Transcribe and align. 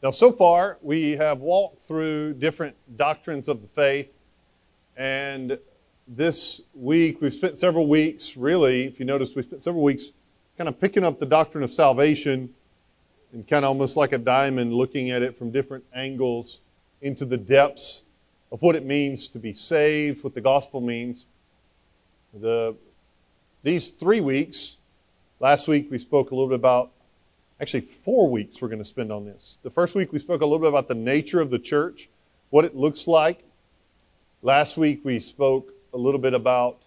Now, 0.00 0.12
so 0.12 0.30
far, 0.30 0.78
we 0.80 1.12
have 1.16 1.40
walked 1.40 1.88
through 1.88 2.34
different 2.34 2.76
doctrines 2.96 3.48
of 3.48 3.60
the 3.60 3.66
faith, 3.68 4.08
and 4.96 5.58
this 6.06 6.60
week, 6.72 7.20
we've 7.20 7.34
spent 7.34 7.58
several 7.58 7.88
weeks, 7.88 8.36
really, 8.36 8.84
if 8.84 9.00
you 9.00 9.04
notice, 9.04 9.34
we 9.34 9.42
spent 9.42 9.64
several 9.64 9.82
weeks 9.82 10.04
kind 10.56 10.68
of 10.68 10.80
picking 10.80 11.02
up 11.02 11.18
the 11.18 11.26
doctrine 11.26 11.64
of 11.64 11.74
salvation 11.74 12.54
and 13.32 13.46
kind 13.48 13.64
of 13.64 13.70
almost 13.70 13.96
like 13.96 14.12
a 14.12 14.18
diamond 14.18 14.72
looking 14.72 15.10
at 15.10 15.20
it 15.20 15.36
from 15.36 15.50
different 15.50 15.84
angles 15.92 16.60
into 17.02 17.24
the 17.24 17.36
depths 17.36 18.02
of 18.52 18.62
what 18.62 18.76
it 18.76 18.86
means 18.86 19.28
to 19.28 19.40
be 19.40 19.52
saved, 19.52 20.22
what 20.22 20.32
the 20.32 20.40
gospel 20.40 20.80
means. 20.80 21.26
The, 22.32 22.76
these 23.64 23.88
three 23.88 24.20
weeks, 24.20 24.76
last 25.40 25.66
week 25.66 25.90
we 25.90 25.98
spoke 25.98 26.30
a 26.30 26.34
little 26.36 26.48
bit 26.48 26.54
about, 26.54 26.92
actually, 27.60 27.82
four 28.04 28.28
weeks 28.28 28.60
we're 28.60 28.68
going 28.68 28.82
to 28.82 28.84
spend 28.84 29.12
on 29.12 29.24
this. 29.24 29.58
The 29.62 29.70
first 29.70 29.94
week 29.94 30.12
we 30.12 30.18
spoke 30.18 30.40
a 30.40 30.44
little 30.44 30.58
bit 30.58 30.68
about 30.68 30.88
the 30.88 30.94
nature 30.94 31.40
of 31.40 31.50
the 31.50 31.58
church, 31.58 32.08
what 32.50 32.64
it 32.64 32.76
looks 32.76 33.06
like. 33.06 33.42
Last 34.42 34.76
week 34.76 35.00
we 35.04 35.18
spoke 35.20 35.72
a 35.92 35.98
little 35.98 36.20
bit 36.20 36.34
about 36.34 36.82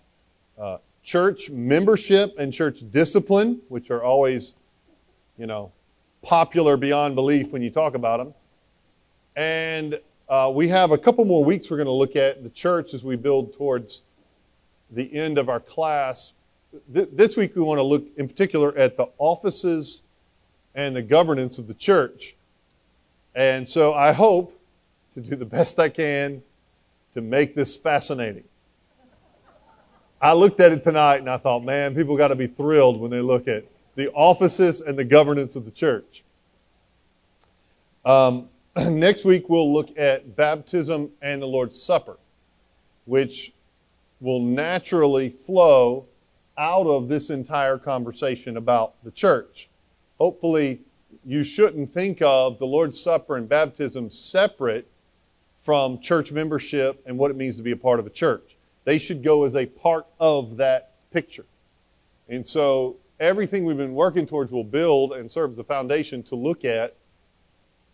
uh, 0.59 0.77
church 1.03 1.49
membership 1.49 2.35
and 2.38 2.53
church 2.53 2.79
discipline, 2.91 3.62
which 3.70 3.89
are 3.91 4.03
always, 4.03 4.53
you 5.38 5.45
know, 5.45 5.71
popular 6.21 6.77
beyond 6.77 7.15
belief 7.15 7.51
when 7.51 7.62
you 7.62 7.70
talk 7.70 7.95
about 7.95 8.17
them. 8.17 8.34
And 9.35 9.99
uh, 10.29 10.51
we 10.53 10.70
have 10.70 10.91
a 10.91 10.98
couple 10.98 11.26
more 11.26 11.43
weeks 11.43 11.70
we're 11.70 11.77
going 11.77 11.88
to 11.88 11.91
look 11.91 12.15
at 12.15 12.43
the 12.43 12.49
church 12.49 12.93
as 12.93 13.03
we 13.03 13.15
build 13.15 13.55
towards 13.57 14.01
the 14.91 15.13
end 15.13 15.38
of 15.38 15.49
our 15.49 15.59
class. 15.59 16.34
Th- 16.93 17.09
this 17.12 17.35
week 17.35 17.55
we 17.55 17.62
want 17.62 17.79
to 17.79 17.84
look 17.84 18.05
in 18.17 18.27
particular 18.27 18.77
at 18.77 18.95
the 18.95 19.07
offices 19.17 20.01
and 20.75 20.95
the 20.95 21.02
governance 21.02 21.57
of 21.57 21.67
the 21.67 21.73
church. 21.73 22.35
And 23.35 23.67
so 23.67 23.93
I 23.93 24.12
hope 24.12 24.57
to 25.13 25.21
do 25.21 25.35
the 25.35 25.45
best 25.45 25.79
I 25.79 25.89
can 25.89 26.41
to 27.13 27.21
make 27.21 27.55
this 27.55 27.76
fascinating. 27.76 28.43
I 30.21 30.34
looked 30.34 30.60
at 30.60 30.71
it 30.71 30.84
tonight 30.84 31.18
and 31.18 31.29
I 31.29 31.37
thought, 31.37 31.63
man, 31.63 31.95
people 31.95 32.15
got 32.15 32.29
to 32.29 32.35
be 32.35 32.48
thrilled 32.48 32.99
when 32.99 33.10
they 33.10 33.21
look 33.21 33.48
at 33.48 33.65
the 33.95 34.12
offices 34.12 34.82
and 34.82 34.98
the 34.98 35.04
governance 35.04 35.55
of 35.55 35.65
the 35.65 35.71
church. 35.71 36.23
Um, 38.05 38.49
next 38.76 39.26
week, 39.26 39.49
we'll 39.49 39.73
look 39.73 39.98
at 39.98 40.35
baptism 40.35 41.10
and 41.21 41.41
the 41.41 41.48
Lord's 41.48 41.82
Supper, 41.82 42.17
which 43.05 43.51
will 44.20 44.40
naturally 44.40 45.35
flow 45.45 46.05
out 46.57 46.85
of 46.85 47.07
this 47.07 47.29
entire 47.32 47.77
conversation 47.77 48.57
about 48.57 48.93
the 49.04 49.12
church. 49.12 49.67
Hopefully, 50.21 50.79
you 51.25 51.43
shouldn't 51.43 51.95
think 51.95 52.21
of 52.21 52.59
the 52.59 52.65
Lord's 52.67 52.99
Supper 52.99 53.37
and 53.37 53.49
baptism 53.49 54.11
separate 54.11 54.87
from 55.65 55.99
church 55.99 56.31
membership 56.31 57.01
and 57.07 57.17
what 57.17 57.31
it 57.31 57.37
means 57.37 57.57
to 57.57 57.63
be 57.63 57.71
a 57.71 57.75
part 57.75 57.99
of 57.99 58.05
a 58.05 58.11
church. 58.11 58.55
They 58.83 58.99
should 58.99 59.23
go 59.23 59.45
as 59.45 59.55
a 59.55 59.65
part 59.65 60.05
of 60.19 60.57
that 60.57 60.91
picture. 61.11 61.45
And 62.29 62.47
so 62.47 62.97
everything 63.19 63.65
we've 63.65 63.77
been 63.77 63.95
working 63.95 64.27
towards 64.27 64.51
will 64.51 64.63
build 64.63 65.13
and 65.13 65.31
serve 65.31 65.49
as 65.49 65.57
the 65.57 65.63
foundation 65.63 66.22
to 66.25 66.35
look 66.35 66.66
at 66.66 66.95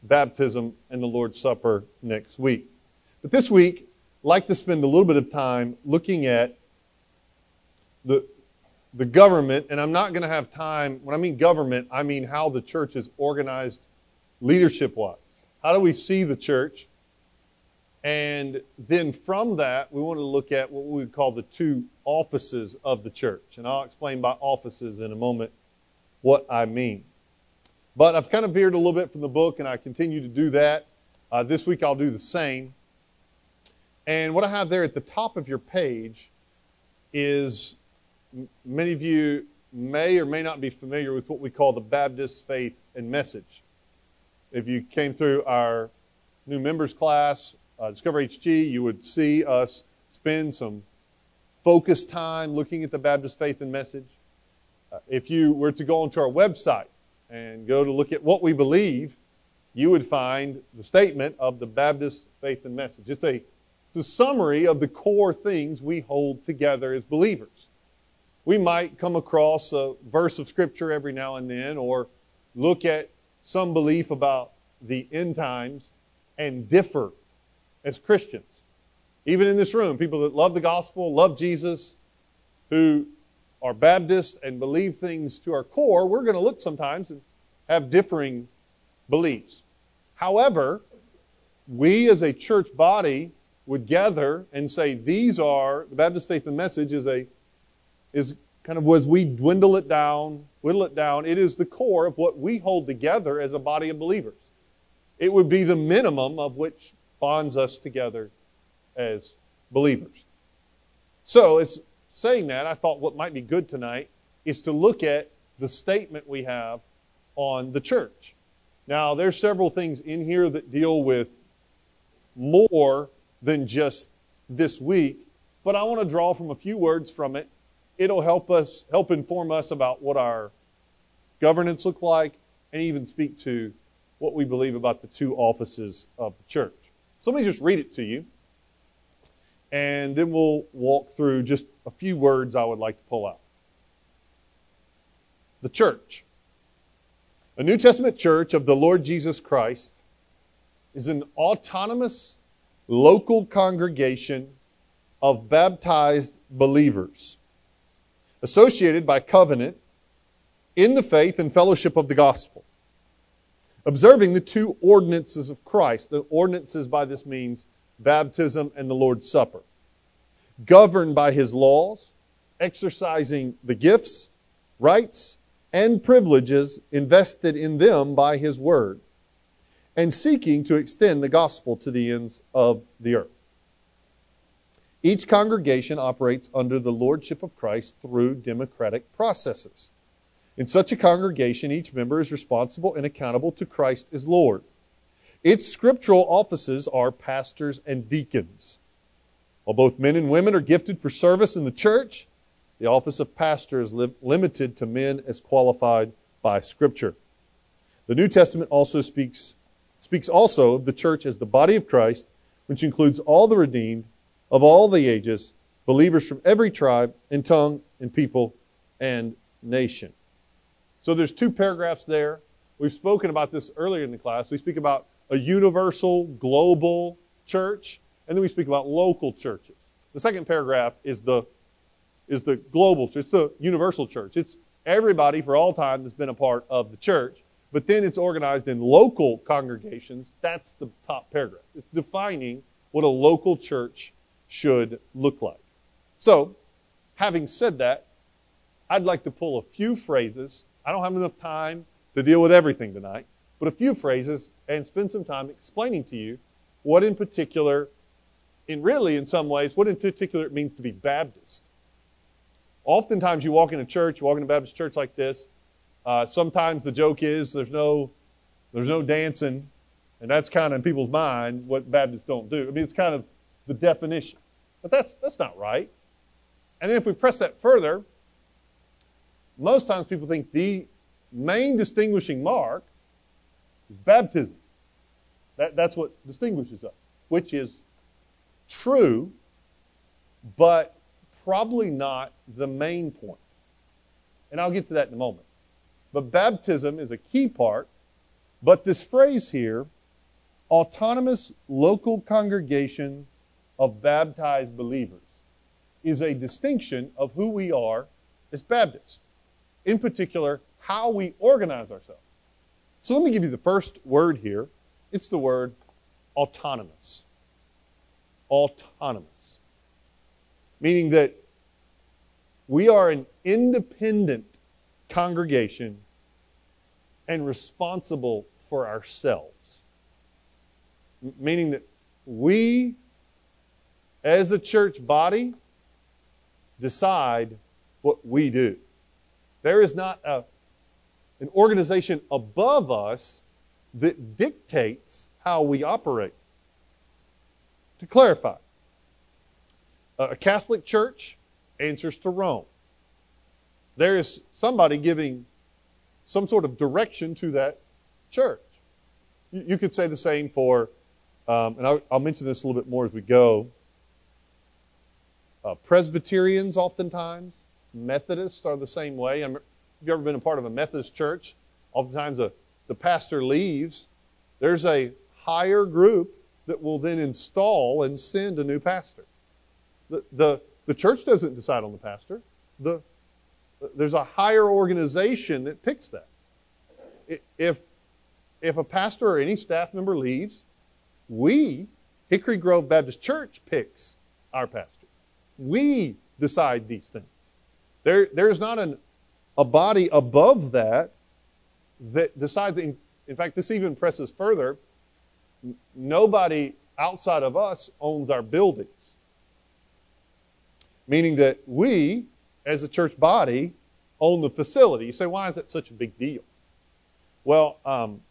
baptism 0.03 0.73
and 0.89 1.01
the 1.01 1.07
Lord's 1.07 1.39
Supper 1.39 1.85
next 2.01 2.37
week. 2.37 2.69
But 3.21 3.31
this 3.31 3.49
week, 3.49 3.87
I'd 4.21 4.27
like 4.27 4.47
to 4.47 4.55
spend 4.55 4.83
a 4.83 4.87
little 4.87 5.05
bit 5.05 5.15
of 5.15 5.31
time 5.31 5.77
looking 5.85 6.25
at 6.25 6.57
the, 8.03 8.25
the 8.97 9.05
government, 9.05 9.67
and 9.69 9.79
I'm 9.79 9.91
not 9.91 10.11
going 10.11 10.23
to 10.23 10.27
have 10.27 10.51
time, 10.51 10.99
when 11.03 11.13
I 11.13 11.17
mean 11.17 11.37
government, 11.37 11.87
I 11.91 12.03
mean 12.03 12.23
how 12.23 12.49
the 12.49 12.61
church 12.61 12.95
is 12.95 13.09
organized 13.17 13.81
leadership 14.41 14.95
wise. 14.95 15.17
How 15.63 15.73
do 15.73 15.79
we 15.79 15.93
see 15.93 16.23
the 16.23 16.35
church? 16.35 16.87
And 18.03 18.61
then 18.87 19.13
from 19.13 19.57
that, 19.57 19.91
we 19.91 20.01
want 20.01 20.17
to 20.17 20.23
look 20.23 20.51
at 20.51 20.71
what 20.71 20.85
we 20.85 20.99
would 20.99 21.11
call 21.11 21.31
the 21.31 21.43
two 21.43 21.83
offices 22.05 22.75
of 22.83 23.03
the 23.03 23.09
church. 23.09 23.43
And 23.57 23.67
I'll 23.67 23.83
explain 23.83 24.19
by 24.21 24.31
offices 24.39 24.99
in 24.99 25.11
a 25.11 25.15
moment 25.15 25.51
what 26.21 26.45
I 26.49 26.65
mean. 26.65 27.03
But 27.95 28.15
I've 28.15 28.29
kind 28.29 28.45
of 28.45 28.53
veered 28.53 28.73
a 28.73 28.77
little 28.77 28.93
bit 28.93 29.11
from 29.11 29.21
the 29.21 29.27
book, 29.27 29.59
and 29.59 29.67
I 29.67 29.77
continue 29.77 30.21
to 30.21 30.27
do 30.27 30.49
that. 30.51 30.87
Uh, 31.31 31.43
this 31.43 31.67
week 31.67 31.83
I'll 31.83 31.95
do 31.95 32.09
the 32.09 32.19
same. 32.19 32.73
And 34.05 34.33
what 34.33 34.43
I 34.43 34.49
have 34.49 34.69
there 34.69 34.83
at 34.83 34.93
the 34.93 35.01
top 35.01 35.35
of 35.35 35.47
your 35.47 35.57
page 35.57 36.29
is 37.11 37.75
many 38.65 38.91
of 38.91 39.01
you 39.01 39.45
may 39.73 40.17
or 40.17 40.25
may 40.25 40.41
not 40.41 40.61
be 40.61 40.69
familiar 40.69 41.13
with 41.13 41.29
what 41.29 41.39
we 41.39 41.49
call 41.49 41.73
the 41.73 41.81
Baptist 41.81 42.47
faith 42.47 42.73
and 42.95 43.09
message. 43.09 43.63
If 44.51 44.67
you 44.67 44.81
came 44.81 45.13
through 45.13 45.43
our 45.43 45.89
new 46.45 46.59
members 46.59 46.93
class 46.93 47.53
uh, 47.79 47.91
Discover 47.91 48.23
HG, 48.23 48.69
you 48.71 48.81
would 48.83 49.05
see 49.05 49.45
us 49.45 49.83
spend 50.11 50.55
some 50.55 50.83
focused 51.63 52.09
time 52.09 52.53
looking 52.53 52.83
at 52.83 52.91
the 52.91 52.97
Baptist 52.97 53.37
faith 53.37 53.61
and 53.61 53.71
message. 53.71 54.07
Uh, 54.91 54.99
if 55.07 55.29
you 55.29 55.51
were 55.51 55.71
to 55.71 55.83
go 55.83 56.01
onto 56.01 56.19
our 56.19 56.29
website 56.29 56.87
and 57.29 57.67
go 57.67 57.83
to 57.83 57.91
look 57.91 58.11
at 58.11 58.23
what 58.23 58.41
we 58.41 58.53
believe, 58.53 59.15
you 59.73 59.91
would 59.91 60.07
find 60.07 60.61
the 60.75 60.83
statement 60.83 61.35
of 61.39 61.59
the 61.59 61.67
Baptist 61.67 62.25
faith 62.41 62.65
and 62.65 62.75
message. 62.75 63.03
It's 63.07 63.23
a, 63.23 63.43
it's 63.89 63.97
a 63.97 64.03
summary 64.03 64.65
of 64.65 64.79
the 64.79 64.87
core 64.87 65.33
things 65.33 65.81
we 65.81 65.99
hold 65.99 66.43
together 66.45 66.93
as 66.93 67.03
believers. 67.03 67.49
We 68.47 68.57
might 68.57 68.97
come 68.97 69.17
across 69.17 69.73
a 69.73 69.95
verse 70.09 70.39
of 70.39 70.47
Scripture 70.47 70.89
every 70.89 71.11
now 71.11 71.35
and 71.35 71.49
then 71.49 71.75
or 71.75 72.07
look 72.55 72.85
at 72.85 73.09
some 73.43 73.73
belief 73.73 74.09
about 74.09 74.53
the 74.81 75.05
end 75.11 75.35
times 75.35 75.89
and 76.37 76.69
differ 76.69 77.11
as 77.83 77.99
Christians. 77.99 78.45
Even 79.25 79.47
in 79.47 79.57
this 79.57 79.73
room, 79.73 79.97
people 79.97 80.21
that 80.21 80.33
love 80.33 80.53
the 80.53 80.61
gospel, 80.61 81.13
love 81.13 81.37
Jesus, 81.37 81.97
who 82.69 83.07
are 83.61 83.73
Baptists 83.73 84.39
and 84.41 84.61
believe 84.61 84.95
things 84.95 85.39
to 85.39 85.51
our 85.51 85.65
core, 85.65 86.07
we're 86.07 86.23
going 86.23 86.33
to 86.33 86.39
look 86.39 86.61
sometimes 86.61 87.09
and 87.09 87.19
have 87.67 87.91
differing 87.91 88.47
beliefs. 89.09 89.63
However, 90.15 90.83
we 91.67 92.09
as 92.09 92.21
a 92.21 92.31
church 92.31 92.69
body 92.77 93.33
would 93.65 93.87
gather 93.87 94.45
and 94.53 94.71
say 94.71 94.93
these 94.93 95.37
are 95.37 95.85
the 95.89 95.97
Baptist 95.97 96.29
faith 96.29 96.47
and 96.47 96.55
message 96.55 96.93
is 96.93 97.07
a 97.07 97.27
is 98.13 98.35
kind 98.63 98.77
of 98.77 98.87
as 98.95 99.05
we 99.05 99.23
dwindle 99.23 99.77
it 99.77 99.87
down, 99.87 100.45
whittle 100.61 100.83
it 100.83 100.95
down, 100.95 101.25
it 101.25 101.37
is 101.37 101.55
the 101.55 101.65
core 101.65 102.05
of 102.05 102.17
what 102.17 102.37
we 102.37 102.57
hold 102.57 102.85
together 102.85 103.39
as 103.39 103.53
a 103.53 103.59
body 103.59 103.89
of 103.89 103.97
believers. 103.97 104.35
It 105.19 105.31
would 105.31 105.49
be 105.49 105.63
the 105.63 105.75
minimum 105.75 106.37
of 106.37 106.57
which 106.57 106.93
bonds 107.19 107.57
us 107.57 107.77
together 107.77 108.29
as 108.95 109.33
believers. 109.71 110.25
So, 111.23 111.59
as 111.59 111.79
saying 112.13 112.47
that, 112.47 112.67
I 112.67 112.73
thought 112.73 112.99
what 112.99 113.15
might 113.15 113.33
be 113.33 113.41
good 113.41 113.69
tonight 113.69 114.09
is 114.45 114.61
to 114.63 114.71
look 114.71 115.03
at 115.03 115.29
the 115.59 115.67
statement 115.67 116.27
we 116.27 116.43
have 116.43 116.79
on 117.35 117.71
the 117.71 117.81
church. 117.81 118.33
Now, 118.87 119.15
there's 119.15 119.39
several 119.39 119.69
things 119.69 119.99
in 120.01 120.25
here 120.25 120.49
that 120.49 120.71
deal 120.71 121.03
with 121.03 121.27
more 122.35 123.09
than 123.41 123.67
just 123.67 124.09
this 124.49 124.79
week, 124.79 125.17
but 125.63 125.75
I 125.75 125.83
want 125.83 125.99
to 125.99 126.05
draw 126.05 126.33
from 126.33 126.51
a 126.51 126.55
few 126.55 126.77
words 126.77 127.11
from 127.11 127.35
it. 127.35 127.49
It'll 127.97 128.21
help 128.21 128.51
us, 128.51 128.85
help 128.91 129.11
inform 129.11 129.51
us 129.51 129.71
about 129.71 130.01
what 130.01 130.17
our 130.17 130.51
governance 131.41 131.85
look 131.85 132.01
like, 132.01 132.33
and 132.73 132.81
even 132.81 133.07
speak 133.07 133.39
to 133.39 133.73
what 134.19 134.33
we 134.33 134.45
believe 134.45 134.75
about 134.75 135.01
the 135.01 135.07
two 135.07 135.35
offices 135.35 136.07
of 136.17 136.33
the 136.37 136.43
church. 136.47 136.73
So 137.21 137.31
let 137.31 137.39
me 137.39 137.43
just 137.43 137.61
read 137.61 137.79
it 137.79 137.93
to 137.95 138.03
you. 138.03 138.25
And 139.71 140.15
then 140.15 140.31
we'll 140.31 140.65
walk 140.73 141.15
through 141.15 141.43
just 141.43 141.65
a 141.85 141.91
few 141.91 142.17
words 142.17 142.55
I 142.55 142.63
would 142.63 142.79
like 142.79 142.97
to 142.97 143.09
pull 143.09 143.27
out. 143.27 143.39
The 145.61 145.69
church. 145.69 146.23
A 147.57 147.63
New 147.63 147.77
Testament 147.77 148.17
church 148.17 148.53
of 148.53 148.65
the 148.65 148.75
Lord 148.75 149.03
Jesus 149.03 149.39
Christ 149.39 149.91
is 150.93 151.07
an 151.07 151.23
autonomous 151.35 152.37
local 152.87 153.45
congregation 153.45 154.47
of 155.21 155.49
baptized 155.49 156.33
believers 156.51 157.37
associated 158.41 159.05
by 159.05 159.19
covenant 159.19 159.77
in 160.75 160.95
the 160.95 161.03
faith 161.03 161.39
and 161.39 161.53
fellowship 161.53 161.97
of 161.97 162.07
the 162.07 162.15
gospel 162.15 162.63
observing 163.87 164.33
the 164.33 164.41
two 164.41 164.75
ordinances 164.81 165.49
of 165.49 165.63
Christ. 165.63 166.11
The 166.11 166.19
ordinances 166.29 166.87
by 166.87 167.05
this 167.05 167.25
means 167.25 167.65
baptism 167.99 168.71
and 168.75 168.87
the 168.89 168.93
Lord's 168.93 169.31
Supper. 169.31 169.61
Governed 170.65 171.15
by 171.15 171.31
his 171.31 171.53
laws, 171.53 172.09
exercising 172.59 173.55
the 173.63 173.75
gifts, 173.75 174.29
rights, 174.77 175.37
and 175.71 176.03
privileges 176.03 176.81
invested 176.91 177.55
in 177.55 177.77
them 177.77 178.13
by 178.13 178.37
his 178.37 178.59
word, 178.59 178.99
and 179.95 180.13
seeking 180.13 180.63
to 180.65 180.75
extend 180.75 181.23
the 181.23 181.29
gospel 181.29 181.77
to 181.77 181.89
the 181.89 182.11
ends 182.11 182.43
of 182.53 182.81
the 182.99 183.15
earth. 183.15 183.36
Each 185.07 185.25
congregation 185.25 185.99
operates 185.99 186.49
under 186.53 186.79
the 186.79 186.91
lordship 186.91 187.41
of 187.41 187.55
Christ 187.55 187.95
through 188.01 188.41
democratic 188.41 189.15
processes. 189.15 189.91
In 190.57 190.67
such 190.67 190.91
a 190.91 190.97
congregation, 190.97 191.71
each 191.71 191.93
member 191.93 192.19
is 192.19 192.29
responsible 192.29 192.93
and 192.93 193.05
accountable 193.05 193.53
to 193.53 193.65
Christ 193.65 194.07
as 194.11 194.27
Lord. 194.27 194.63
Its 195.45 195.65
scriptural 195.65 196.25
offices 196.27 196.89
are 196.89 197.13
pastors 197.13 197.79
and 197.85 198.09
deacons. 198.09 198.79
While 199.63 199.75
both 199.75 199.97
men 199.97 200.17
and 200.17 200.29
women 200.29 200.53
are 200.53 200.59
gifted 200.59 200.99
for 200.99 201.09
service 201.09 201.55
in 201.55 201.63
the 201.63 201.71
church, 201.71 202.27
the 202.77 202.87
office 202.87 203.21
of 203.21 203.33
pastor 203.33 203.79
is 203.79 203.93
li- 203.93 204.13
limited 204.21 204.75
to 204.75 204.85
men 204.85 205.23
as 205.25 205.39
qualified 205.39 206.11
by 206.41 206.59
Scripture. 206.59 207.15
The 208.07 208.15
New 208.15 208.27
Testament 208.27 208.69
also 208.71 208.99
speaks, 208.99 209.55
speaks 210.01 210.27
also 210.27 210.73
of 210.73 210.83
the 210.83 210.91
church 210.91 211.25
as 211.25 211.37
the 211.37 211.45
body 211.45 211.77
of 211.77 211.87
Christ, 211.87 212.27
which 212.65 212.83
includes 212.83 213.21
all 213.21 213.47
the 213.47 213.55
redeemed 213.55 214.03
of 214.51 214.63
all 214.63 214.87
the 214.87 215.07
ages, 215.07 215.53
believers 215.85 216.27
from 216.27 216.41
every 216.45 216.71
tribe 216.71 217.13
and 217.31 217.45
tongue 217.45 217.81
and 217.99 218.13
people 218.13 218.53
and 218.99 219.35
nation. 219.61 220.13
So 221.01 221.13
there's 221.13 221.31
two 221.31 221.49
paragraphs 221.49 222.05
there. 222.05 222.39
We've 222.79 222.93
spoken 222.93 223.29
about 223.29 223.51
this 223.51 223.71
earlier 223.77 224.03
in 224.03 224.11
the 224.11 224.17
class. 224.17 224.49
We 224.49 224.57
speak 224.57 224.77
about 224.77 225.07
a 225.29 225.37
universal, 225.37 226.25
global 226.39 227.17
church, 227.45 227.99
and 228.27 228.37
then 228.37 228.41
we 228.41 228.47
speak 228.47 228.67
about 228.67 228.87
local 228.87 229.33
churches. 229.33 229.75
The 230.13 230.19
second 230.19 230.45
paragraph 230.45 230.93
is 231.03 231.21
the 231.21 231.43
is 232.27 232.43
the 232.43 232.57
global 232.57 233.07
church, 233.07 233.21
it's 233.21 233.31
the 233.31 233.51
universal 233.59 234.05
church. 234.05 234.35
It's 234.35 234.57
everybody 234.85 235.41
for 235.41 235.55
all 235.55 235.73
time 235.73 236.03
that's 236.03 236.15
been 236.15 236.29
a 236.29 236.33
part 236.33 236.65
of 236.69 236.91
the 236.91 236.97
church. 236.97 237.37
But 237.71 237.87
then 237.87 238.03
it's 238.03 238.17
organized 238.17 238.67
in 238.67 238.81
local 238.81 239.39
congregations. 239.39 240.31
That's 240.41 240.71
the 240.71 240.89
top 241.05 241.31
paragraph. 241.31 241.63
It's 241.75 241.87
defining 241.93 242.63
what 242.91 243.03
a 243.03 243.07
local 243.07 243.57
church 243.57 244.13
should 244.47 244.99
look 245.13 245.41
like. 245.41 245.59
So, 246.19 246.55
having 247.15 247.47
said 247.47 247.77
that, 247.79 248.05
I'd 248.89 249.03
like 249.03 249.23
to 249.23 249.31
pull 249.31 249.57
a 249.57 249.61
few 249.61 249.95
phrases. 249.95 250.63
I 250.85 250.91
don't 250.91 251.03
have 251.03 251.15
enough 251.15 251.37
time 251.41 251.85
to 252.15 252.23
deal 252.23 252.41
with 252.41 252.51
everything 252.51 252.93
tonight, 252.93 253.25
but 253.59 253.67
a 253.67 253.71
few 253.71 253.93
phrases 253.93 254.51
and 254.67 254.85
spend 254.85 255.11
some 255.11 255.25
time 255.25 255.49
explaining 255.49 256.03
to 256.05 256.15
you 256.15 256.39
what 256.83 257.03
in 257.03 257.15
particular, 257.15 257.89
in 258.67 258.81
really 258.81 259.17
in 259.17 259.27
some 259.27 259.49
ways, 259.49 259.75
what 259.75 259.87
in 259.87 259.95
particular 259.95 260.45
it 260.45 260.53
means 260.53 260.73
to 260.77 260.81
be 260.81 260.91
Baptist. 260.91 261.63
Oftentimes 262.85 263.43
you 263.43 263.51
walk 263.51 263.73
in 263.73 263.81
a 263.81 263.85
church, 263.85 264.21
you 264.21 264.27
walk 264.27 264.37
in 264.37 264.43
a 264.43 264.47
Baptist 264.47 264.75
church 264.75 264.95
like 264.95 265.13
this, 265.15 265.49
uh, 266.05 266.25
sometimes 266.25 266.83
the 266.83 266.91
joke 266.91 267.21
is 267.21 267.51
there's 267.51 267.69
no, 267.69 268.09
there's 268.71 268.87
no 268.87 269.01
dancing, 269.01 269.67
and 270.21 270.31
that's 270.31 270.49
kind 270.49 270.73
of 270.73 270.77
in 270.77 270.83
people's 270.83 271.09
mind 271.09 271.67
what 271.67 271.91
Baptists 271.91 272.23
don't 272.23 272.49
do. 272.49 272.65
I 272.69 272.71
mean, 272.71 272.85
it's 272.85 272.93
kind 272.93 273.13
of 273.13 273.25
the 273.67 273.73
definition. 273.73 274.39
But 274.81 274.91
that's, 274.91 275.15
that's 275.21 275.39
not 275.39 275.57
right. 275.57 275.89
And 276.81 276.89
then 276.89 276.97
if 276.97 277.05
we 277.05 277.13
press 277.13 277.39
that 277.39 277.61
further, 277.61 278.03
most 279.57 279.87
times 279.87 280.07
people 280.07 280.27
think 280.27 280.51
the 280.51 280.85
main 281.31 281.75
distinguishing 281.75 282.43
mark 282.43 282.83
is 283.89 283.97
baptism. 283.97 284.55
That, 285.57 285.75
that's 285.75 285.95
what 285.95 286.11
distinguishes 286.27 286.83
us, 286.83 286.93
which 287.29 287.53
is 287.53 287.73
true, 288.69 289.31
but 290.55 290.95
probably 291.43 291.89
not 291.89 292.31
the 292.55 292.67
main 292.67 293.11
point. 293.11 293.39
And 294.51 294.61
I'll 294.61 294.71
get 294.71 294.87
to 294.89 294.93
that 294.93 295.07
in 295.07 295.13
a 295.13 295.17
moment. 295.17 295.45
But 296.13 296.31
baptism 296.31 296.99
is 296.99 297.11
a 297.11 297.17
key 297.17 297.47
part. 297.47 297.87
But 298.61 298.85
this 298.85 299.01
phrase 299.01 299.51
here, 299.51 299.85
autonomous 300.69 301.51
local 301.67 302.21
congregations 302.21 303.27
of 303.79 304.01
baptized 304.01 304.75
believers, 304.75 305.21
is 306.03 306.21
a 306.21 306.33
distinction 306.33 307.11
of 307.17 307.31
who 307.35 307.49
we 307.49 307.71
are 307.71 308.07
as 308.51 308.63
Baptists 308.63 309.19
in 309.87 309.97
particular, 309.97 310.59
how 310.79 311.09
we 311.09 311.33
organize 311.39 311.89
ourselves. 311.89 312.21
So 313.01 313.15
let 313.15 313.23
me 313.23 313.31
give 313.31 313.41
you 313.41 313.49
the 313.49 313.57
first 313.57 313.99
word 314.05 314.37
here. 314.37 314.67
It's 315.13 315.29
the 315.29 315.37
word 315.37 315.73
autonomous. 316.35 317.23
Autonomous. 318.51 319.57
Meaning 320.81 321.09
that 321.11 321.33
we 322.67 322.89
are 322.89 323.09
an 323.09 323.25
independent 323.45 324.45
congregation 325.09 325.97
and 327.29 327.45
responsible 327.45 328.45
for 328.69 328.87
ourselves. 328.87 329.81
Meaning 331.39 331.71
that 331.71 331.87
we, 332.25 332.95
as 334.27 334.51
a 334.51 334.59
church 334.59 335.05
body, 335.07 335.53
decide 336.81 337.57
what 338.01 338.27
we 338.27 338.49
do. 338.49 338.75
There 339.61 339.81
is 339.81 339.95
not 339.95 340.19
a, 340.25 340.43
an 341.39 341.47
organization 341.55 342.19
above 342.29 342.91
us 342.91 343.39
that 343.93 344.37
dictates 344.37 345.29
how 345.45 345.61
we 345.61 345.81
operate. 345.81 346.33
To 347.99 348.05
clarify, 348.05 348.57
a 350.19 350.35
Catholic 350.35 350.83
church 350.83 351.37
answers 351.79 352.17
to 352.19 352.29
Rome. 352.29 352.65
There 353.95 354.17
is 354.17 354.41
somebody 354.55 354.97
giving 354.97 355.45
some 356.25 356.49
sort 356.49 356.65
of 356.65 356.77
direction 356.77 357.33
to 357.35 357.51
that 357.51 357.79
church. 358.29 358.59
You, 359.53 359.77
could 359.77 359.95
say 359.95 360.07
the 360.07 360.17
same 360.17 360.49
for, 360.49 360.89
um, 361.47 361.75
and 361.77 361.87
I'll, 361.87 362.01
I'll, 362.11 362.19
mention 362.19 362.45
this 362.45 362.63
a 362.63 362.67
little 362.67 362.81
bit 362.81 362.89
more 362.89 363.05
as 363.05 363.13
we 363.13 363.21
go. 363.21 363.67
Uh, 365.67 365.75
Presbyterians, 365.75 366.77
oftentimes, 366.77 367.55
Methodists 367.93 368.65
are 368.65 368.77
the 368.77 368.87
same 368.87 369.17
way. 369.17 369.41
Have 369.41 369.57
you 370.05 370.13
ever 370.13 370.21
been 370.21 370.35
a 370.35 370.39
part 370.39 370.59
of 370.59 370.65
a 370.65 370.69
Methodist 370.69 371.13
church? 371.13 371.55
Oftentimes, 371.91 372.39
a, 372.39 372.53
the 372.87 372.95
pastor 372.95 373.43
leaves. 373.43 374.05
There's 374.59 374.85
a 374.85 375.11
higher 375.35 375.83
group 375.83 376.33
that 376.67 376.81
will 376.81 376.99
then 376.99 377.19
install 377.19 378.03
and 378.03 378.17
send 378.17 378.59
a 378.59 378.63
new 378.63 378.79
pastor. 378.79 379.25
The, 380.09 380.23
the, 380.31 380.61
the 380.85 380.93
church 380.93 381.25
doesn't 381.25 381.55
decide 381.55 381.83
on 381.83 381.91
the 381.91 381.97
pastor. 381.97 382.41
The, 382.79 383.01
there's 383.93 384.13
a 384.13 384.23
higher 384.23 384.69
organization 384.69 385.65
that 385.65 385.83
picks 385.83 386.07
that. 386.09 386.27
If, 387.57 387.77
if 388.61 388.77
a 388.77 388.85
pastor 388.85 389.27
or 389.27 389.37
any 389.37 389.57
staff 389.57 389.93
member 389.93 390.17
leaves, 390.17 390.63
we, 391.27 391.87
Hickory 392.29 392.57
Grove 392.57 392.87
Baptist 392.87 393.21
Church, 393.21 393.59
picks 393.69 394.15
our 394.53 394.65
pastor. 394.65 394.96
We 395.57 396.15
decide 396.39 396.87
these 396.87 397.09
things. 397.09 397.25
There, 398.03 398.27
there's 398.33 398.59
not 398.59 398.79
an, 398.79 398.97
a 399.57 399.65
body 399.65 400.09
above 400.11 400.71
that 400.71 401.11
that 402.13 402.39
decides. 402.39 402.77
In, 402.77 402.97
in 403.27 403.35
fact, 403.35 403.55
this 403.55 403.71
even 403.71 403.95
presses 403.95 404.31
further. 404.31 404.77
Nobody 405.95 406.73
outside 406.97 407.43
of 407.43 407.57
us 407.57 407.89
owns 407.99 408.29
our 408.29 408.41
buildings. 408.41 408.89
Meaning 411.07 411.35
that 411.37 411.59
we, 411.65 412.25
as 412.65 412.83
a 412.83 412.87
church 412.87 413.17
body, 413.19 413.73
own 414.19 414.41
the 414.41 414.49
facility. 414.49 415.05
You 415.05 415.11
say, 415.11 415.25
why 415.25 415.47
is 415.47 415.55
that 415.55 415.71
such 415.71 415.89
a 415.89 415.93
big 415.93 416.17
deal? 416.17 416.41
Well, 417.43 417.77
um, 417.85 418.21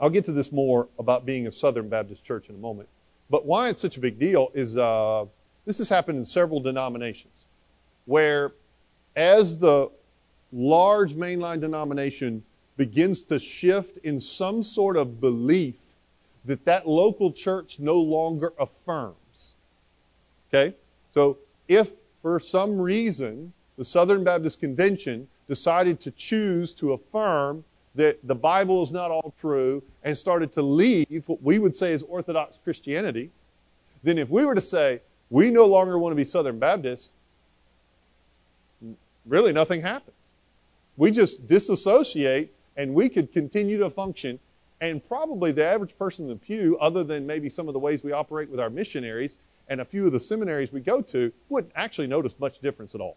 I'll 0.00 0.10
get 0.10 0.24
to 0.26 0.32
this 0.32 0.52
more 0.52 0.88
about 0.98 1.26
being 1.26 1.46
a 1.46 1.52
Southern 1.52 1.88
Baptist 1.88 2.24
church 2.24 2.48
in 2.48 2.54
a 2.54 2.58
moment. 2.58 2.88
But 3.30 3.44
why 3.44 3.68
it's 3.68 3.82
such 3.82 3.96
a 3.96 4.00
big 4.00 4.18
deal 4.18 4.50
is 4.54 4.76
uh, 4.76 5.26
this 5.68 5.76
has 5.76 5.90
happened 5.90 6.16
in 6.16 6.24
several 6.24 6.60
denominations 6.60 7.44
where 8.06 8.52
as 9.14 9.58
the 9.58 9.90
large 10.50 11.12
mainline 11.12 11.60
denomination 11.60 12.42
begins 12.78 13.20
to 13.20 13.38
shift 13.38 13.98
in 13.98 14.18
some 14.18 14.62
sort 14.62 14.96
of 14.96 15.20
belief 15.20 15.74
that 16.46 16.64
that 16.64 16.88
local 16.88 17.30
church 17.30 17.78
no 17.78 17.96
longer 17.96 18.54
affirms. 18.58 19.52
Okay? 20.48 20.74
So 21.12 21.36
if 21.68 21.90
for 22.22 22.40
some 22.40 22.80
reason 22.80 23.52
the 23.76 23.84
Southern 23.84 24.24
Baptist 24.24 24.60
Convention 24.60 25.28
decided 25.48 26.00
to 26.00 26.10
choose 26.12 26.72
to 26.72 26.94
affirm 26.94 27.62
that 27.94 28.26
the 28.26 28.34
Bible 28.34 28.82
is 28.82 28.90
not 28.90 29.10
all 29.10 29.34
true 29.38 29.82
and 30.02 30.16
started 30.16 30.50
to 30.54 30.62
leave 30.62 31.24
what 31.26 31.42
we 31.42 31.58
would 31.58 31.76
say 31.76 31.92
is 31.92 32.02
Orthodox 32.04 32.56
Christianity, 32.64 33.30
then 34.02 34.16
if 34.16 34.30
we 34.30 34.46
were 34.46 34.54
to 34.54 34.62
say, 34.62 35.02
we 35.30 35.50
no 35.50 35.66
longer 35.66 35.98
want 35.98 36.12
to 36.12 36.16
be 36.16 36.24
Southern 36.24 36.58
Baptists, 36.58 37.10
really 39.26 39.52
nothing 39.52 39.82
happens. 39.82 40.16
We 40.96 41.10
just 41.10 41.46
disassociate 41.46 42.52
and 42.76 42.94
we 42.94 43.08
could 43.08 43.32
continue 43.32 43.78
to 43.78 43.90
function. 43.90 44.38
And 44.80 45.06
probably 45.06 45.50
the 45.50 45.64
average 45.64 45.98
person 45.98 46.26
in 46.26 46.30
the 46.30 46.36
pew, 46.36 46.78
other 46.80 47.02
than 47.02 47.26
maybe 47.26 47.50
some 47.50 47.66
of 47.66 47.72
the 47.72 47.80
ways 47.80 48.04
we 48.04 48.12
operate 48.12 48.48
with 48.48 48.60
our 48.60 48.70
missionaries 48.70 49.36
and 49.68 49.80
a 49.80 49.84
few 49.84 50.06
of 50.06 50.12
the 50.12 50.20
seminaries 50.20 50.72
we 50.72 50.80
go 50.80 51.02
to, 51.02 51.32
wouldn't 51.48 51.72
actually 51.74 52.06
notice 52.06 52.32
much 52.38 52.60
difference 52.60 52.94
at 52.94 53.00
all. 53.00 53.16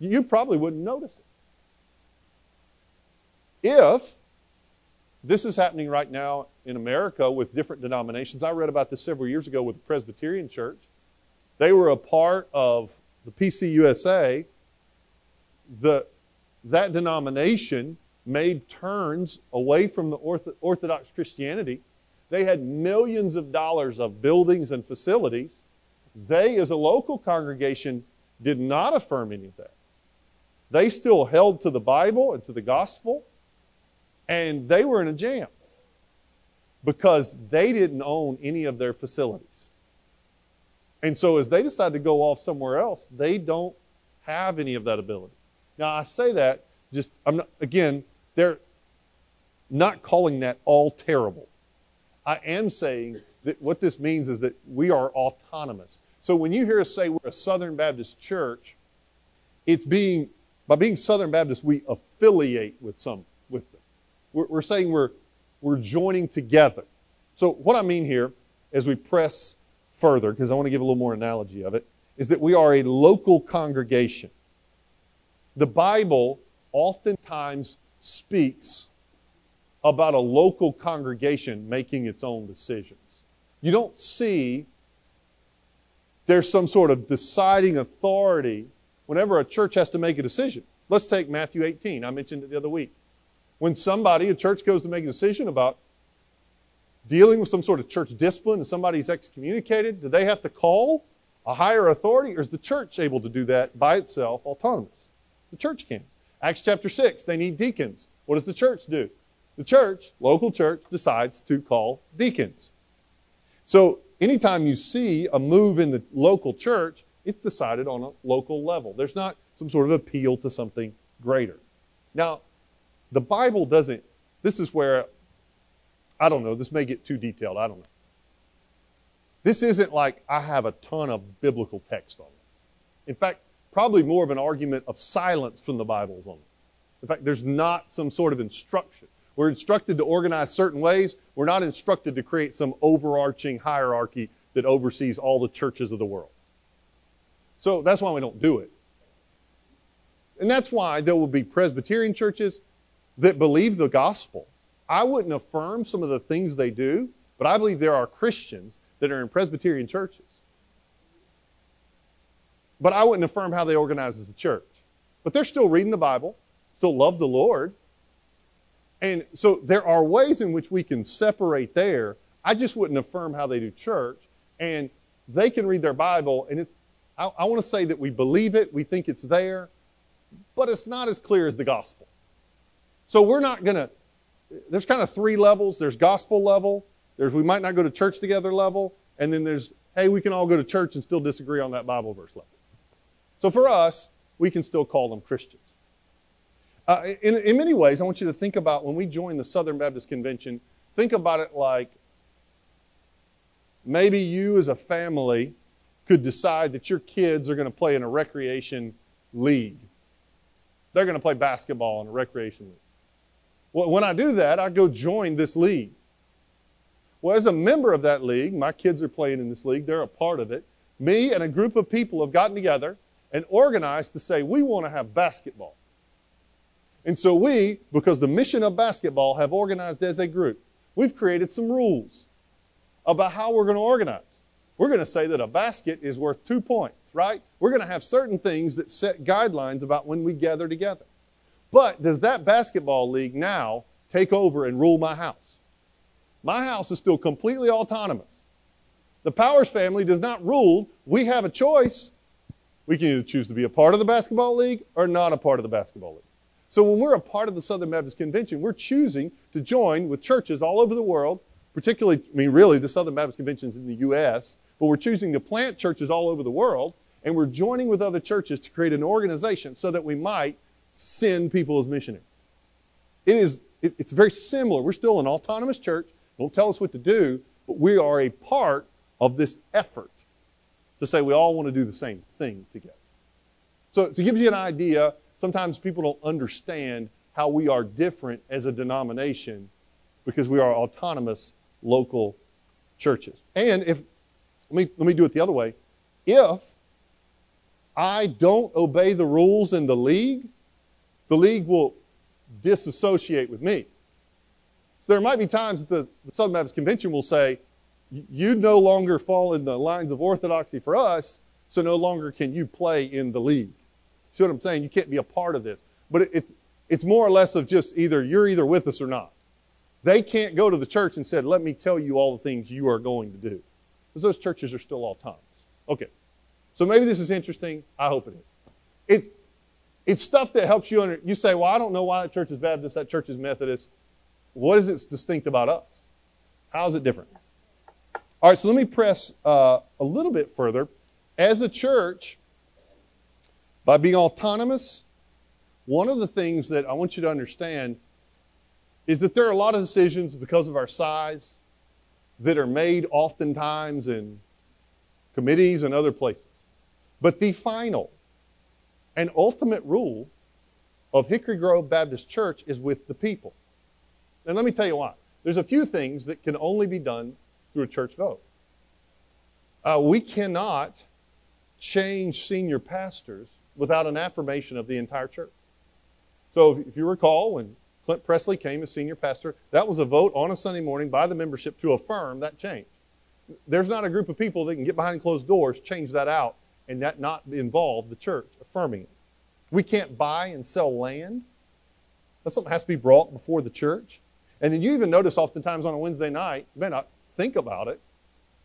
You 0.00 0.22
probably 0.22 0.58
wouldn't 0.58 0.82
notice 0.82 1.12
it. 3.62 3.68
If 3.70 4.14
this 5.24 5.44
is 5.44 5.56
happening 5.56 5.88
right 5.88 6.10
now 6.10 6.46
in 6.64 6.76
America 6.76 7.30
with 7.30 7.54
different 7.54 7.82
denominations, 7.82 8.42
I 8.42 8.50
read 8.50 8.68
about 8.68 8.90
this 8.90 9.00
several 9.00 9.28
years 9.28 9.46
ago 9.46 9.62
with 9.62 9.76
the 9.76 9.82
Presbyterian 9.82 10.48
Church. 10.48 10.78
They 11.58 11.72
were 11.72 11.88
a 11.88 11.96
part 11.96 12.48
of 12.54 12.90
the 13.24 13.32
PCUSA, 13.32 14.44
the, 15.80 16.06
that 16.64 16.92
denomination 16.92 17.98
made 18.24 18.68
turns 18.68 19.40
away 19.52 19.86
from 19.86 20.10
the 20.10 20.16
Orthodox 20.16 21.08
Christianity 21.14 21.80
They 22.30 22.44
had 22.44 22.62
millions 22.62 23.36
of 23.36 23.52
dollars 23.52 24.00
of 24.00 24.20
buildings 24.20 24.70
and 24.70 24.86
facilities. 24.86 25.50
They, 26.28 26.56
as 26.56 26.70
a 26.70 26.76
local 26.76 27.18
congregation, 27.18 28.04
did 28.42 28.60
not 28.60 28.94
affirm 28.94 29.32
any 29.32 29.46
of 29.46 29.56
that. 29.56 29.72
They 30.70 30.90
still 30.90 31.24
held 31.24 31.62
to 31.62 31.70
the 31.70 31.80
Bible 31.80 32.34
and 32.34 32.44
to 32.44 32.52
the 32.52 32.60
gospel, 32.60 33.24
and 34.28 34.68
they 34.68 34.84
were 34.84 35.00
in 35.00 35.08
a 35.08 35.12
jam 35.14 35.48
because 36.84 37.34
they 37.50 37.72
didn't 37.72 38.02
own 38.02 38.38
any 38.42 38.64
of 38.64 38.76
their 38.76 38.92
facilities. 38.92 39.47
And 41.02 41.16
so, 41.16 41.36
as 41.36 41.48
they 41.48 41.62
decide 41.62 41.92
to 41.92 41.98
go 41.98 42.22
off 42.22 42.42
somewhere 42.42 42.78
else, 42.78 43.06
they 43.16 43.38
don't 43.38 43.74
have 44.22 44.58
any 44.58 44.74
of 44.74 44.84
that 44.84 44.98
ability. 44.98 45.34
Now, 45.78 45.88
I 45.88 46.04
say 46.04 46.32
that 46.32 46.64
just, 46.92 47.10
I'm 47.24 47.36
not, 47.36 47.48
again, 47.60 48.02
they're 48.34 48.58
not 49.70 50.02
calling 50.02 50.40
that 50.40 50.58
all 50.64 50.90
terrible. 50.90 51.48
I 52.26 52.40
am 52.44 52.68
saying 52.68 53.20
that 53.44 53.60
what 53.62 53.80
this 53.80 53.98
means 53.98 54.28
is 54.28 54.40
that 54.40 54.56
we 54.66 54.90
are 54.90 55.10
autonomous. 55.10 56.00
So 56.20 56.34
when 56.34 56.52
you 56.52 56.64
hear 56.64 56.80
us 56.80 56.94
say 56.94 57.08
we're 57.08 57.28
a 57.28 57.32
Southern 57.32 57.76
Baptist 57.76 58.18
church, 58.18 58.76
it's 59.66 59.84
being, 59.84 60.28
by 60.66 60.76
being 60.76 60.96
Southern 60.96 61.30
Baptist, 61.30 61.62
we 61.62 61.82
affiliate 61.88 62.74
with 62.80 63.00
some, 63.00 63.24
with 63.48 63.70
them. 63.72 63.80
We're, 64.32 64.46
we're 64.46 64.62
saying 64.62 64.90
we're, 64.90 65.10
we're 65.60 65.78
joining 65.78 66.28
together. 66.28 66.84
So 67.36 67.52
what 67.52 67.76
I 67.76 67.82
mean 67.82 68.04
here, 68.04 68.32
as 68.72 68.86
we 68.86 68.94
press 68.94 69.56
further, 69.98 70.32
because 70.32 70.50
I 70.50 70.54
want 70.54 70.66
to 70.66 70.70
give 70.70 70.80
a 70.80 70.84
little 70.84 70.96
more 70.96 71.14
analogy 71.14 71.62
of 71.62 71.74
it, 71.74 71.86
is 72.16 72.28
that 72.28 72.40
we 72.40 72.54
are 72.54 72.74
a 72.74 72.82
local 72.82 73.40
congregation. 73.40 74.30
The 75.56 75.66
Bible 75.66 76.38
oftentimes 76.72 77.76
speaks 78.00 78.86
about 79.84 80.14
a 80.14 80.18
local 80.18 80.72
congregation 80.72 81.68
making 81.68 82.06
its 82.06 82.24
own 82.24 82.46
decisions. 82.46 83.22
You 83.60 83.72
don't 83.72 84.00
see 84.00 84.66
there's 86.26 86.50
some 86.50 86.68
sort 86.68 86.90
of 86.90 87.08
deciding 87.08 87.78
authority 87.78 88.68
whenever 89.06 89.40
a 89.40 89.44
church 89.44 89.74
has 89.74 89.88
to 89.90 89.98
make 89.98 90.18
a 90.18 90.22
decision. 90.22 90.62
Let's 90.88 91.06
take 91.06 91.28
Matthew 91.28 91.64
18. 91.64 92.04
I 92.04 92.10
mentioned 92.10 92.44
it 92.44 92.50
the 92.50 92.56
other 92.56 92.68
week. 92.68 92.92
When 93.58 93.74
somebody, 93.74 94.28
a 94.28 94.34
church 94.34 94.64
goes 94.64 94.82
to 94.82 94.88
make 94.88 95.04
a 95.04 95.08
decision 95.08 95.48
about 95.48 95.78
dealing 97.08 97.40
with 97.40 97.48
some 97.48 97.62
sort 97.62 97.80
of 97.80 97.88
church 97.88 98.16
discipline 98.16 98.60
and 98.60 98.66
somebody's 98.66 99.08
excommunicated, 99.08 100.02
do 100.02 100.08
they 100.08 100.24
have 100.24 100.42
to 100.42 100.48
call 100.48 101.04
a 101.46 101.54
higher 101.54 101.88
authority 101.88 102.36
or 102.36 102.40
is 102.40 102.48
the 102.48 102.58
church 102.58 102.98
able 102.98 103.20
to 103.20 103.28
do 103.28 103.44
that 103.46 103.78
by 103.78 103.96
itself, 103.96 104.42
autonomous? 104.44 105.08
The 105.50 105.56
church 105.56 105.88
can. 105.88 106.04
Acts 106.42 106.60
chapter 106.60 106.88
6, 106.88 107.24
they 107.24 107.36
need 107.36 107.56
deacons. 107.56 108.08
What 108.26 108.36
does 108.36 108.44
the 108.44 108.54
church 108.54 108.86
do? 108.86 109.10
The 109.56 109.64
church, 109.64 110.12
local 110.20 110.52
church, 110.52 110.82
decides 110.90 111.40
to 111.42 111.60
call 111.60 112.00
deacons. 112.16 112.70
So 113.64 113.98
anytime 114.20 114.66
you 114.66 114.76
see 114.76 115.28
a 115.32 115.38
move 115.38 115.78
in 115.78 115.90
the 115.90 116.02
local 116.12 116.54
church, 116.54 117.04
it's 117.24 117.42
decided 117.42 117.88
on 117.88 118.02
a 118.02 118.10
local 118.24 118.64
level. 118.64 118.92
There's 118.92 119.16
not 119.16 119.36
some 119.58 119.68
sort 119.68 119.86
of 119.86 119.92
appeal 119.92 120.36
to 120.38 120.50
something 120.50 120.94
greater. 121.22 121.58
Now, 122.14 122.40
the 123.10 123.20
Bible 123.20 123.66
doesn't, 123.66 124.04
this 124.42 124.60
is 124.60 124.72
where, 124.72 125.06
I 126.20 126.28
don't 126.28 126.42
know, 126.42 126.54
this 126.54 126.72
may 126.72 126.84
get 126.84 127.04
too 127.04 127.16
detailed, 127.16 127.56
I 127.56 127.68
don't 127.68 127.78
know. 127.78 127.86
This 129.44 129.62
isn't 129.62 129.92
like 129.92 130.22
I 130.28 130.40
have 130.40 130.66
a 130.66 130.72
ton 130.72 131.10
of 131.10 131.40
biblical 131.40 131.82
text 131.88 132.18
on 132.20 132.26
this. 132.26 133.08
In 133.08 133.14
fact, 133.14 133.40
probably 133.72 134.02
more 134.02 134.24
of 134.24 134.30
an 134.30 134.38
argument 134.38 134.84
of 134.88 134.98
silence 134.98 135.60
from 135.60 135.78
the 135.78 135.84
Bibles 135.84 136.26
on 136.26 136.34
this. 136.34 137.02
In 137.02 137.08
fact, 137.08 137.24
there's 137.24 137.44
not 137.44 137.86
some 137.88 138.10
sort 138.10 138.32
of 138.32 138.40
instruction. 138.40 139.06
We're 139.36 139.48
instructed 139.48 139.98
to 139.98 140.04
organize 140.04 140.52
certain 140.52 140.80
ways. 140.80 141.14
We're 141.36 141.46
not 141.46 141.62
instructed 141.62 142.16
to 142.16 142.22
create 142.24 142.56
some 142.56 142.74
overarching 142.82 143.60
hierarchy 143.60 144.30
that 144.54 144.64
oversees 144.64 145.18
all 145.18 145.38
the 145.38 145.48
churches 145.48 145.92
of 145.92 146.00
the 146.00 146.04
world. 146.04 146.30
So 147.60 147.82
that's 147.82 148.02
why 148.02 148.10
we 148.10 148.20
don't 148.20 148.42
do 148.42 148.58
it. 148.58 148.70
And 150.40 150.50
that's 150.50 150.72
why 150.72 151.00
there 151.00 151.14
will 151.14 151.28
be 151.28 151.44
Presbyterian 151.44 152.14
churches 152.14 152.60
that 153.18 153.38
believe 153.38 153.76
the 153.76 153.88
gospel. 153.88 154.46
I 154.88 155.04
wouldn't 155.04 155.34
affirm 155.34 155.84
some 155.84 156.02
of 156.02 156.08
the 156.08 156.20
things 156.20 156.56
they 156.56 156.70
do, 156.70 157.08
but 157.36 157.46
I 157.46 157.58
believe 157.58 157.78
there 157.78 157.94
are 157.94 158.06
Christians 158.06 158.74
that 159.00 159.10
are 159.10 159.20
in 159.20 159.28
Presbyterian 159.28 159.86
churches. 159.86 160.24
But 162.80 162.92
I 162.92 163.04
wouldn't 163.04 163.24
affirm 163.24 163.52
how 163.52 163.64
they 163.64 163.76
organize 163.76 164.16
as 164.18 164.28
a 164.28 164.32
church. 164.32 164.64
But 165.24 165.32
they're 165.32 165.44
still 165.44 165.68
reading 165.68 165.90
the 165.90 165.96
Bible, 165.96 166.36
still 166.78 166.96
love 166.96 167.18
the 167.18 167.28
Lord. 167.28 167.74
And 169.00 169.24
so 169.34 169.60
there 169.64 169.86
are 169.86 170.02
ways 170.02 170.40
in 170.40 170.52
which 170.52 170.70
we 170.70 170.82
can 170.82 171.04
separate 171.04 171.74
there. 171.74 172.16
I 172.44 172.54
just 172.54 172.76
wouldn't 172.76 172.98
affirm 172.98 173.34
how 173.34 173.46
they 173.46 173.60
do 173.60 173.70
church. 173.70 174.18
And 174.58 174.90
they 175.28 175.50
can 175.50 175.66
read 175.66 175.82
their 175.82 175.92
Bible, 175.92 176.46
and 176.50 176.60
it, 176.60 176.68
I, 177.16 177.30
I 177.38 177.44
want 177.44 177.60
to 177.62 177.68
say 177.68 177.84
that 177.84 177.98
we 177.98 178.10
believe 178.10 178.54
it, 178.54 178.72
we 178.72 178.82
think 178.82 179.08
it's 179.08 179.22
there, 179.22 179.68
but 180.56 180.68
it's 180.68 180.86
not 180.86 181.08
as 181.08 181.18
clear 181.18 181.46
as 181.46 181.56
the 181.56 181.64
gospel. 181.64 182.06
So 183.08 183.22
we're 183.22 183.40
not 183.40 183.62
going 183.62 183.76
to, 183.76 183.90
there's 184.70 184.86
kind 184.86 185.02
of 185.02 185.12
three 185.12 185.36
levels. 185.36 185.78
There's 185.78 185.96
gospel 185.96 186.42
level, 186.42 186.84
there's 187.16 187.32
we 187.32 187.42
might 187.42 187.62
not 187.62 187.74
go 187.74 187.82
to 187.82 187.90
church 187.90 188.18
together 188.18 188.52
level, 188.52 188.94
and 189.18 189.32
then 189.32 189.44
there's, 189.44 189.72
hey, 189.94 190.08
we 190.08 190.20
can 190.20 190.32
all 190.32 190.46
go 190.46 190.56
to 190.56 190.64
church 190.64 190.94
and 190.94 191.04
still 191.04 191.20
disagree 191.20 191.60
on 191.60 191.70
that 191.72 191.86
Bible 191.86 192.14
verse 192.14 192.30
level. 192.34 192.46
So 193.42 193.50
for 193.50 193.68
us, 193.68 194.08
we 194.38 194.50
can 194.50 194.62
still 194.62 194.84
call 194.84 195.08
them 195.08 195.20
Christians. 195.20 195.62
Uh, 196.86 197.02
in, 197.22 197.36
in 197.36 197.56
many 197.56 197.74
ways, 197.74 198.00
I 198.00 198.04
want 198.04 198.20
you 198.20 198.26
to 198.28 198.32
think 198.32 198.56
about 198.56 198.84
when 198.84 198.94
we 198.94 199.04
join 199.04 199.36
the 199.36 199.44
Southern 199.44 199.76
Baptist 199.76 200.08
Convention, 200.08 200.60
think 200.96 201.12
about 201.12 201.40
it 201.40 201.54
like 201.54 201.90
maybe 203.84 204.18
you 204.18 204.58
as 204.58 204.68
a 204.68 204.74
family 204.74 205.52
could 206.06 206.22
decide 206.22 206.72
that 206.72 206.88
your 206.88 207.00
kids 207.00 207.50
are 207.50 207.54
going 207.54 207.70
to 207.70 207.76
play 207.76 207.94
in 207.94 208.02
a 208.02 208.08
recreation 208.08 208.94
league. 209.34 209.78
They're 210.94 211.04
going 211.04 211.16
to 211.16 211.20
play 211.20 211.34
basketball 211.34 212.00
in 212.00 212.08
a 212.08 212.10
recreation 212.10 212.66
league. 212.66 212.87
Well, 213.78 213.90
when 213.92 214.02
I 214.02 214.12
do 214.12 214.32
that, 214.32 214.58
I 214.58 214.70
go 214.70 214.88
join 214.88 215.36
this 215.36 215.54
league. 215.54 215.92
Well, 217.22 217.36
as 217.36 217.46
a 217.46 217.52
member 217.52 217.92
of 217.92 218.02
that 218.02 218.24
league, 218.24 218.52
my 218.52 218.72
kids 218.72 219.00
are 219.02 219.08
playing 219.08 219.38
in 219.38 219.50
this 219.50 219.64
league, 219.64 219.86
they're 219.86 220.02
a 220.02 220.08
part 220.08 220.40
of 220.40 220.50
it. 220.50 220.64
Me 220.98 221.32
and 221.32 221.44
a 221.44 221.48
group 221.48 221.76
of 221.76 221.88
people 221.88 222.20
have 222.20 222.32
gotten 222.32 222.56
together 222.56 222.96
and 223.30 223.44
organized 223.48 224.14
to 224.14 224.18
say 224.18 224.42
we 224.42 224.64
want 224.64 224.84
to 224.84 224.90
have 224.90 225.14
basketball. 225.14 225.76
And 227.04 227.16
so 227.16 227.36
we, 227.36 227.78
because 227.92 228.18
the 228.18 228.26
mission 228.26 228.64
of 228.64 228.74
basketball, 228.74 229.36
have 229.36 229.52
organized 229.52 230.02
as 230.02 230.18
a 230.18 230.26
group. 230.26 230.58
We've 230.96 231.14
created 231.14 231.52
some 231.52 231.70
rules 231.70 232.26
about 233.06 233.30
how 233.30 233.52
we're 233.52 233.62
going 233.62 233.76
to 233.76 233.80
organize. 233.80 234.42
We're 234.76 234.88
going 234.88 234.98
to 234.98 235.06
say 235.06 235.28
that 235.28 235.40
a 235.40 235.46
basket 235.46 236.00
is 236.02 236.18
worth 236.18 236.44
two 236.44 236.60
points, 236.60 237.10
right? 237.12 237.42
We're 237.60 237.70
going 237.70 237.82
to 237.82 237.86
have 237.86 238.02
certain 238.02 238.40
things 238.40 238.74
that 238.74 238.90
set 238.90 239.22
guidelines 239.22 239.82
about 239.82 240.04
when 240.04 240.24
we 240.24 240.32
gather 240.32 240.66
together. 240.66 241.04
But 241.72 242.02
does 242.02 242.20
that 242.20 242.44
basketball 242.44 243.10
league 243.10 243.34
now 243.34 243.84
take 244.10 244.32
over 244.32 244.64
and 244.64 244.80
rule 244.80 244.98
my 244.98 245.14
house? 245.14 245.36
My 246.42 246.64
house 246.64 246.90
is 246.90 246.98
still 246.98 247.18
completely 247.18 247.68
autonomous. 247.68 248.26
The 249.22 249.32
Powers 249.32 249.68
family 249.68 250.04
does 250.04 250.20
not 250.20 250.44
rule. 250.44 250.88
We 251.04 251.26
have 251.26 251.44
a 251.44 251.50
choice. 251.50 252.12
We 252.86 252.96
can 252.96 253.08
either 253.08 253.22
choose 253.22 253.48
to 253.48 253.54
be 253.54 253.64
a 253.64 253.68
part 253.68 253.92
of 253.92 253.98
the 253.98 254.06
basketball 254.06 254.56
league 254.56 254.84
or 254.94 255.06
not 255.06 255.32
a 255.32 255.36
part 255.36 255.58
of 255.58 255.62
the 255.62 255.68
basketball 255.68 256.14
league. 256.14 256.22
So 256.70 256.82
when 256.82 256.98
we're 256.98 257.14
a 257.14 257.20
part 257.20 257.48
of 257.48 257.54
the 257.54 257.62
Southern 257.62 257.90
Baptist 257.90 258.18
Convention, 258.18 258.60
we're 258.60 258.72
choosing 258.72 259.30
to 259.52 259.60
join 259.60 260.08
with 260.08 260.22
churches 260.22 260.62
all 260.62 260.80
over 260.80 260.94
the 260.94 261.02
world, 261.02 261.40
particularly, 261.74 262.22
I 262.32 262.36
mean, 262.36 262.50
really, 262.50 262.78
the 262.78 262.88
Southern 262.88 263.14
Baptist 263.14 263.36
Convention 263.36 263.70
is 263.70 263.76
in 263.76 263.86
the 263.86 263.94
U.S., 263.96 264.56
but 264.78 264.86
we're 264.86 264.96
choosing 264.96 265.32
to 265.32 265.40
plant 265.40 265.76
churches 265.76 266.10
all 266.10 266.28
over 266.28 266.42
the 266.42 266.50
world, 266.50 266.94
and 267.24 267.34
we're 267.34 267.46
joining 267.46 267.88
with 267.88 268.00
other 268.00 268.20
churches 268.20 268.60
to 268.60 268.70
create 268.70 268.92
an 268.92 269.02
organization 269.02 269.76
so 269.76 269.90
that 269.90 270.04
we 270.04 270.14
might 270.14 270.56
send 270.98 271.52
people 271.52 271.78
as 271.78 271.86
missionaries. 271.86 272.24
It 273.24 273.36
is, 273.36 273.60
it, 273.82 273.94
it's 273.98 274.10
very 274.10 274.32
similar. 274.32 274.82
We're 274.82 274.92
still 274.92 275.20
an 275.20 275.28
autonomous 275.28 275.78
church. 275.78 276.08
Don't 276.38 276.52
tell 276.52 276.68
us 276.68 276.80
what 276.80 276.90
to 276.92 276.98
do, 276.98 277.40
but 277.68 277.78
we 277.78 277.96
are 277.96 278.20
a 278.20 278.30
part 278.30 278.86
of 279.20 279.36
this 279.36 279.58
effort 279.72 280.10
to 280.98 281.06
say 281.06 281.22
we 281.22 281.32
all 281.32 281.54
want 281.54 281.66
to 281.66 281.72
do 281.72 281.84
the 281.84 281.92
same 281.92 282.22
thing 282.36 282.66
together. 282.72 282.94
So, 283.92 284.02
it 284.02 284.16
gives 284.16 284.40
you 284.40 284.48
an 284.48 284.54
idea, 284.54 285.14
sometimes 285.40 285.78
people 285.78 286.02
don't 286.02 286.18
understand 286.24 287.08
how 287.32 287.48
we 287.48 287.68
are 287.68 287.84
different 287.84 288.42
as 288.50 288.66
a 288.66 288.72
denomination 288.72 289.70
because 290.24 290.48
we 290.48 290.58
are 290.58 290.74
autonomous 290.74 291.52
local 291.82 292.36
churches. 292.98 293.38
And 293.54 293.84
if, 293.84 293.98
let 294.70 294.76
me, 294.76 294.90
let 294.98 295.06
me 295.06 295.14
do 295.14 295.24
it 295.24 295.32
the 295.32 295.40
other 295.40 295.52
way. 295.52 295.74
If 296.26 296.60
I 297.96 298.26
don't 298.26 298.74
obey 298.74 299.12
the 299.12 299.24
rules 299.24 299.72
in 299.72 299.86
the 299.86 299.96
league, 299.96 300.48
the 301.28 301.36
league 301.36 301.66
will 301.66 301.94
disassociate 302.62 303.50
with 303.50 303.62
me. 303.62 303.86
So 305.06 305.12
there 305.12 305.20
might 305.20 305.38
be 305.38 305.46
times 305.46 305.80
that 305.80 305.88
the, 305.88 306.08
the 306.24 306.34
Southern 306.34 306.52
Baptist 306.52 306.74
Convention 306.74 307.10
will 307.10 307.22
say, 307.22 307.58
you 308.10 308.54
no 308.54 308.78
longer 308.78 309.18
fall 309.18 309.54
in 309.54 309.64
the 309.64 309.78
lines 309.78 310.10
of 310.10 310.20
orthodoxy 310.20 310.80
for 310.80 310.96
us, 310.96 311.40
so 311.70 311.82
no 311.82 311.96
longer 311.96 312.32
can 312.32 312.54
you 312.54 312.66
play 312.66 313.04
in 313.04 313.32
the 313.32 313.40
league. 313.40 313.72
See 314.34 314.42
what 314.42 314.50
I'm 314.50 314.60
saying? 314.60 314.82
You 314.82 314.88
can't 314.88 315.10
be 315.10 315.18
a 315.18 315.22
part 315.22 315.54
of 315.56 315.64
this. 315.64 315.78
But 316.10 316.22
it, 316.22 316.30
it's, 316.32 316.52
it's 316.88 317.04
more 317.04 317.26
or 317.26 317.30
less 317.30 317.54
of 317.54 317.66
just 317.66 317.98
either 317.98 318.24
you're 318.24 318.48
either 318.48 318.64
with 318.64 318.86
us 318.86 319.00
or 319.00 319.06
not. 319.06 319.32
They 320.04 320.22
can't 320.22 320.54
go 320.54 320.70
to 320.70 320.76
the 320.76 320.86
church 320.86 321.16
and 321.16 321.26
said, 321.26 321.44
let 321.44 321.60
me 321.60 321.74
tell 321.74 321.98
you 321.98 322.18
all 322.18 322.36
the 322.36 322.42
things 322.42 322.70
you 322.70 322.88
are 322.88 322.98
going 322.98 323.32
to 323.32 323.36
do. 323.36 323.60
Because 324.08 324.22
those 324.22 324.38
churches 324.38 324.72
are 324.72 324.78
still 324.78 325.04
autonomous. 325.04 325.42
Okay. 325.88 326.06
So 326.76 326.86
maybe 326.86 327.04
this 327.04 327.18
is 327.20 327.30
interesting. 327.30 327.82
I 327.98 328.08
hope 328.08 328.28
it 328.28 328.34
is. 328.34 328.72
It's, 329.08 329.28
it's 330.08 330.22
stuff 330.22 330.54
that 330.54 330.66
helps 330.66 330.90
you 330.90 331.02
under, 331.02 331.20
you 331.22 331.34
say, 331.34 331.54
well, 331.54 331.70
I 331.70 331.76
don't 331.76 331.92
know 331.92 332.04
why 332.04 332.22
that 332.22 332.32
church 332.32 332.50
is 332.50 332.56
Baptist, 332.56 332.94
that 332.94 333.10
church 333.10 333.28
is 333.28 333.36
Methodist. 333.36 333.90
What 334.54 334.78
is 334.78 334.88
it 334.88 335.10
distinct 335.10 335.46
about 335.46 335.68
us? 335.68 335.84
How 336.70 336.88
is 336.88 336.94
it 336.94 337.04
different? 337.04 337.28
All 338.40 338.48
right, 338.48 338.58
so 338.58 338.68
let 338.68 338.76
me 338.78 338.86
press 338.86 339.32
uh, 339.44 339.80
a 340.00 340.04
little 340.04 340.32
bit 340.32 340.54
further. 340.56 340.88
As 341.36 341.60
a 341.60 341.68
church, 341.68 342.38
by 343.84 343.98
being 343.98 344.14
autonomous, 344.14 345.04
one 345.84 346.08
of 346.08 346.16
the 346.20 346.26
things 346.26 346.70
that 346.70 346.86
I 346.86 346.94
want 346.94 347.18
you 347.18 347.20
to 347.24 347.30
understand 347.30 347.96
is 349.06 349.20
that 349.20 349.34
there 349.34 349.46
are 349.46 349.50
a 349.50 349.56
lot 349.56 349.74
of 349.74 349.82
decisions 349.82 350.34
because 350.34 350.68
of 350.68 350.76
our 350.76 350.88
size 350.88 351.56
that 352.40 352.56
are 352.56 352.66
made 352.66 353.06
oftentimes 353.10 354.08
in 354.08 354.40
committees 355.34 355.82
and 355.82 355.92
other 355.92 356.12
places. 356.12 356.44
But 357.20 357.40
the 357.40 357.52
final 357.52 358.10
and 359.18 359.30
ultimate 359.34 359.82
rule 359.84 360.28
of 361.12 361.26
Hickory 361.26 361.56
Grove 361.56 361.90
Baptist 361.90 362.28
Church 362.28 362.62
is 362.68 362.78
with 362.78 363.08
the 363.08 363.14
people. 363.14 363.52
And 364.46 364.54
let 364.54 364.64
me 364.64 364.70
tell 364.70 364.86
you 364.86 364.94
why. 364.94 365.14
There's 365.42 365.56
a 365.56 365.64
few 365.64 365.84
things 365.84 366.24
that 366.26 366.44
can 366.44 366.56
only 366.60 366.86
be 366.86 367.00
done 367.00 367.34
through 367.72 367.82
a 367.82 367.88
church 367.88 368.14
vote. 368.14 368.40
Uh, 369.84 370.00
we 370.00 370.20
cannot 370.20 370.94
change 371.80 372.46
senior 372.46 372.78
pastors 372.78 373.48
without 373.74 374.06
an 374.06 374.16
affirmation 374.16 374.76
of 374.76 374.86
the 374.86 374.96
entire 374.96 375.26
church. 375.26 375.50
So 376.54 376.84
if 376.86 376.96
you 376.96 377.04
recall, 377.04 377.54
when 377.54 377.74
Clint 378.06 378.24
Pressley 378.24 378.56
came 378.56 378.84
as 378.84 378.92
senior 378.92 379.16
pastor, 379.16 379.56
that 379.72 379.88
was 379.88 379.98
a 379.98 380.04
vote 380.04 380.30
on 380.36 380.52
a 380.52 380.56
Sunday 380.56 380.80
morning 380.80 381.08
by 381.08 381.26
the 381.26 381.34
membership 381.34 381.80
to 381.80 381.92
affirm 381.92 382.38
that 382.38 382.56
change. 382.56 382.86
There's 383.66 383.88
not 383.88 384.04
a 384.04 384.10
group 384.10 384.28
of 384.28 384.38
people 384.38 384.64
that 384.66 384.76
can 384.76 384.84
get 384.84 384.94
behind 384.94 385.22
closed 385.22 385.48
doors, 385.48 385.80
change 385.80 386.12
that 386.12 386.28
out, 386.28 386.54
and 386.88 387.02
that 387.02 387.20
not 387.20 387.42
involve 387.50 388.08
the 388.08 388.16
church 388.16 388.48
affirming 388.60 389.02
it. 389.02 389.08
We 389.70 389.82
can't 389.82 390.16
buy 390.16 390.46
and 390.46 390.66
sell 390.66 390.98
land. 390.98 391.42
That's 392.42 392.54
something 392.54 392.70
that 392.70 392.74
has 392.74 392.82
to 392.82 392.88
be 392.88 392.96
brought 392.96 393.32
before 393.32 393.60
the 393.60 393.70
church. 393.70 394.20
And 394.60 394.72
then 394.72 394.82
you 394.82 394.94
even 394.94 395.10
notice 395.10 395.38
oftentimes 395.38 395.84
on 395.84 395.94
a 395.94 395.98
Wednesday 395.98 396.30
night, 396.30 396.66
you 396.74 396.80
may 396.80 396.88
not 396.88 397.08
think 397.36 397.56
about 397.56 397.88
it, 397.88 398.00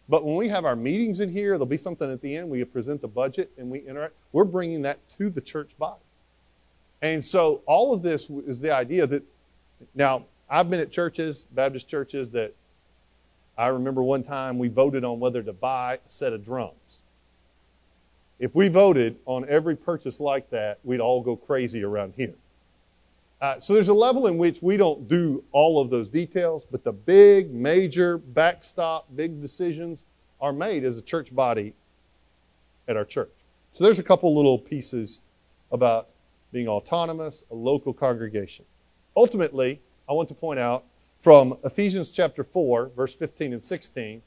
but 0.10 0.26
when 0.26 0.36
we 0.36 0.50
have 0.50 0.66
our 0.66 0.76
meetings 0.76 1.20
in 1.20 1.30
here, 1.30 1.52
there'll 1.52 1.66
be 1.66 1.78
something 1.78 2.12
at 2.12 2.22
the 2.22 2.36
end. 2.36 2.50
We 2.50 2.64
present 2.64 3.02
the 3.02 3.08
budget 3.08 3.52
and 3.58 3.70
we 3.70 3.80
interact. 3.80 4.14
We're 4.32 4.44
bringing 4.44 4.82
that 4.84 5.00
to 5.18 5.30
the 5.30 5.42
church 5.42 5.72
body. 5.78 6.02
And 7.02 7.24
so 7.24 7.62
all 7.66 7.94
of 7.94 8.02
this 8.02 8.30
is 8.48 8.60
the 8.60 8.72
idea 8.72 9.06
that 9.08 9.24
now 9.94 10.26
I've 10.50 10.70
been 10.70 10.80
at 10.80 10.92
churches, 10.92 11.46
Baptist 11.52 11.88
churches, 11.88 12.30
that 12.30 12.54
I 13.58 13.68
remember 13.68 14.02
one 14.02 14.24
time 14.24 14.58
we 14.58 14.68
voted 14.68 15.04
on 15.04 15.20
whether 15.20 15.44
to 15.44 15.54
buy 15.54 15.96
a 15.96 16.00
set 16.08 16.34
of 16.34 16.44
drums. 16.44 17.00
If 18.40 18.56
we 18.56 18.68
voted 18.68 19.18
on 19.26 19.48
every 19.48 19.76
purchase 19.76 20.20
like 20.20 20.50
that, 20.50 20.80
we'd 20.84 21.00
all 21.00 21.22
go 21.22 21.36
crazy 21.36 21.84
around 21.84 22.14
here. 22.18 22.34
Uh, 23.42 23.60
so 23.60 23.74
there's 23.74 23.90
a 23.90 23.94
level 23.94 24.28
in 24.28 24.38
which 24.38 24.62
we 24.62 24.78
don't 24.78 25.08
do 25.08 25.44
all 25.52 25.82
of 25.82 25.90
those 25.90 26.08
details, 26.08 26.64
but 26.72 26.84
the 26.84 26.92
big, 26.92 27.54
major, 27.54 28.18
backstop, 28.18 29.06
big 29.16 29.42
decisions 29.42 30.00
are 30.40 30.54
made 30.54 30.84
as 30.84 30.98
a 30.98 31.02
church 31.02 31.34
body 31.36 31.74
at 32.88 32.96
our 32.96 33.06
church. 33.06 33.32
So 33.74 33.84
there's 33.84 34.00
a 34.00 34.04
couple 34.04 34.36
little 34.36 34.58
pieces 34.58 35.22
about 35.72 36.08
being 36.52 36.68
autonomous, 36.68 37.44
a 37.52 37.56
local 37.56 37.94
congregation. 37.94 38.66
Ultimately, 39.16 39.82
I 40.08 40.14
want 40.14 40.30
to 40.30 40.36
point 40.36 40.60
out 40.60 40.86
from 41.22 41.58
Ephesians 41.64 42.12
chapter 42.12 42.44
4, 42.44 42.92
verse 42.96 43.14
15 43.14 43.54
and 43.54 43.64
16, 43.64 44.22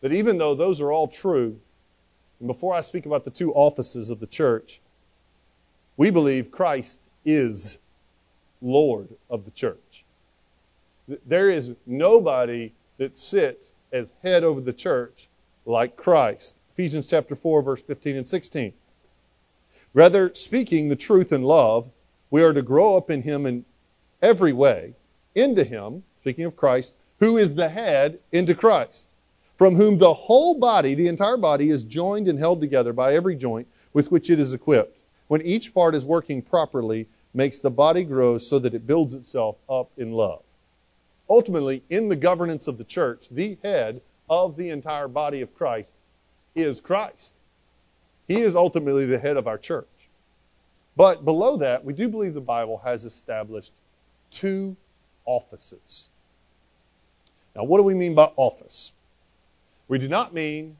that 0.00 0.12
even 0.12 0.38
though 0.38 0.54
those 0.54 0.80
are 0.80 0.92
all 0.92 1.08
true, 1.08 1.58
and 2.40 2.46
before 2.46 2.74
I 2.74 2.80
speak 2.80 3.06
about 3.06 3.24
the 3.24 3.30
two 3.30 3.52
offices 3.52 4.10
of 4.10 4.18
the 4.18 4.26
church, 4.26 4.80
we 5.96 6.10
believe 6.10 6.50
Christ 6.50 7.00
is 7.24 7.78
Lord 8.62 9.08
of 9.28 9.44
the 9.44 9.50
church. 9.50 10.04
There 11.26 11.50
is 11.50 11.74
nobody 11.86 12.72
that 12.96 13.18
sits 13.18 13.74
as 13.92 14.14
head 14.22 14.42
over 14.42 14.60
the 14.60 14.72
church 14.72 15.28
like 15.66 15.96
Christ. 15.96 16.56
Ephesians 16.72 17.06
chapter 17.06 17.36
4, 17.36 17.62
verse 17.62 17.82
15 17.82 18.16
and 18.16 18.28
16. 18.28 18.72
Rather, 19.92 20.32
speaking 20.34 20.88
the 20.88 20.96
truth 20.96 21.32
in 21.32 21.42
love, 21.42 21.90
we 22.30 22.42
are 22.42 22.52
to 22.52 22.62
grow 22.62 22.96
up 22.96 23.10
in 23.10 23.22
Him 23.22 23.44
in 23.44 23.64
every 24.22 24.52
way, 24.52 24.94
into 25.34 25.64
Him, 25.64 26.04
speaking 26.20 26.44
of 26.44 26.56
Christ, 26.56 26.94
who 27.18 27.36
is 27.36 27.54
the 27.54 27.68
head, 27.68 28.20
into 28.32 28.54
Christ, 28.54 29.08
from 29.60 29.76
whom 29.76 29.98
the 29.98 30.14
whole 30.14 30.58
body, 30.58 30.94
the 30.94 31.06
entire 31.06 31.36
body, 31.36 31.68
is 31.68 31.84
joined 31.84 32.28
and 32.28 32.38
held 32.38 32.62
together 32.62 32.94
by 32.94 33.14
every 33.14 33.36
joint 33.36 33.68
with 33.92 34.10
which 34.10 34.30
it 34.30 34.40
is 34.40 34.54
equipped. 34.54 34.96
When 35.28 35.42
each 35.42 35.74
part 35.74 35.94
is 35.94 36.06
working 36.06 36.40
properly, 36.40 37.06
makes 37.34 37.60
the 37.60 37.70
body 37.70 38.02
grow 38.04 38.38
so 38.38 38.58
that 38.58 38.72
it 38.72 38.86
builds 38.86 39.12
itself 39.12 39.56
up 39.68 39.90
in 39.98 40.12
love. 40.12 40.40
Ultimately, 41.28 41.82
in 41.90 42.08
the 42.08 42.16
governance 42.16 42.68
of 42.68 42.78
the 42.78 42.84
church, 42.84 43.26
the 43.30 43.58
head 43.62 44.00
of 44.30 44.56
the 44.56 44.70
entire 44.70 45.08
body 45.08 45.42
of 45.42 45.54
Christ 45.54 45.92
is 46.54 46.80
Christ. 46.80 47.34
He 48.28 48.40
is 48.40 48.56
ultimately 48.56 49.04
the 49.04 49.18
head 49.18 49.36
of 49.36 49.46
our 49.46 49.58
church. 49.58 49.88
But 50.96 51.26
below 51.26 51.58
that, 51.58 51.84
we 51.84 51.92
do 51.92 52.08
believe 52.08 52.32
the 52.32 52.40
Bible 52.40 52.80
has 52.82 53.04
established 53.04 53.72
two 54.30 54.74
offices. 55.26 56.08
Now, 57.54 57.64
what 57.64 57.76
do 57.76 57.82
we 57.82 57.92
mean 57.92 58.14
by 58.14 58.32
office? 58.36 58.94
We 59.90 59.98
do 59.98 60.06
not 60.06 60.32
mean 60.32 60.76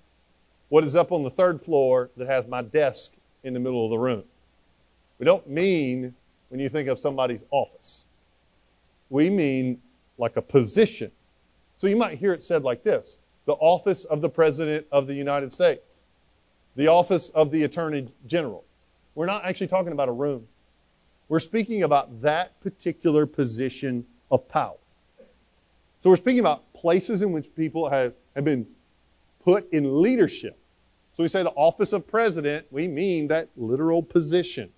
what 0.68 0.84
is 0.84 0.94
up 0.94 1.10
on 1.10 1.24
the 1.24 1.30
third 1.30 1.60
floor 1.64 2.10
that 2.16 2.28
has 2.28 2.46
my 2.46 2.62
desk 2.62 3.10
in 3.42 3.54
the 3.54 3.58
middle 3.58 3.84
of 3.84 3.90
the 3.90 3.98
room. 3.98 4.22
We 5.18 5.26
don't 5.26 5.48
mean 5.48 6.14
when 6.48 6.60
you 6.60 6.68
think 6.68 6.88
of 6.88 6.96
somebody's 6.96 7.40
office. 7.50 8.04
We 9.08 9.28
mean 9.28 9.82
like 10.16 10.36
a 10.36 10.42
position. 10.42 11.10
So 11.76 11.88
you 11.88 11.96
might 11.96 12.18
hear 12.18 12.32
it 12.32 12.44
said 12.44 12.62
like 12.62 12.84
this 12.84 13.16
the 13.46 13.54
office 13.54 14.04
of 14.04 14.20
the 14.20 14.28
President 14.28 14.86
of 14.92 15.08
the 15.08 15.14
United 15.14 15.52
States, 15.52 15.96
the 16.76 16.86
office 16.86 17.30
of 17.30 17.50
the 17.50 17.64
Attorney 17.64 18.06
General. 18.28 18.62
We're 19.16 19.26
not 19.26 19.44
actually 19.44 19.66
talking 19.66 19.90
about 19.90 20.08
a 20.08 20.12
room. 20.12 20.46
We're 21.28 21.40
speaking 21.40 21.82
about 21.82 22.22
that 22.22 22.60
particular 22.60 23.26
position 23.26 24.06
of 24.30 24.48
power. 24.48 24.76
So 26.00 26.10
we're 26.10 26.16
speaking 26.16 26.38
about 26.38 26.72
places 26.74 27.22
in 27.22 27.32
which 27.32 27.52
people 27.56 27.90
have, 27.90 28.12
have 28.36 28.44
been 28.44 28.68
put 29.44 29.72
in 29.72 30.02
leadership. 30.02 30.58
So 31.16 31.22
we 31.22 31.28
say 31.28 31.42
the 31.42 31.50
office 31.50 31.92
of 31.92 32.06
president, 32.06 32.66
we 32.70 32.88
mean 32.88 33.28
that 33.28 33.48
literal 33.56 34.02
position. 34.02 34.70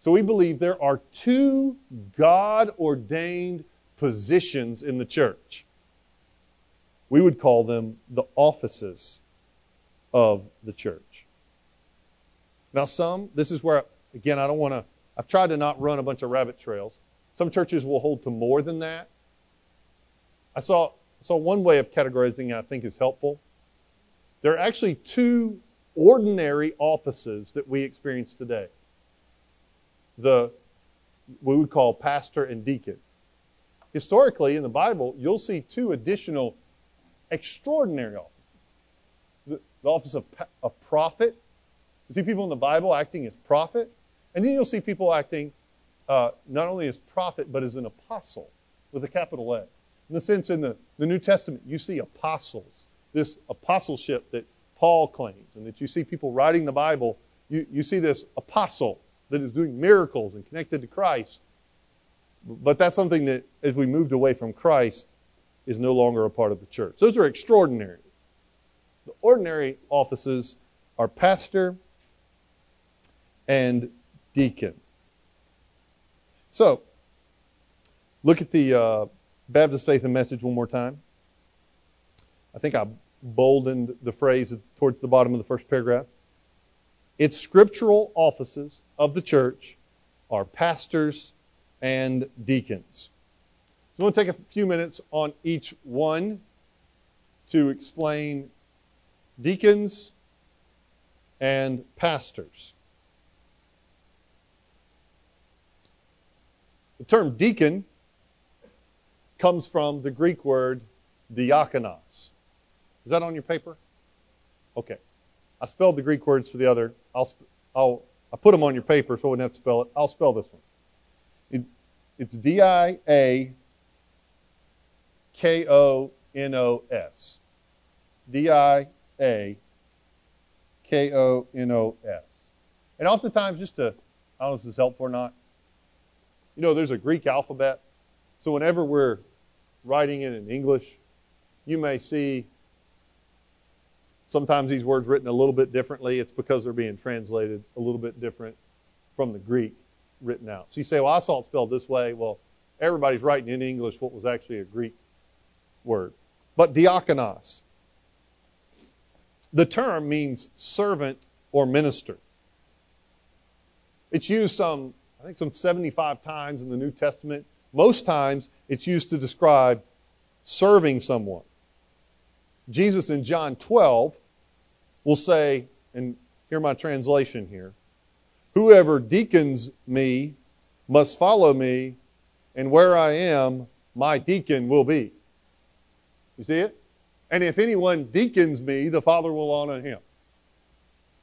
So 0.00 0.12
we 0.12 0.20
believe 0.20 0.58
there 0.58 0.82
are 0.82 1.00
two 1.12 1.76
God 2.18 2.70
ordained 2.78 3.64
positions 3.96 4.82
in 4.82 4.98
the 4.98 5.04
church. 5.04 5.64
We 7.08 7.20
would 7.20 7.40
call 7.40 7.64
them 7.64 7.96
the 8.10 8.24
offices 8.36 9.20
of 10.12 10.42
the 10.62 10.72
church. 10.72 11.24
Now, 12.72 12.84
some, 12.84 13.30
this 13.34 13.50
is 13.50 13.62
where, 13.62 13.84
again, 14.14 14.38
I 14.38 14.46
don't 14.46 14.58
want 14.58 14.74
to, 14.74 14.84
I've 15.16 15.28
tried 15.28 15.48
to 15.48 15.56
not 15.56 15.80
run 15.80 15.98
a 15.98 16.02
bunch 16.02 16.22
of 16.22 16.30
rabbit 16.30 16.58
trails. 16.58 16.94
Some 17.36 17.50
churches 17.50 17.84
will 17.84 18.00
hold 18.00 18.22
to 18.24 18.30
more 18.30 18.62
than 18.62 18.80
that. 18.80 19.08
I 20.56 20.60
saw, 20.60 20.92
saw 21.22 21.36
one 21.36 21.64
way 21.64 21.78
of 21.78 21.90
categorizing 21.92 22.54
I 22.54 22.62
think 22.62 22.84
is 22.84 22.98
helpful. 22.98 23.40
There 24.44 24.52
are 24.52 24.58
actually 24.58 24.96
two 24.96 25.58
ordinary 25.94 26.74
offices 26.78 27.52
that 27.52 27.66
we 27.66 27.80
experience 27.80 28.34
today 28.34 28.68
the 30.18 30.50
we 31.40 31.56
would 31.56 31.70
call 31.70 31.94
pastor 31.94 32.44
and 32.44 32.62
deacon. 32.62 32.98
Historically, 33.94 34.56
in 34.56 34.62
the 34.62 34.68
Bible, 34.68 35.14
you'll 35.18 35.38
see 35.38 35.62
two 35.62 35.92
additional 35.92 36.54
extraordinary 37.30 38.16
offices 38.16 38.34
the, 39.46 39.60
the 39.82 39.88
office 39.88 40.14
of, 40.14 40.24
a 40.62 40.68
prophet. 40.68 41.34
You 42.10 42.14
see 42.14 42.22
people 42.22 42.44
in 42.44 42.50
the 42.50 42.56
Bible 42.56 42.94
acting 42.94 43.24
as 43.24 43.32
prophet, 43.46 43.90
and 44.34 44.44
then 44.44 44.52
you'll 44.52 44.66
see 44.66 44.80
people 44.82 45.14
acting 45.14 45.52
uh, 46.06 46.32
not 46.46 46.68
only 46.68 46.86
as 46.86 46.98
prophet, 46.98 47.50
but 47.50 47.62
as 47.62 47.76
an 47.76 47.86
apostle 47.86 48.50
with 48.92 49.04
a 49.04 49.08
capital 49.08 49.54
A. 49.54 49.60
In 49.60 50.14
the 50.14 50.20
sense, 50.20 50.50
in 50.50 50.60
the, 50.60 50.76
the 50.98 51.06
New 51.06 51.18
Testament, 51.18 51.62
you 51.66 51.78
see 51.78 51.96
apostles, 51.96 52.83
this 53.14 53.38
apostleship 53.48 54.30
that 54.32 54.44
Paul 54.76 55.08
claims, 55.08 55.48
and 55.54 55.66
that 55.66 55.80
you 55.80 55.86
see 55.86 56.04
people 56.04 56.32
writing 56.32 56.66
the 56.66 56.72
Bible, 56.72 57.16
you, 57.48 57.66
you 57.72 57.82
see 57.82 58.00
this 58.00 58.26
apostle 58.36 59.00
that 59.30 59.40
is 59.40 59.52
doing 59.52 59.80
miracles 59.80 60.34
and 60.34 60.46
connected 60.46 60.82
to 60.82 60.86
Christ. 60.86 61.40
But 62.46 62.78
that's 62.78 62.94
something 62.94 63.24
that, 63.24 63.44
as 63.62 63.74
we 63.74 63.86
moved 63.86 64.12
away 64.12 64.34
from 64.34 64.52
Christ, 64.52 65.06
is 65.66 65.78
no 65.78 65.94
longer 65.94 66.26
a 66.26 66.30
part 66.30 66.52
of 66.52 66.60
the 66.60 66.66
church. 66.66 66.96
Those 66.98 67.16
are 67.16 67.24
extraordinary. 67.24 68.00
The 69.06 69.12
ordinary 69.22 69.78
offices 69.88 70.56
are 70.98 71.08
pastor 71.08 71.76
and 73.48 73.90
deacon. 74.34 74.74
So, 76.52 76.82
look 78.22 78.40
at 78.40 78.50
the 78.50 78.74
uh, 78.74 79.06
Baptist 79.48 79.86
Faith 79.86 80.04
and 80.04 80.12
Message 80.12 80.42
one 80.42 80.54
more 80.54 80.66
time. 80.66 81.00
I 82.54 82.58
think 82.58 82.74
I 82.74 82.86
boldened 83.24 83.96
the 84.02 84.12
phrase 84.12 84.54
towards 84.76 85.00
the 85.00 85.08
bottom 85.08 85.32
of 85.32 85.38
the 85.38 85.44
first 85.44 85.68
paragraph. 85.68 86.06
Its 87.18 87.40
scriptural 87.40 88.12
offices 88.14 88.80
of 88.98 89.14
the 89.14 89.22
church 89.22 89.76
are 90.30 90.44
pastors 90.44 91.32
and 91.80 92.28
deacons. 92.44 93.10
So 93.96 94.04
I'm 94.04 94.12
going 94.12 94.12
to 94.12 94.24
take 94.24 94.36
a 94.36 94.52
few 94.52 94.66
minutes 94.66 95.00
on 95.10 95.32
each 95.42 95.74
one 95.84 96.40
to 97.50 97.68
explain 97.70 98.50
deacons 99.40 100.12
and 101.40 101.84
pastors. 101.96 102.74
The 106.98 107.04
term 107.04 107.36
deacon 107.36 107.84
comes 109.38 109.66
from 109.66 110.02
the 110.02 110.10
Greek 110.10 110.44
word 110.44 110.80
diakonos. 111.32 112.30
Is 113.04 113.10
that 113.10 113.22
on 113.22 113.34
your 113.34 113.42
paper? 113.42 113.76
Okay. 114.76 114.96
I 115.60 115.66
spelled 115.66 115.96
the 115.96 116.02
Greek 116.02 116.26
words 116.26 116.50
for 116.50 116.56
the 116.56 116.66
other. 116.66 116.94
I'll, 117.14 117.32
I'll, 117.74 118.02
I 118.32 118.36
put 118.36 118.52
them 118.52 118.62
on 118.62 118.74
your 118.74 118.82
paper 118.82 119.16
so 119.16 119.28
I 119.28 119.30
wouldn't 119.30 119.44
have 119.44 119.52
to 119.52 119.60
spell 119.60 119.82
it. 119.82 119.88
I'll 119.96 120.08
spell 120.08 120.32
this 120.32 120.46
one. 120.50 120.62
It, 121.50 121.66
it's 122.18 122.36
D 122.36 122.60
I 122.60 122.98
A 123.08 123.52
K 125.32 125.66
O 125.68 126.10
N 126.34 126.54
O 126.54 126.82
S. 126.90 127.38
D 128.30 128.50
I 128.50 128.88
A 129.20 129.56
K 130.88 131.12
O 131.12 131.46
N 131.54 131.70
O 131.70 131.96
S. 132.06 132.22
And 132.98 133.08
oftentimes, 133.08 133.58
just 133.58 133.76
to, 133.76 133.94
I 134.40 134.44
don't 134.44 134.50
know 134.50 134.54
if 134.54 134.62
this 134.62 134.70
is 134.70 134.76
helpful 134.76 135.06
or 135.06 135.10
not, 135.10 135.32
you 136.56 136.62
know, 136.62 136.74
there's 136.74 136.90
a 136.90 136.98
Greek 136.98 137.26
alphabet. 137.26 137.80
So 138.42 138.52
whenever 138.52 138.84
we're 138.84 139.18
writing 139.84 140.22
it 140.22 140.32
in 140.32 140.50
English, 140.50 140.84
you 141.66 141.78
may 141.78 141.98
see 141.98 142.46
sometimes 144.28 144.70
these 144.70 144.84
words 144.84 145.06
written 145.06 145.28
a 145.28 145.32
little 145.32 145.52
bit 145.52 145.72
differently. 145.72 146.20
It's 146.20 146.32
because 146.32 146.64
they're 146.64 146.72
being 146.72 146.98
translated 146.98 147.62
a 147.76 147.80
little 147.80 147.98
bit 147.98 148.20
different 148.20 148.56
from 149.16 149.32
the 149.32 149.38
Greek 149.38 149.74
written 150.20 150.48
out. 150.48 150.66
So 150.70 150.80
you 150.80 150.84
say, 150.84 151.00
well, 151.00 151.12
I 151.12 151.18
saw 151.18 151.40
it 151.40 151.46
spelled 151.46 151.70
this 151.70 151.88
way. 151.88 152.12
Well, 152.12 152.38
everybody's 152.80 153.22
writing 153.22 153.48
in 153.52 153.62
English 153.62 154.00
what 154.00 154.12
was 154.12 154.24
actually 154.24 154.58
a 154.58 154.64
Greek 154.64 154.94
word. 155.84 156.12
But 156.56 156.72
diakonos, 156.72 157.62
the 159.52 159.66
term 159.66 160.08
means 160.08 160.48
servant 160.56 161.18
or 161.52 161.66
minister. 161.66 162.18
It's 164.10 164.28
used 164.28 164.54
some, 164.54 164.94
I 165.20 165.26
think, 165.26 165.38
some 165.38 165.54
75 165.54 166.22
times 166.22 166.60
in 166.60 166.70
the 166.70 166.76
New 166.76 166.90
Testament. 166.90 167.46
Most 167.72 168.06
times 168.06 168.48
it's 168.68 168.86
used 168.86 169.10
to 169.10 169.18
describe 169.18 169.82
serving 170.44 171.00
someone. 171.00 171.42
Jesus 172.70 173.10
in 173.10 173.24
John 173.24 173.56
12 173.56 174.14
will 175.04 175.16
say, 175.16 175.66
and 175.92 176.16
hear 176.48 176.60
my 176.60 176.74
translation 176.74 177.46
here 177.48 177.72
Whoever 178.54 179.00
deacons 179.00 179.70
me 179.86 180.34
must 180.88 181.18
follow 181.18 181.52
me, 181.52 181.96
and 182.54 182.70
where 182.70 182.96
I 182.96 183.12
am, 183.12 183.66
my 183.94 184.18
deacon 184.18 184.68
will 184.68 184.84
be. 184.84 185.12
You 186.38 186.44
see 186.44 186.60
it? 186.60 186.80
And 187.30 187.42
if 187.42 187.58
anyone 187.58 188.04
deacons 188.04 188.62
me, 188.62 188.88
the 188.88 189.02
Father 189.02 189.32
will 189.32 189.52
honor 189.52 189.80
him. 189.80 189.98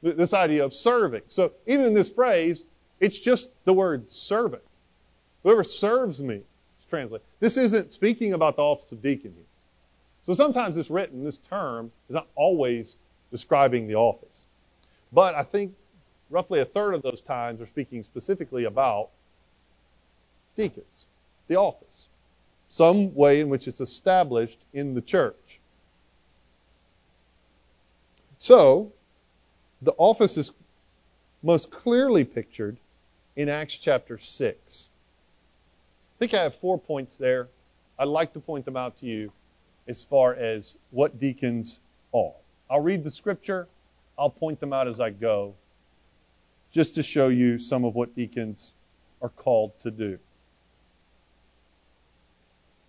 This 0.02 0.34
idea 0.34 0.64
of 0.64 0.74
serving. 0.74 1.22
So 1.28 1.52
even 1.66 1.86
in 1.86 1.94
this 1.94 2.10
phrase, 2.10 2.64
it's 3.00 3.18
just 3.18 3.50
the 3.64 3.72
word 3.72 4.10
servant. 4.10 4.62
Whoever 5.42 5.64
serves 5.64 6.20
me 6.20 6.36
is 6.36 6.84
translated. 6.90 7.24
This 7.40 7.56
isn't 7.56 7.92
speaking 7.92 8.34
about 8.34 8.56
the 8.56 8.62
office 8.62 8.90
of 8.92 9.00
deacon 9.00 9.32
here. 9.34 9.44
So 10.24 10.34
sometimes 10.34 10.76
it's 10.76 10.90
written, 10.90 11.24
this 11.24 11.38
term 11.38 11.90
is 12.08 12.14
not 12.14 12.28
always 12.34 12.96
describing 13.30 13.88
the 13.88 13.96
office. 13.96 14.44
But 15.12 15.34
I 15.34 15.42
think 15.42 15.74
roughly 16.30 16.60
a 16.60 16.64
third 16.64 16.94
of 16.94 17.02
those 17.02 17.20
times 17.20 17.60
are 17.60 17.66
speaking 17.66 18.04
specifically 18.04 18.64
about 18.64 19.10
deacons, 20.56 21.06
the 21.48 21.56
office, 21.56 22.06
some 22.70 23.14
way 23.14 23.40
in 23.40 23.48
which 23.48 23.66
it's 23.66 23.80
established 23.80 24.58
in 24.72 24.94
the 24.94 25.00
church. 25.00 25.58
So, 28.38 28.92
the 29.80 29.92
office 29.98 30.36
is 30.36 30.52
most 31.42 31.70
clearly 31.70 32.24
pictured 32.24 32.76
in 33.34 33.48
Acts 33.48 33.76
chapter 33.76 34.18
6. 34.18 34.88
I 36.16 36.18
think 36.18 36.34
I 36.34 36.42
have 36.42 36.54
four 36.54 36.78
points 36.78 37.16
there. 37.16 37.48
I'd 37.98 38.08
like 38.08 38.32
to 38.34 38.40
point 38.40 38.64
them 38.64 38.76
out 38.76 38.98
to 38.98 39.06
you 39.06 39.32
as 39.88 40.02
far 40.02 40.34
as 40.34 40.76
what 40.90 41.18
deacons 41.18 41.78
are. 42.14 42.32
I'll 42.70 42.80
read 42.80 43.04
the 43.04 43.10
scripture, 43.10 43.68
I'll 44.18 44.30
point 44.30 44.60
them 44.60 44.72
out 44.72 44.88
as 44.88 45.00
I 45.00 45.10
go, 45.10 45.54
just 46.70 46.94
to 46.94 47.02
show 47.02 47.28
you 47.28 47.58
some 47.58 47.84
of 47.84 47.94
what 47.94 48.14
deacons 48.14 48.74
are 49.20 49.28
called 49.28 49.72
to 49.82 49.90
do. 49.90 50.18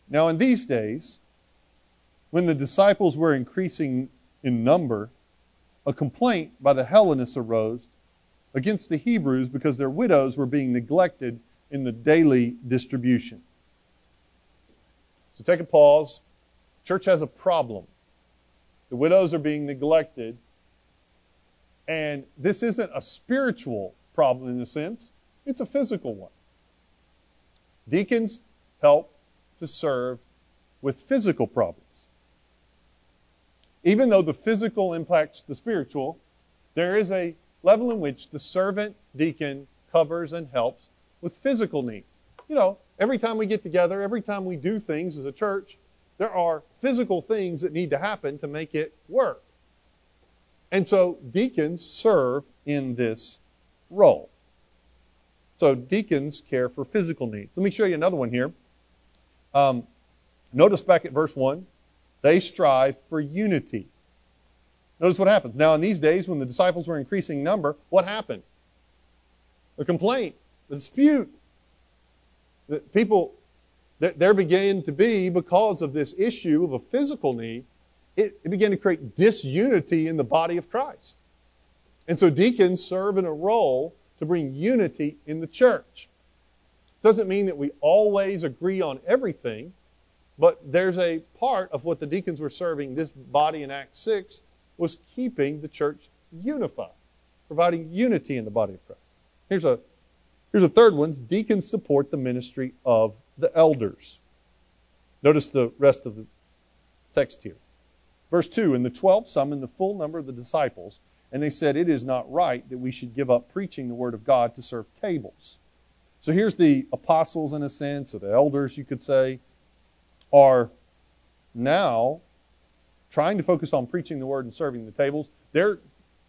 Now, 0.10 0.28
in 0.28 0.38
these 0.38 0.66
days, 0.66 1.20
when 2.32 2.46
the 2.46 2.56
disciples 2.56 3.18
were 3.18 3.34
increasing 3.34 4.10
in 4.44 4.64
number, 4.64 5.10
a 5.86 5.94
complaint 5.94 6.52
by 6.62 6.74
the 6.74 6.86
Hellenists 6.86 7.38
arose 7.38 7.82
against 8.54 8.90
the 8.90 8.98
Hebrews 8.98 9.50
because 9.50 9.78
their 9.78 9.90
widows 9.90 10.38
were 10.38 10.46
being 10.46 10.72
neglected 10.72 11.40
in 11.72 11.84
the 11.84 11.92
daily 11.92 12.56
distribution. 12.68 13.42
So 15.38 15.44
take 15.44 15.60
a 15.60 15.66
pause. 15.66 16.22
Church 16.86 17.06
has 17.06 17.22
a 17.22 17.28
problem. 17.28 17.86
The 18.90 18.96
widows 18.96 19.34
are 19.34 19.40
being 19.40 19.66
neglected. 19.66 20.38
And 21.88 22.26
this 22.38 22.64
isn't 22.64 22.92
a 22.94 23.02
spiritual 23.02 23.94
problem 24.14 24.50
in 24.50 24.62
a 24.62 24.66
sense, 24.66 25.10
it's 25.46 25.60
a 25.60 25.66
physical 25.66 26.14
one. 26.14 26.30
Deacons 27.90 28.42
help 28.82 29.12
to 29.60 29.68
serve 29.68 30.20
with 30.82 31.02
physical 31.02 31.48
problems. 31.48 31.80
Even 33.84 34.10
though 34.10 34.22
the 34.22 34.34
physical 34.34 34.94
impacts 34.94 35.44
the 35.48 35.56
spiritual, 35.56 36.18
there 36.76 36.96
is 36.96 37.12
a 37.12 37.36
level 37.64 37.92
in 37.92 38.00
which 38.00 38.30
the 38.30 38.40
servant 38.40 38.96
deacon 39.16 39.68
covers 39.92 40.34
and 40.34 40.48
helps 40.54 40.86
with 41.22 41.36
physical 41.38 41.82
needs. 41.82 42.06
You 42.48 42.56
know, 42.56 42.78
every 43.00 43.18
time 43.18 43.38
we 43.38 43.46
get 43.46 43.64
together, 43.64 44.02
every 44.02 44.22
time 44.22 44.46
we 44.46 44.56
do 44.56 44.80
things 44.80 45.18
as 45.18 45.26
a 45.26 45.32
church, 45.32 45.78
there 46.18 46.32
are 46.32 46.64
physical 46.82 47.22
things 47.22 47.62
that 47.62 47.74
need 47.74 47.90
to 47.90 47.98
happen 47.98 48.38
to 48.40 48.48
make 48.48 48.76
it 48.76 48.94
work. 49.10 49.42
And 50.72 50.88
so 50.88 51.18
deacons 51.32 51.86
serve 51.86 52.44
in 52.66 52.96
this 52.96 53.38
role. 53.90 54.30
So 55.60 55.76
deacons 55.76 56.44
care 56.50 56.68
for 56.68 56.84
physical 56.84 57.28
needs. 57.28 57.52
Let 57.56 57.64
me 57.64 57.72
show 57.72 57.86
you 57.86 57.96
another 57.96 58.16
one 58.16 58.30
here. 58.30 58.52
Um, 59.54 59.88
notice 60.52 60.82
back 60.82 61.06
at 61.06 61.12
verse 61.12 61.36
1 61.36 61.66
they 62.24 62.40
strive 62.40 62.96
for 63.10 63.20
unity. 63.20 63.88
Notice 65.00 65.20
what 65.20 65.28
happens. 65.28 65.56
Now, 65.56 65.76
in 65.76 65.82
these 65.82 66.00
days, 66.00 66.28
when 66.28 66.40
the 66.40 66.46
disciples 66.46 66.88
were 66.88 66.98
increasing 66.98 67.44
number, 67.44 67.76
what 67.90 68.06
happened? 68.06 68.44
A 69.78 69.84
complaint, 69.84 70.36
a 70.72 70.76
dispute. 70.76 71.30
That 72.70 72.94
people 72.94 73.34
there 74.12 74.34
began 74.34 74.84
to 74.84 74.92
be, 74.92 75.30
because 75.30 75.82
of 75.82 75.94
this 75.94 76.14
issue 76.18 76.64
of 76.64 76.74
a 76.74 76.80
physical 76.80 77.34
need, 77.34 77.66
it, 78.16 78.40
it 78.44 78.50
began 78.50 78.72
to 78.72 78.78
create 78.78 79.16
disunity 79.16 80.08
in 80.08 80.18
the 80.18 80.24
body 80.24 80.58
of 80.58 80.70
Christ. 80.70 81.16
And 82.08 82.20
so 82.20 82.30
deacons 82.30 82.84
serve 82.84 83.18
in 83.18 83.26
a 83.26 83.34
role 83.34 83.96
to 84.20 84.26
bring 84.26 84.54
unity 84.54 85.18
in 85.26 85.40
the 85.40 85.48
church. 85.48 86.10
Doesn't 87.02 87.28
mean 87.28 87.46
that 87.46 87.58
we 87.58 87.72
always 87.82 88.44
agree 88.44 88.82
on 88.82 89.00
everything, 89.08 89.74
but 90.38 90.60
there's 90.72 90.98
a 90.98 91.20
part 91.40 91.72
of 91.72 91.84
what 91.84 92.00
the 92.00 92.06
deacons 92.06 92.40
were 92.40 92.50
serving 92.50 92.96
this 92.96 93.10
body 93.10 93.64
in 93.64 93.72
Acts 93.72 94.00
6 94.02 94.42
was 94.78 94.98
keeping 95.16 95.62
the 95.62 95.68
church 95.68 96.10
unified, 96.32 96.90
providing 97.48 97.92
unity 97.92 98.38
in 98.38 98.46
the 98.46 98.52
body 98.52 98.74
of 98.74 98.86
Christ. 98.86 99.02
Here's 99.50 99.66
a, 99.66 99.80
here's 100.52 100.64
a 100.64 100.70
third 100.70 100.96
one. 100.96 101.14
Deacons 101.14 101.70
support 101.70 102.10
the 102.10 102.18
ministry 102.18 102.74
of 102.86 103.14
the 103.38 103.56
elders. 103.56 104.20
Notice 105.22 105.50
the 105.50 105.72
rest 105.78 106.06
of 106.06 106.16
the 106.16 106.26
text 107.16 107.44
here. 107.44 107.58
Verse 108.30 108.48
2 108.48 108.74
And 108.74 108.86
the 108.86 108.90
twelve 108.90 109.30
summoned 109.30 109.64
the 109.64 109.68
full 109.68 109.96
number 109.96 110.20
of 110.20 110.26
the 110.26 110.32
disciples, 110.32 111.00
and 111.32 111.42
they 111.42 111.50
said, 111.50 111.76
It 111.78 111.90
is 111.90 112.04
not 112.04 112.32
right 112.32 112.68
that 112.70 112.78
we 112.78 112.92
should 112.92 113.16
give 113.16 113.30
up 113.30 113.52
preaching 113.52 113.88
the 113.88 113.96
word 113.96 114.14
of 114.14 114.24
God 114.24 114.56
to 114.56 114.62
serve 114.62 114.86
tables. 115.00 115.58
So 116.22 116.32
here's 116.32 116.56
the 116.56 116.88
apostles, 116.94 117.54
in 117.54 117.64
a 117.64 117.70
sense, 117.70 118.16
or 118.16 118.20
the 118.20 118.32
elders, 118.32 118.78
you 118.78 118.86
could 118.86 119.04
say, 119.04 119.40
are 120.32 120.70
now 121.54 122.22
trying 123.12 123.38
to 123.38 123.44
focus 123.44 123.74
on 123.74 123.86
preaching 123.86 124.20
the 124.20 124.26
word 124.26 124.46
and 124.46 124.54
serving 124.54 124.86
the 124.86 124.92
tables. 124.92 125.28
They're 125.52 125.80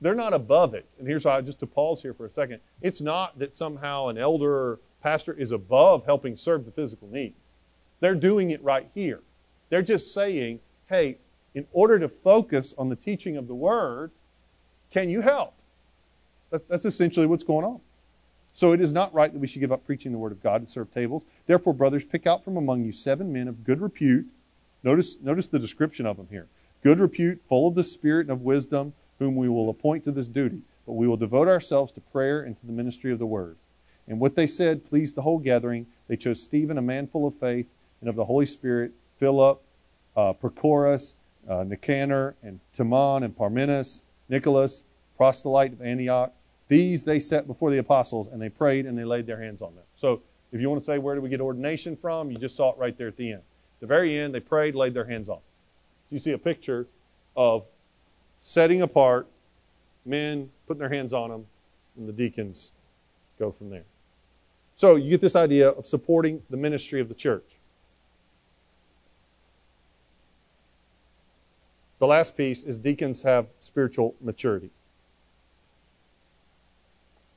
they're 0.01 0.15
not 0.15 0.35
above 0.35 0.75
it. 0.75 0.87
And 0.99 1.09
here's 1.09 1.25
how 1.25 1.41
just 1.41 1.61
to 1.61 1.67
pause 1.67 2.03
here 2.03 2.13
for 2.13 2.27
a 2.27 2.31
second. 2.31 2.61
It's 2.83 3.01
not 3.01 3.39
that 3.39 3.57
somehow 3.57 4.09
an 4.09 4.19
elder 4.19 4.79
pastor 5.05 5.35
is 5.35 5.53
above 5.53 6.07
helping 6.07 6.37
serve 6.37 6.65
the 6.65 6.73
physical 6.73 7.07
needs. 7.09 7.37
They're 8.01 8.15
doing 8.15 8.51
it 8.51 8.63
right 8.65 8.89
here. 8.95 9.21
They're 9.69 9.83
just 9.83 10.13
saying, 10.13 10.61
hey, 10.89 11.19
in 11.55 11.67
order 11.73 11.99
to 11.99 12.09
focus 12.09 12.75
on 12.77 12.89
the 12.89 12.97
teaching 12.97 13.37
of 13.37 13.47
the 13.47 13.55
word, 13.55 14.11
can 14.91 15.11
you 15.11 15.21
help? 15.21 15.55
That's 16.51 16.85
essentially 16.85 17.27
what's 17.27 17.45
going 17.45 17.65
on. 17.65 17.81
So 18.55 18.73
it 18.73 18.81
is 18.81 18.93
not 18.93 19.13
right 19.13 19.33
that 19.33 19.39
we 19.39 19.47
should 19.47 19.61
give 19.61 19.73
up 19.73 19.85
preaching 19.85 20.11
the 20.11 20.19
word 20.19 20.33
of 20.33 20.43
God 20.43 20.67
to 20.67 20.73
serve 20.73 20.93
tables. 20.95 21.23
Therefore, 21.47 21.75
brothers, 21.75 22.05
pick 22.05 22.27
out 22.27 22.45
from 22.45 22.57
among 22.57 22.85
you 22.85 22.93
seven 22.93 23.33
men 23.33 23.47
of 23.47 23.65
good 23.65 23.81
repute. 23.81 24.27
Notice, 24.83 25.17
notice 25.21 25.49
the 25.49 25.59
description 25.59 26.07
of 26.07 26.17
them 26.17 26.29
here. 26.31 26.47
Good 26.83 26.99
repute, 26.99 27.43
full 27.49 27.69
of 27.69 27.75
the 27.75 27.85
spirit 27.85 28.23
and 28.23 28.31
of 28.31 28.43
wisdom, 28.43 28.95
whom 29.19 29.37
we 29.37 29.49
will 29.49 29.69
appoint 29.69 30.05
to 30.05 30.13
this 30.13 30.29
duty. 30.29 30.63
But 30.87 30.93
we 30.93 31.09
will 31.09 31.17
devote 31.17 31.49
ourselves 31.49 31.93
to 31.93 32.01
prayer 32.01 32.43
and 32.43 32.59
to 32.59 32.67
the 32.67 32.73
ministry 32.73 33.13
of 33.13 33.19
the 33.19 33.27
word. 33.27 33.57
And 34.07 34.21
what 34.21 34.37
they 34.37 34.47
said 34.47 34.89
pleased 34.89 35.15
the 35.15 35.23
whole 35.23 35.39
gathering. 35.39 35.87
They 36.09 36.17
chose 36.17 36.43
Stephen, 36.43 36.79
a 36.79 36.83
man 36.83 37.07
full 37.07 37.27
of 37.27 37.35
faith 37.37 37.67
and 38.01 38.09
of 38.09 38.17
the 38.17 38.25
Holy 38.25 38.47
Spirit, 38.47 38.93
Philip, 39.19 39.63
uh, 40.17 40.35
Prochorus, 40.35 41.15
uh, 41.49 41.65
Nicanor, 41.65 42.35
and 42.43 42.61
Timon, 42.77 43.23
and 43.23 43.37
Parmenas, 43.37 44.03
Nicholas, 44.29 44.85
proselyte 45.17 45.73
of 45.73 45.83
Antioch. 45.83 46.33
These 46.69 47.05
they 47.05 47.21
set 47.21 47.47
before 47.47 47.71
the 47.71 47.79
apostles, 47.79 48.29
and 48.29 48.41
they 48.41 48.49
prayed 48.49 48.87
and 48.87 48.97
they 48.99 49.05
laid 49.05 49.27
their 49.27 49.41
hands 49.41 49.63
on 49.63 49.75
them. 49.75 49.85
So, 49.97 50.23
if 50.53 50.61
you 50.61 50.71
want 50.71 50.83
to 50.83 50.87
say 50.87 50.99
where 50.99 51.15
do 51.15 51.21
we 51.21 51.29
get 51.29 51.41
ordination 51.41 51.97
from, 51.97 52.31
you 52.31 52.39
just 52.39 52.57
saw 52.57 52.73
it 52.73 52.79
right 52.79 52.97
there 52.97 53.09
at 53.09 53.17
the 53.17 53.33
end. 53.33 53.41
At 53.41 53.81
the 53.81 53.87
very 53.87 54.17
end, 54.17 54.35
they 54.35 54.41
prayed, 54.41 54.75
laid 54.75 54.95
their 54.95 55.05
hands 55.05 55.29
on. 55.29 55.41
You 56.11 56.21
see 56.21 56.31
a 56.31 56.39
picture 56.39 56.87
of 57.37 57.65
setting 58.43 58.83
apart 58.83 59.27
men, 60.07 60.51
putting 60.67 60.79
their 60.79 60.89
hands 60.89 61.13
on 61.13 61.31
them, 61.31 61.47
and 61.97 62.09
the 62.09 62.13
deacons 62.13 62.71
go 63.39 63.51
from 63.51 63.71
there. 63.71 63.85
So 64.77 64.97
you 64.97 65.11
get 65.11 65.21
this 65.21 65.37
idea 65.37 65.69
of 65.69 65.87
supporting 65.87 66.43
the 66.51 66.57
ministry 66.57 67.01
of 67.01 67.09
the 67.09 67.15
church. 67.15 67.45
The 72.01 72.07
last 72.07 72.37
piece 72.37 72.63
is 72.65 72.79
deacons 72.79 73.23
have 73.23 73.47
spiritual 73.61 74.15
maturity. 74.21 74.71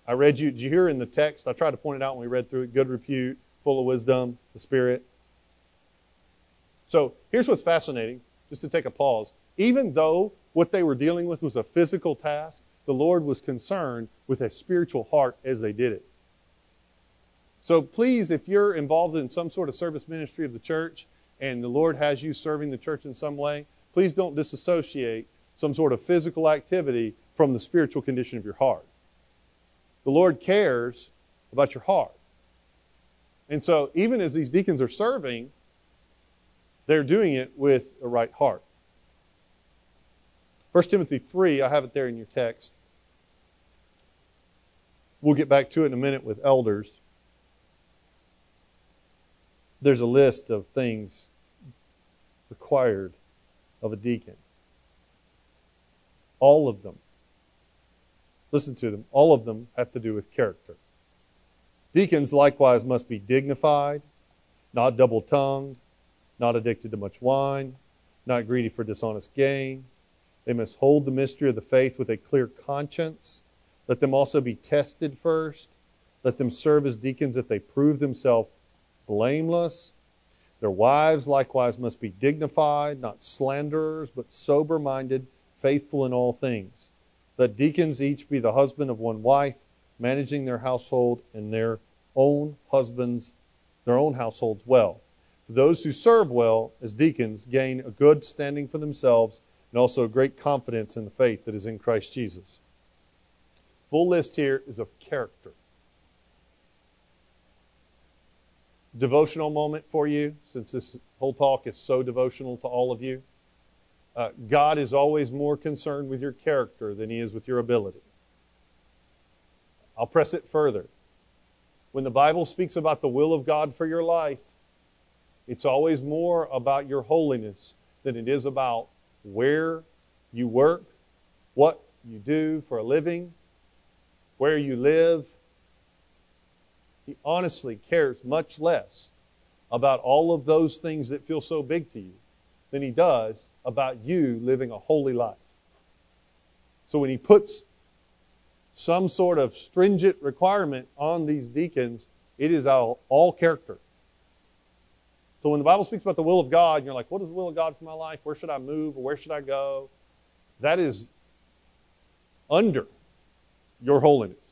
I 0.08 0.14
read 0.14 0.40
you, 0.40 0.52
did 0.52 0.62
you 0.62 0.70
hear 0.70 0.90
in 0.90 1.00
the 1.00 1.06
text? 1.06 1.48
I 1.48 1.54
tried 1.54 1.72
to 1.72 1.78
point 1.78 2.02
it 2.02 2.06
out 2.06 2.16
when 2.16 2.22
we 2.22 2.28
read 2.28 2.50
through 2.50 2.64
it 2.64 2.74
good 2.74 2.90
repute, 2.90 3.38
full 3.64 3.80
of 3.80 3.86
wisdom, 3.86 4.38
the 4.54 4.60
Spirit. 4.60 5.06
So 6.88 7.14
here's 7.32 7.48
what's 7.48 7.62
fascinating, 7.62 8.22
just 8.50 8.62
to 8.62 8.70
take 8.70 8.86
a 8.86 8.92
pause. 8.92 9.34
Even 9.58 9.94
though 9.94 10.32
what 10.54 10.72
they 10.72 10.84
were 10.84 10.96
dealing 10.96 11.28
with 11.28 11.42
was 11.42 11.56
a 11.56 11.64
physical 11.64 12.16
task, 12.16 12.62
the 12.86 12.94
Lord 12.94 13.24
was 13.24 13.42
concerned 13.42 14.08
with 14.28 14.42
a 14.42 14.50
spiritual 14.50 15.08
heart 15.12 15.38
as 15.44 15.60
they 15.60 15.74
did 15.74 15.92
it. 15.92 16.06
So 17.68 17.82
please, 17.82 18.32
if 18.32 18.48
you're 18.48 18.76
involved 18.76 19.18
in 19.18 19.30
some 19.30 19.52
sort 19.52 19.68
of 19.68 19.76
service 19.76 20.08
ministry 20.08 20.46
of 20.46 20.54
the 20.54 20.60
church 20.60 21.06
and 21.42 21.62
the 21.62 21.68
Lord 21.68 21.98
has 21.98 22.24
you 22.24 22.34
serving 22.34 22.72
the 22.72 22.78
church 22.78 23.04
in 23.04 23.14
some 23.14 23.36
way, 23.36 23.66
please 23.94 24.14
don't 24.14 24.38
disassociate 24.38 25.28
some 25.58 25.76
sort 25.76 25.92
of 25.92 26.02
physical 26.02 26.50
activity 26.50 27.14
from 27.36 27.52
the 27.52 27.60
spiritual 27.60 28.02
condition 28.02 28.38
of 28.38 28.46
your 28.46 28.54
heart. 28.54 28.86
The 30.06 30.12
Lord 30.12 30.40
cares 30.40 31.10
about 31.52 31.74
your 31.74 31.84
heart. 31.84 32.14
And 33.50 33.62
so, 33.62 33.92
even 33.94 34.22
as 34.22 34.34
these 34.34 34.50
deacons 34.50 34.80
are 34.80 34.88
serving, 34.88 35.52
they're 36.86 37.04
doing 37.04 37.34
it 37.34 37.52
with 37.58 37.84
a 38.02 38.08
right 38.08 38.32
heart. 38.32 38.62
1 40.72 40.86
Timothy 40.86 41.20
3, 41.20 41.62
I 41.62 41.68
have 41.68 41.84
it 41.84 41.94
there 41.94 42.08
in 42.08 42.16
your 42.16 42.28
text. 42.34 42.72
We'll 45.22 45.36
get 45.36 45.50
back 45.50 45.70
to 45.72 45.84
it 45.84 45.88
in 45.88 45.94
a 45.94 45.98
minute 45.98 46.24
with 46.24 46.40
elders. 46.46 46.88
There's 49.82 50.02
a 50.02 50.06
list 50.06 50.50
of 50.50 50.66
things 50.68 51.30
required 52.50 53.14
of 53.82 53.94
a 53.94 53.96
deacon. 53.96 54.36
All 56.40 56.68
of 56.68 56.84
them 56.84 56.98
Listen 58.52 58.76
to 58.76 58.92
them. 58.92 59.06
All 59.12 59.34
of 59.34 59.46
them 59.46 59.68
have 59.76 59.92
to 59.94 60.00
do 60.00 60.14
with 60.14 60.32
character. 60.32 60.76
Deacons 61.94 62.32
likewise 62.32 62.84
must 62.84 63.10
be 63.10 63.20
dignified, 63.20 64.02
not 64.74 64.98
double 64.98 65.22
tongued, 65.22 65.78
not 66.40 66.56
addicted 66.56 66.92
to 66.92 66.98
much 66.98 67.22
wine, 67.22 67.76
not 68.26 68.48
greedy 68.48 68.70
for 68.70 68.84
dishonest 68.84 69.34
gain. 69.34 69.86
They 70.46 70.54
must 70.54 70.78
hold 70.78 71.06
the 71.06 71.12
mystery 71.12 71.50
of 71.50 71.56
the 71.56 71.62
faith 71.62 71.98
with 71.98 72.10
a 72.10 72.18
clear 72.18 72.48
conscience. 72.48 73.42
Let 73.88 74.00
them 74.00 74.14
also 74.14 74.40
be 74.40 74.56
tested 74.56 75.18
first. 75.22 75.70
Let 76.24 76.38
them 76.38 76.52
serve 76.52 76.86
as 76.86 76.96
deacons 76.96 77.36
if 77.36 77.48
they 77.48 77.60
prove 77.60 78.00
themselves 78.00 78.50
blameless. 79.08 79.94
Their 80.60 80.72
wives 80.72 81.28
likewise 81.28 81.78
must 81.78 82.02
be 82.02 82.10
dignified, 82.10 83.00
not 83.00 83.24
slanderers, 83.24 84.10
but 84.10 84.34
sober 84.34 84.80
minded, 84.80 85.26
faithful 85.62 86.06
in 86.06 86.14
all 86.14 86.34
things. 86.34 86.90
Let 87.38 87.58
deacons 87.58 88.02
each 88.02 88.30
be 88.30 88.40
the 88.40 88.54
husband 88.54 88.90
of 88.90 89.00
one 89.00 89.22
wife, 89.22 89.56
managing 90.00 90.46
their 90.46 90.58
household 90.58 91.22
and 91.34 91.54
their 91.54 91.80
own 92.16 92.58
husbands, 92.72 93.34
their 93.86 93.98
own 93.98 94.14
households 94.14 94.64
well. 94.66 95.00
For 95.46 95.54
those 95.54 95.84
who 95.84 95.92
serve 95.92 96.30
well 96.30 96.72
as 96.82 96.94
deacons 96.94 97.46
gain 97.46 97.80
a 97.80 97.92
good 97.92 98.24
standing 98.24 98.68
for 98.68 98.80
themselves 98.80 99.40
and 99.72 99.80
also 99.80 100.08
great 100.08 100.40
confidence 100.40 100.98
in 100.98 101.06
the 101.06 101.12
faith 101.12 101.46
that 101.46 101.56
is 101.56 101.66
in 101.66 101.80
Christ 101.80 102.14
Jesus. 102.14 102.60
Full 103.90 104.08
list 104.08 104.36
here 104.36 104.64
is 104.68 104.80
of 104.80 104.88
character. 105.00 105.52
Devotional 108.98 109.50
moment 109.50 109.86
for 109.92 110.08
you, 110.08 110.36
since 110.50 110.72
this 110.72 110.98
whole 111.20 111.34
talk 111.34 111.68
is 111.68 111.78
so 111.78 112.02
devotional 112.02 112.58
to 112.58 112.68
all 112.68 112.92
of 112.92 113.02
you. 113.02 113.22
Uh, 114.16 114.30
God 114.50 114.78
is 114.80 114.94
always 114.94 115.32
more 115.32 115.56
concerned 115.56 116.10
with 116.10 116.22
your 116.22 116.32
character 116.32 116.96
than 116.96 117.10
he 117.10 117.20
is 117.20 117.32
with 117.32 117.48
your 117.48 117.60
ability. 117.60 118.00
I'll 119.98 120.08
press 120.08 120.34
it 120.34 120.48
further. 120.52 120.86
When 121.92 122.04
the 122.04 122.10
Bible 122.10 122.46
speaks 122.46 122.76
about 122.76 123.02
the 123.02 123.08
will 123.08 123.34
of 123.34 123.46
God 123.46 123.76
for 123.76 123.86
your 123.86 124.04
life, 124.04 124.40
it's 125.48 125.66
always 125.66 126.02
more 126.02 126.50
about 126.52 126.88
your 126.88 127.04
holiness 127.04 127.74
than 128.04 128.16
it 128.16 128.28
is 128.28 128.46
about 128.46 128.88
where 129.24 129.84
you 130.34 130.48
work, 130.48 130.84
what 131.54 131.82
you 132.08 132.20
do 132.20 132.64
for 132.68 132.80
a 132.80 132.84
living, 132.84 133.34
where 134.38 134.58
you 134.58 134.76
live. 134.76 135.26
He 137.08 137.16
honestly 137.26 137.80
cares 137.90 138.18
much 138.24 138.60
less 138.60 139.10
about 139.72 140.02
all 140.02 140.34
of 140.34 140.46
those 140.46 140.78
things 140.78 141.10
that 141.10 141.26
feel 141.26 141.42
so 141.42 141.64
big 141.64 141.92
to 141.94 142.00
you 142.00 142.14
than 142.70 142.82
he 142.82 142.92
does 142.92 143.48
about 143.66 143.98
you 144.04 144.40
living 144.44 144.72
a 144.72 144.78
holy 144.78 145.14
life. 145.14 145.38
So 146.90 147.00
when 147.00 147.10
he 147.10 147.18
puts 147.18 147.64
some 148.76 149.10
sort 149.10 149.40
of 149.40 149.58
stringent 149.58 150.18
requirement 150.22 150.88
on 150.98 151.26
these 151.26 151.48
deacons, 151.48 152.06
it 152.38 152.52
is 152.52 152.68
all, 152.68 153.00
all 153.10 153.32
character. 153.34 153.78
So 155.42 155.50
when 155.50 155.60
the 155.60 155.64
Bible 155.66 155.86
speaks 155.86 156.04
about 156.04 156.18
the 156.18 156.24
will 156.24 156.40
of 156.40 156.50
God, 156.50 156.84
you're 156.84 156.94
like, 156.94 157.10
what 157.10 157.22
is 157.22 157.28
the 157.28 157.34
will 157.34 157.48
of 157.48 157.56
God 157.56 157.76
for 157.78 157.86
my 157.86 157.94
life? 157.94 158.20
Where 158.24 158.36
should 158.36 158.50
I 158.50 158.58
move 158.58 158.96
where 158.98 159.18
should 159.18 159.32
I 159.32 159.42
go? 159.42 159.90
That 160.60 160.80
is 160.80 161.06
under 162.50 162.88
your 163.82 164.00
holiness. 164.00 164.47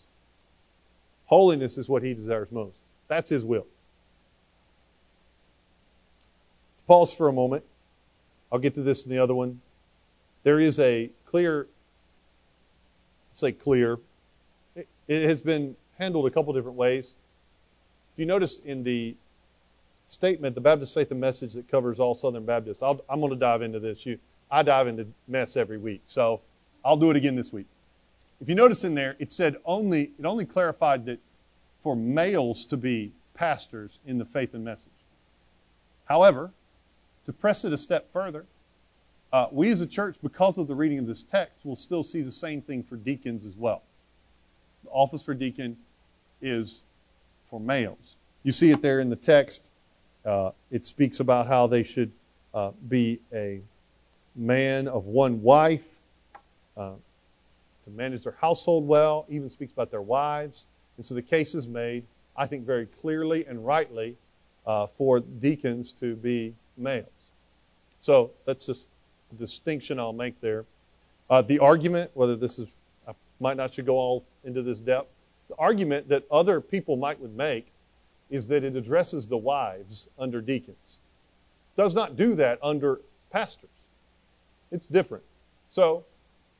Holiness 1.26 1.78
is 1.78 1.90
what 1.90 2.04
he 2.04 2.14
desires 2.14 2.52
most. 2.52 2.78
That's 3.08 3.30
his 3.30 3.44
will. 3.44 3.66
Pause 6.88 7.14
for 7.14 7.28
a 7.28 7.34
moment. 7.34 7.64
I'll 8.52 8.60
get 8.60 8.76
to 8.76 8.84
this 8.84 9.04
in 9.04 9.10
the 9.10 9.18
other 9.18 9.34
one. 9.34 9.62
There 10.44 10.60
is 10.60 10.80
a 10.80 11.10
clear, 11.26 11.68
say 13.34 13.52
clear, 13.52 13.98
it, 14.76 14.88
it 15.08 15.28
has 15.28 15.42
been 15.42 15.76
handled 15.98 16.28
a 16.28 16.30
couple 16.30 16.54
different 16.54 16.78
ways. 16.78 17.12
You 18.16 18.26
notice 18.26 18.60
in 18.60 18.84
the 18.84 19.16
statement, 20.10 20.56
the 20.56 20.62
Baptist 20.62 20.94
Faith 20.94 21.12
and 21.12 21.20
Message 21.20 21.54
that 21.54 21.70
covers 21.70 22.00
all 22.00 22.16
Southern 22.16 22.46
Baptists, 22.46 22.84
i 22.84 22.92
am 22.92 23.20
going 23.20 23.32
to 23.32 23.36
dive 23.36 23.62
into 23.62 23.80
this. 23.80 24.06
You, 24.06 24.20
I 24.50 24.62
dive 24.64 24.88
into 24.88 25.08
mess 25.28 25.58
every 25.58 25.78
week, 25.78 26.02
so 26.08 26.42
I'll 26.84 26.98
do 26.98 27.10
it 27.10 27.18
again 27.18 27.36
this 27.36 27.52
week. 27.52 27.66
If 28.42 28.50
you 28.50 28.56
notice 28.56 28.84
in 28.84 28.96
there, 28.96 29.16
it 29.20 29.32
said 29.32 29.58
only 29.66 30.12
it 30.20 30.26
only 30.26 30.46
clarified 30.46 31.06
that 31.06 31.20
for 31.84 31.96
males 31.96 32.66
to 32.66 32.78
be 32.78 33.12
pastors 33.34 34.00
in 34.06 34.18
the 34.18 34.26
faith 34.26 34.54
and 34.54 34.64
message. 34.64 34.90
However, 36.06 36.52
to 37.26 37.34
press 37.34 37.66
it 37.66 37.74
a 37.74 37.78
step 37.78 38.12
further, 38.12 38.46
uh, 39.34 39.48
we 39.52 39.70
as 39.70 39.82
a 39.82 39.88
church, 39.88 40.16
because 40.22 40.58
of 40.58 40.68
the 40.68 40.76
reading 40.76 41.00
of 41.00 41.08
this 41.08 41.24
text, 41.24 41.60
will 41.64 41.76
still 41.76 42.04
see 42.04 42.22
the 42.22 42.32
same 42.32 42.62
thing 42.62 42.84
for 42.84 42.96
deacons 42.96 43.46
as 43.46 43.56
well. 43.56 43.82
The 44.84 44.90
office 44.92 45.24
for 45.24 45.34
deacon 45.34 45.78
is 46.42 46.82
for 47.50 47.60
males. 47.60 48.16
You 48.44 48.52
see 48.52 48.72
it 48.72 48.82
there 48.82 49.00
in 49.00 49.10
the 49.10 49.16
text. 49.16 49.68
Uh, 50.24 50.52
it 50.72 50.86
speaks 50.86 51.20
about 51.20 51.48
how 51.48 51.68
they 51.68 51.84
should 51.84 52.12
uh, 52.54 52.72
be 52.88 53.20
a 53.34 53.62
man 54.36 54.88
of 54.88 55.06
one 55.06 55.42
wife, 55.42 55.84
uh, 56.78 56.92
to 57.86 57.92
manage 57.92 58.24
their 58.24 58.36
household 58.42 58.88
well, 58.88 59.26
even 59.30 59.50
speaks 59.50 59.72
about 59.72 59.92
their 59.92 60.02
wives. 60.02 60.66
And 60.98 61.06
so 61.06 61.16
the 61.16 61.22
case 61.22 61.56
is 61.56 61.68
made, 61.68 62.04
I 62.36 62.48
think, 62.48 62.66
very 62.66 62.86
clearly 62.86 63.46
and 63.46 63.66
rightly 63.66 64.18
uh, 64.66 64.88
for 64.98 65.20
deacons 65.20 65.94
to 66.00 66.16
be 66.16 66.54
males. 66.78 67.06
So 68.02 68.32
that's 68.46 68.66
just 68.66 68.86
a 69.32 69.36
distinction 69.36 70.00
I'll 70.00 70.14
make 70.14 70.40
there. 70.42 70.66
Uh, 71.30 71.42
the 71.42 71.60
argument, 71.60 72.12
whether 72.14 72.36
this 72.36 72.60
is, 72.60 72.68
I 73.08 73.14
might 73.40 73.58
not 73.58 73.74
should 73.74 73.86
go 73.86 73.96
all 73.96 74.26
into 74.44 74.62
this 74.62 74.80
depth, 74.80 75.10
the 75.48 75.56
argument 75.58 76.10
that 76.10 76.24
other 76.32 76.60
people 76.62 76.98
might 76.98 77.20
would 77.20 77.36
make 77.36 77.72
is 78.30 78.48
that 78.48 78.64
it 78.64 78.76
addresses 78.76 79.28
the 79.28 79.38
wives 79.38 80.08
under 80.18 80.42
deacons. 80.42 80.98
Does 81.78 81.94
not 81.94 82.16
do 82.16 82.36
that 82.36 82.58
under 82.64 83.02
pastors. 83.32 83.70
It's 84.72 84.88
different. 84.88 85.24
So 85.72 86.04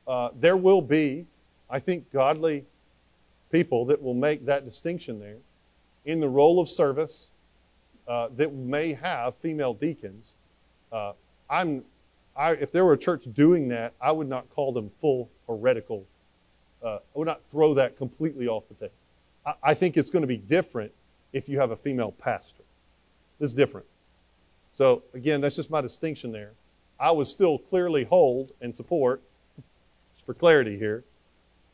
uh, 0.06 0.30
there 0.38 0.56
will 0.56 0.82
be, 0.82 1.26
I 1.68 1.80
think, 1.80 2.12
godly 2.12 2.64
people 3.50 3.84
that 3.86 4.02
will 4.02 4.14
make 4.14 4.46
that 4.46 4.64
distinction 4.64 5.20
there 5.20 5.38
in 6.04 6.20
the 6.20 6.28
role 6.28 6.60
of 6.60 6.68
service 6.68 7.26
uh, 8.06 8.28
that 8.36 8.52
may 8.52 8.92
have 8.92 9.34
female 9.36 9.74
deacons. 9.74 10.32
Uh, 10.92 11.12
I'm, 11.50 11.84
I, 12.36 12.52
if 12.52 12.70
there 12.72 12.84
were 12.84 12.92
a 12.92 12.98
church 12.98 13.24
doing 13.34 13.68
that, 13.68 13.94
I 14.00 14.12
would 14.12 14.28
not 14.28 14.48
call 14.54 14.72
them 14.72 14.90
full 15.00 15.28
heretical. 15.48 16.04
Uh, 16.82 16.96
I 16.96 16.98
would 17.14 17.26
not 17.26 17.40
throw 17.50 17.74
that 17.74 17.96
completely 17.96 18.46
off 18.46 18.64
the 18.68 18.74
table. 18.74 18.94
I, 19.44 19.54
I 19.62 19.74
think 19.74 19.96
it's 19.96 20.10
going 20.10 20.22
to 20.22 20.28
be 20.28 20.36
different 20.36 20.92
if 21.32 21.48
you 21.48 21.58
have 21.58 21.70
a 21.70 21.76
female 21.76 22.12
pastor. 22.12 22.62
It's 23.40 23.52
different. 23.52 23.86
So 24.76 25.02
again, 25.14 25.40
that's 25.40 25.56
just 25.56 25.70
my 25.70 25.80
distinction 25.80 26.32
there. 26.32 26.52
I 26.98 27.10
would 27.10 27.26
still 27.26 27.58
clearly 27.58 28.04
hold 28.04 28.52
and 28.60 28.74
support, 28.74 29.20
for 30.26 30.34
clarity 30.34 30.76
here, 30.76 31.04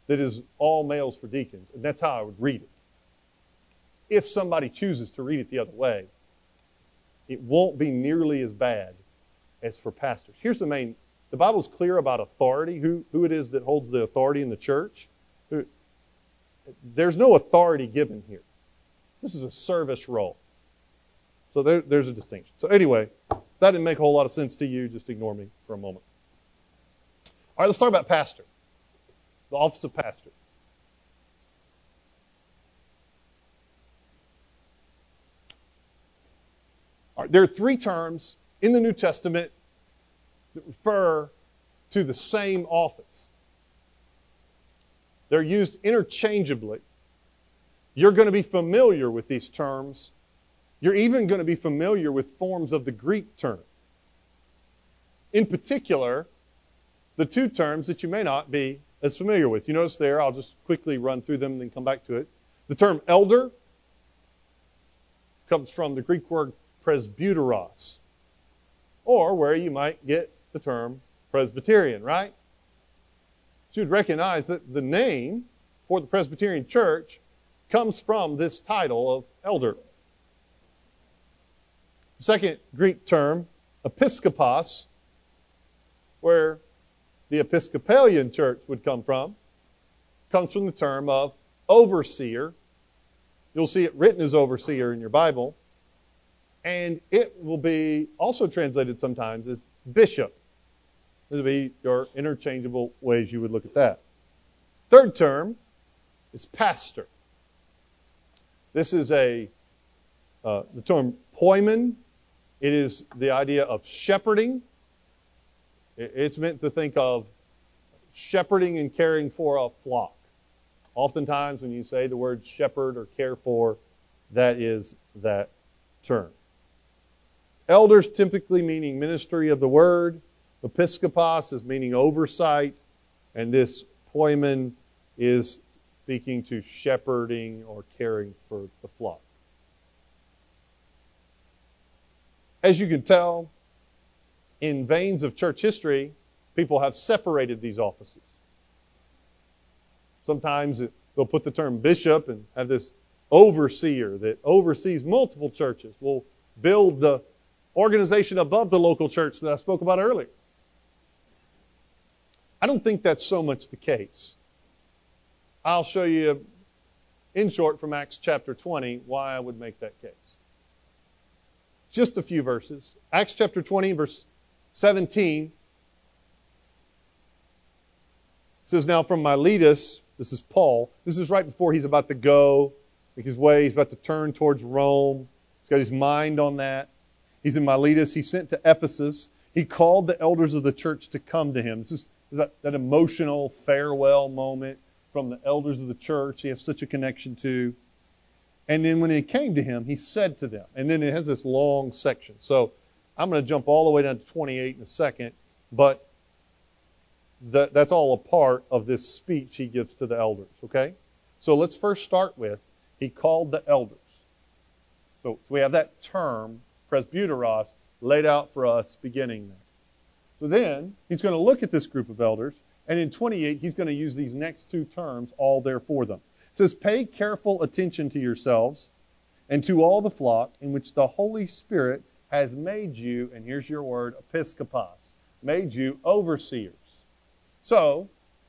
that 0.07 0.21
is 0.21 0.43
all 0.59 0.85
males 0.85 1.17
for 1.17 1.27
deacons, 1.27 1.71
and 1.75 1.83
that's 1.83 2.03
how 2.03 2.19
I 2.19 2.23
would 2.23 2.41
read 2.41 2.63
it. 2.63 2.69
If 4.09 4.29
somebody 4.29 4.69
chooses 4.69 5.11
to 5.13 5.23
read 5.23 5.41
it 5.41 5.51
the 5.51 5.59
other 5.59 5.73
way, 5.73 6.07
it 7.29 7.41
won't 7.41 7.79
be 7.79 7.91
nearly 7.91 8.43
as 8.43 8.53
bad 8.53 8.95
as 9.63 9.79
for 9.79 9.91
pastors. 9.91 10.35
Here's 10.41 10.59
the 10.59 10.67
main 10.67 10.97
the 11.31 11.39
Bible's 11.39 11.67
clear 11.67 11.97
about 11.97 12.21
authority, 12.21 12.79
who, 12.79 13.07
who 13.11 13.25
it 13.25 13.33
is 13.33 13.49
that 13.51 13.63
holds 13.63 13.91
the 13.91 14.01
authority 14.01 14.43
in 14.43 14.51
the 14.51 14.57
church. 14.57 15.09
There's 16.95 17.17
no 17.17 17.35
authority 17.35 17.87
given 17.87 18.23
here. 18.29 18.43
This 19.23 19.35
is 19.35 19.43
a 19.43 19.51
service 19.51 20.11
role. 20.11 20.37
So 21.55 21.63
there, 21.63 21.81
there's 21.81 22.07
a 22.07 22.13
distinction. 22.13 22.53
So 22.59 22.69
anyway, 22.69 23.09
that 23.31 23.71
didn't 23.71 23.83
make 23.83 23.99
a 23.99 24.03
whole 24.03 24.15
lot 24.15 24.27
of 24.27 24.33
sense 24.33 24.57
to 24.57 24.67
you. 24.67 24.89
Just 24.89 25.09
ignore 25.09 25.35
me 25.35 25.47
for 25.67 25.73
a 25.73 25.79
moment. 25.79 26.05
All 27.57 27.65
right, 27.65 27.67
let's 27.67 27.79
talk 27.79 27.89
about 27.89 28.09
pastor, 28.09 28.45
the 29.51 29.57
office 29.57 29.85
of 29.85 29.95
pastor. 29.95 30.31
All 37.17 37.25
right, 37.25 37.33
there 37.33 37.43
are 37.43 37.47
three 37.47 37.77
terms 37.77 38.37
in 38.63 38.73
the 38.73 38.81
New 38.81 38.93
Testament 38.93 39.51
that 40.55 40.65
refer 40.67 41.31
to 41.91 42.05
the 42.05 42.15
same 42.15 42.67
office. 42.71 43.29
They're 45.29 45.43
used 45.43 45.79
interchangeably. 45.83 46.81
You're 47.95 48.13
going 48.13 48.27
to 48.27 48.33
be 48.33 48.43
familiar 48.43 49.11
with 49.11 49.29
these 49.29 49.51
terms. 49.51 50.11
You're 50.81 50.95
even 50.95 51.27
going 51.27 51.39
to 51.39 51.45
be 51.45 51.55
familiar 51.55 52.11
with 52.11 52.27
forms 52.39 52.73
of 52.73 52.87
the 52.87 52.93
Greek 52.93 53.37
term. 53.37 53.61
In 55.33 55.47
particular, 55.47 56.27
the 57.17 57.27
two 57.27 57.49
terms 57.49 57.87
that 57.87 58.03
you 58.03 58.09
may 58.09 58.23
not 58.23 58.51
be 58.51 58.81
as 59.03 59.17
familiar 59.17 59.49
with. 59.49 59.69
You 59.69 59.75
notice 59.75 59.97
there, 59.97 60.21
I'll 60.21 60.33
just 60.33 60.55
quickly 60.65 60.99
run 60.99 61.23
through 61.23 61.39
them 61.39 61.53
and 61.53 61.61
then 61.61 61.71
come 61.71 61.85
back 61.85 62.07
to 62.07 62.17
it. 62.17 62.29
The 62.69 62.75
term 62.75 63.03
elder 63.09 63.51
comes 65.49 65.71
from 65.71 65.95
the 65.95 66.03
Greek 66.03 66.31
word 66.31 66.53
presbyteros, 66.85 67.99
or 69.05 69.35
where 69.35 69.55
you 69.55 69.71
might 69.71 70.07
get 70.07 70.33
the 70.53 70.59
term 70.59 71.01
Presbyterian, 71.31 72.03
right? 72.03 72.35
you'd 73.73 73.91
recognize 73.91 74.47
that 74.47 74.73
the 74.73 74.83
name 74.83 75.45
for 75.89 76.01
the 76.01 76.07
Presbyterian 76.07 76.67
church 76.67 77.21
comes 77.71 77.99
from 77.99 78.37
this 78.37 78.61
title 78.61 79.15
of 79.15 79.25
elder. 79.45 79.77
The 82.19 82.25
second 82.25 82.59
Greek 82.77 83.07
term, 83.07 83.49
episkopos, 83.85 84.85
where 86.21 86.59
the 87.33 87.41
Episcopalian 87.41 88.31
church 88.31 88.61
would 88.69 88.85
come 88.85 89.03
from, 89.03 89.35
comes 90.31 90.53
from 90.53 90.67
the 90.67 90.73
term 90.73 91.09
of 91.09 91.33
overseer. 91.67 92.53
You'll 93.55 93.67
see 93.67 93.85
it 93.85 93.95
written 93.95 94.21
as 94.21 94.35
overseer 94.35 94.93
in 94.93 95.01
your 95.01 95.09
Bible. 95.09 95.57
And 96.63 97.01
it 97.11 97.35
will 97.41 97.57
be 97.57 98.09
also 98.19 98.47
translated 98.47 99.01
sometimes 99.01 99.49
as 99.49 99.63
bishop. 99.95 100.37
These 101.31 101.37
would 101.37 101.47
be 101.47 101.73
your 101.83 102.09
interchangeable 102.15 102.93
ways 103.01 103.33
you 103.33 103.41
would 103.41 103.51
look 103.51 103.65
at 103.65 103.73
that. 103.73 104.01
Third 104.91 105.15
term 105.15 105.57
is 106.35 106.45
pastor. 106.45 107.09
This 108.75 108.93
is 108.93 109.11
a 109.11 109.49
uh, 110.45 110.65
the 110.75 110.83
term 110.83 111.15
poimen. 111.41 111.95
It 112.61 112.75
is 112.75 113.07
the 113.17 113.31
idea 113.31 113.65
of 113.65 113.87
shepherding. 113.87 114.61
It's 115.97 116.39
meant 116.39 116.61
to 116.63 116.71
think 116.71 116.95
of 116.97 117.27
shepherding 118.13 118.79
and 118.79 118.95
caring 118.95 119.31
for 119.31 119.57
a 119.57 119.69
flock. 119.83 120.15
Oftentimes, 120.95 121.63
when 121.63 121.73
you 121.73 121.85
say 121.85 122.07
the 122.07 122.17
word 122.17 122.47
shepherd 122.47 122.97
or 122.97 123.07
care 123.17 123.37
for, 123.37 123.77
that 124.31 124.57
is 124.57 124.97
that 125.17 125.51
term. 126.03 126.31
Elders 127.69 128.09
typically 128.09 128.63
meaning 128.63 128.99
ministry 128.99 129.49
of 129.49 129.61
the 129.61 129.69
word. 129.69 130.21
Episkopos 130.65 131.53
is 131.53 131.63
meaning 131.63 131.95
oversight. 131.95 132.75
And 133.35 133.53
this 133.53 133.85
poimen 134.15 134.73
is 135.17 135.59
speaking 136.05 136.43
to 136.45 136.63
shepherding 136.63 137.65
or 137.67 137.85
caring 137.97 138.35
for 138.49 138.69
the 138.83 138.89
flock. 138.99 139.21
As 142.63 142.79
you 142.79 142.87
can 142.87 143.03
tell, 143.03 143.51
in 144.63 144.87
veins 144.87 145.25
of 145.25 145.35
church 145.37 145.61
history, 145.61 146.13
people 146.55 146.79
have 146.79 146.97
separated 146.97 147.61
these 147.61 147.79
offices. 147.79 148.23
Sometimes 150.25 150.81
they'll 151.15 151.27
put 151.27 151.43
the 151.45 151.51
term 151.51 151.79
bishop 151.79 152.29
and 152.29 152.47
have 152.57 152.69
this 152.69 152.93
overseer 153.31 154.17
that 154.19 154.39
oversees 154.45 155.03
multiple 155.03 155.51
churches, 155.51 155.95
will 156.01 156.25
build 156.61 157.01
the 157.01 157.21
organization 157.75 158.39
above 158.39 158.71
the 158.71 158.79
local 158.79 159.09
church 159.09 159.41
that 159.41 159.53
I 159.53 159.57
spoke 159.57 159.81
about 159.81 159.99
earlier. 159.99 160.29
I 162.61 162.69
don't 162.69 162.85
think 162.85 163.03
that's 163.03 163.27
so 163.27 163.43
much 163.43 163.69
the 163.69 163.77
case. 163.77 164.37
I'll 165.65 165.83
show 165.83 166.05
you, 166.05 166.47
in 167.35 167.49
short, 167.49 167.81
from 167.81 167.93
Acts 167.93 168.19
chapter 168.19 168.55
20, 168.55 169.01
why 169.07 169.35
I 169.35 169.41
would 169.41 169.59
make 169.59 169.81
that 169.81 170.01
case. 170.01 170.13
Just 171.91 172.17
a 172.17 172.23
few 172.23 172.43
verses. 172.43 172.95
Acts 173.13 173.35
chapter 173.35 173.61
20, 173.61 173.93
verse 173.93 174.25
17 174.73 175.53
says, 178.67 178.87
Now 178.87 179.03
from 179.03 179.23
Miletus, 179.23 180.01
this 180.19 180.33
is 180.33 180.41
Paul, 180.41 180.91
this 181.05 181.19
is 181.19 181.31
right 181.31 181.45
before 181.45 181.73
he's 181.73 181.85
about 181.85 182.09
to 182.09 182.15
go, 182.15 182.73
make 183.17 183.27
his 183.27 183.37
way, 183.37 183.65
he's 183.65 183.73
about 183.73 183.91
to 183.91 183.97
turn 183.97 184.33
towards 184.33 184.63
Rome. 184.63 185.29
He's 185.63 185.69
got 185.69 185.79
his 185.79 185.93
mind 185.93 186.41
on 186.41 186.57
that. 186.57 186.89
He's 187.43 187.57
in 187.57 187.65
Miletus. 187.65 188.15
He's 188.15 188.31
sent 188.31 188.51
to 188.51 188.61
Ephesus. 188.65 189.29
He 189.55 189.65
called 189.65 190.07
the 190.07 190.21
elders 190.21 190.55
of 190.55 190.63
the 190.63 190.73
church 190.73 191.09
to 191.09 191.19
come 191.19 191.53
to 191.55 191.63
him. 191.63 191.83
This 191.83 191.93
is, 191.93 192.09
is 192.31 192.39
that, 192.39 192.55
that 192.63 192.75
emotional 192.75 193.51
farewell 193.51 194.29
moment 194.29 194.79
from 195.13 195.29
the 195.29 195.39
elders 195.45 195.81
of 195.81 195.89
the 195.89 195.95
church 195.95 196.43
he 196.43 196.49
has 196.49 196.63
such 196.63 196.83
a 196.83 196.87
connection 196.87 197.37
to. 197.37 197.75
And 198.69 198.85
then 198.85 199.01
when 199.01 199.11
he 199.11 199.23
came 199.23 199.55
to 199.55 199.63
him, 199.63 199.85
he 199.85 199.97
said 199.97 200.39
to 200.39 200.49
them, 200.49 200.65
and 200.75 200.89
then 200.89 201.03
it 201.03 201.13
has 201.13 201.27
this 201.27 201.45
long 201.45 201.93
section. 201.93 202.37
So 202.41 202.73
I'm 203.17 203.31
going 203.31 203.43
to 203.43 203.49
jump 203.49 203.69
all 203.69 203.85
the 203.85 203.91
way 203.91 204.03
down 204.03 204.19
to 204.19 204.25
28 204.25 204.77
in 204.77 204.83
a 204.83 204.87
second, 204.87 205.33
but 205.71 206.09
that, 207.51 207.75
that's 207.75 207.93
all 207.93 208.15
a 208.15 208.17
part 208.17 208.65
of 208.71 208.87
this 208.87 209.09
speech 209.09 209.57
he 209.57 209.67
gives 209.67 209.95
to 209.97 210.07
the 210.07 210.17
elders, 210.17 210.49
okay? 210.65 210.95
So 211.41 211.55
let's 211.57 211.77
first 211.77 212.05
start 212.05 212.39
with 212.39 212.61
he 212.99 213.09
called 213.09 213.51
the 213.51 213.65
elders. 213.69 213.99
So, 215.23 215.39
we 215.49 215.61
have 215.61 215.73
that 215.73 216.03
term, 216.03 216.63
presbyteros, 216.91 217.75
laid 218.01 218.27
out 218.27 218.53
for 218.53 218.67
us 218.67 218.97
beginning 219.01 219.49
there. 219.49 219.57
So 220.41 220.49
then 220.49 220.97
he's 221.09 221.23
going 221.23 221.35
to 221.35 221.39
look 221.39 221.63
at 221.63 221.71
this 221.71 221.87
group 221.87 222.09
of 222.09 222.21
elders 222.21 222.55
and 222.89 222.99
in 222.99 223.11
28, 223.11 223.59
he's 223.61 223.75
going 223.75 223.87
to 223.87 223.93
use 223.93 224.15
these 224.15 224.35
next 224.35 224.71
two 224.71 224.85
terms, 224.85 225.31
all 225.39 225.61
there 225.61 225.81
for 225.81 226.05
them. 226.05 226.21
It 226.51 226.59
says, 226.59 226.75
Pay 226.75 227.05
careful 227.05 227.63
attention 227.63 228.11
to 228.11 228.19
yourselves 228.19 228.91
and 229.49 229.63
to 229.65 229.83
all 229.83 230.03
the 230.03 230.11
flock 230.11 230.53
in 230.61 230.73
which 230.73 230.95
the 230.95 231.07
Holy 231.07 231.47
Spirit 231.47 232.03
has 232.33 232.57
made 232.57 232.97
you, 232.97 233.31
and 233.35 233.45
here's 233.45 233.69
your 233.69 233.83
word, 233.83 234.15
episkopos, 234.17 235.13
made 235.43 235.75
you 235.75 236.01
overseers. 236.03 236.73
So, 237.63 238.09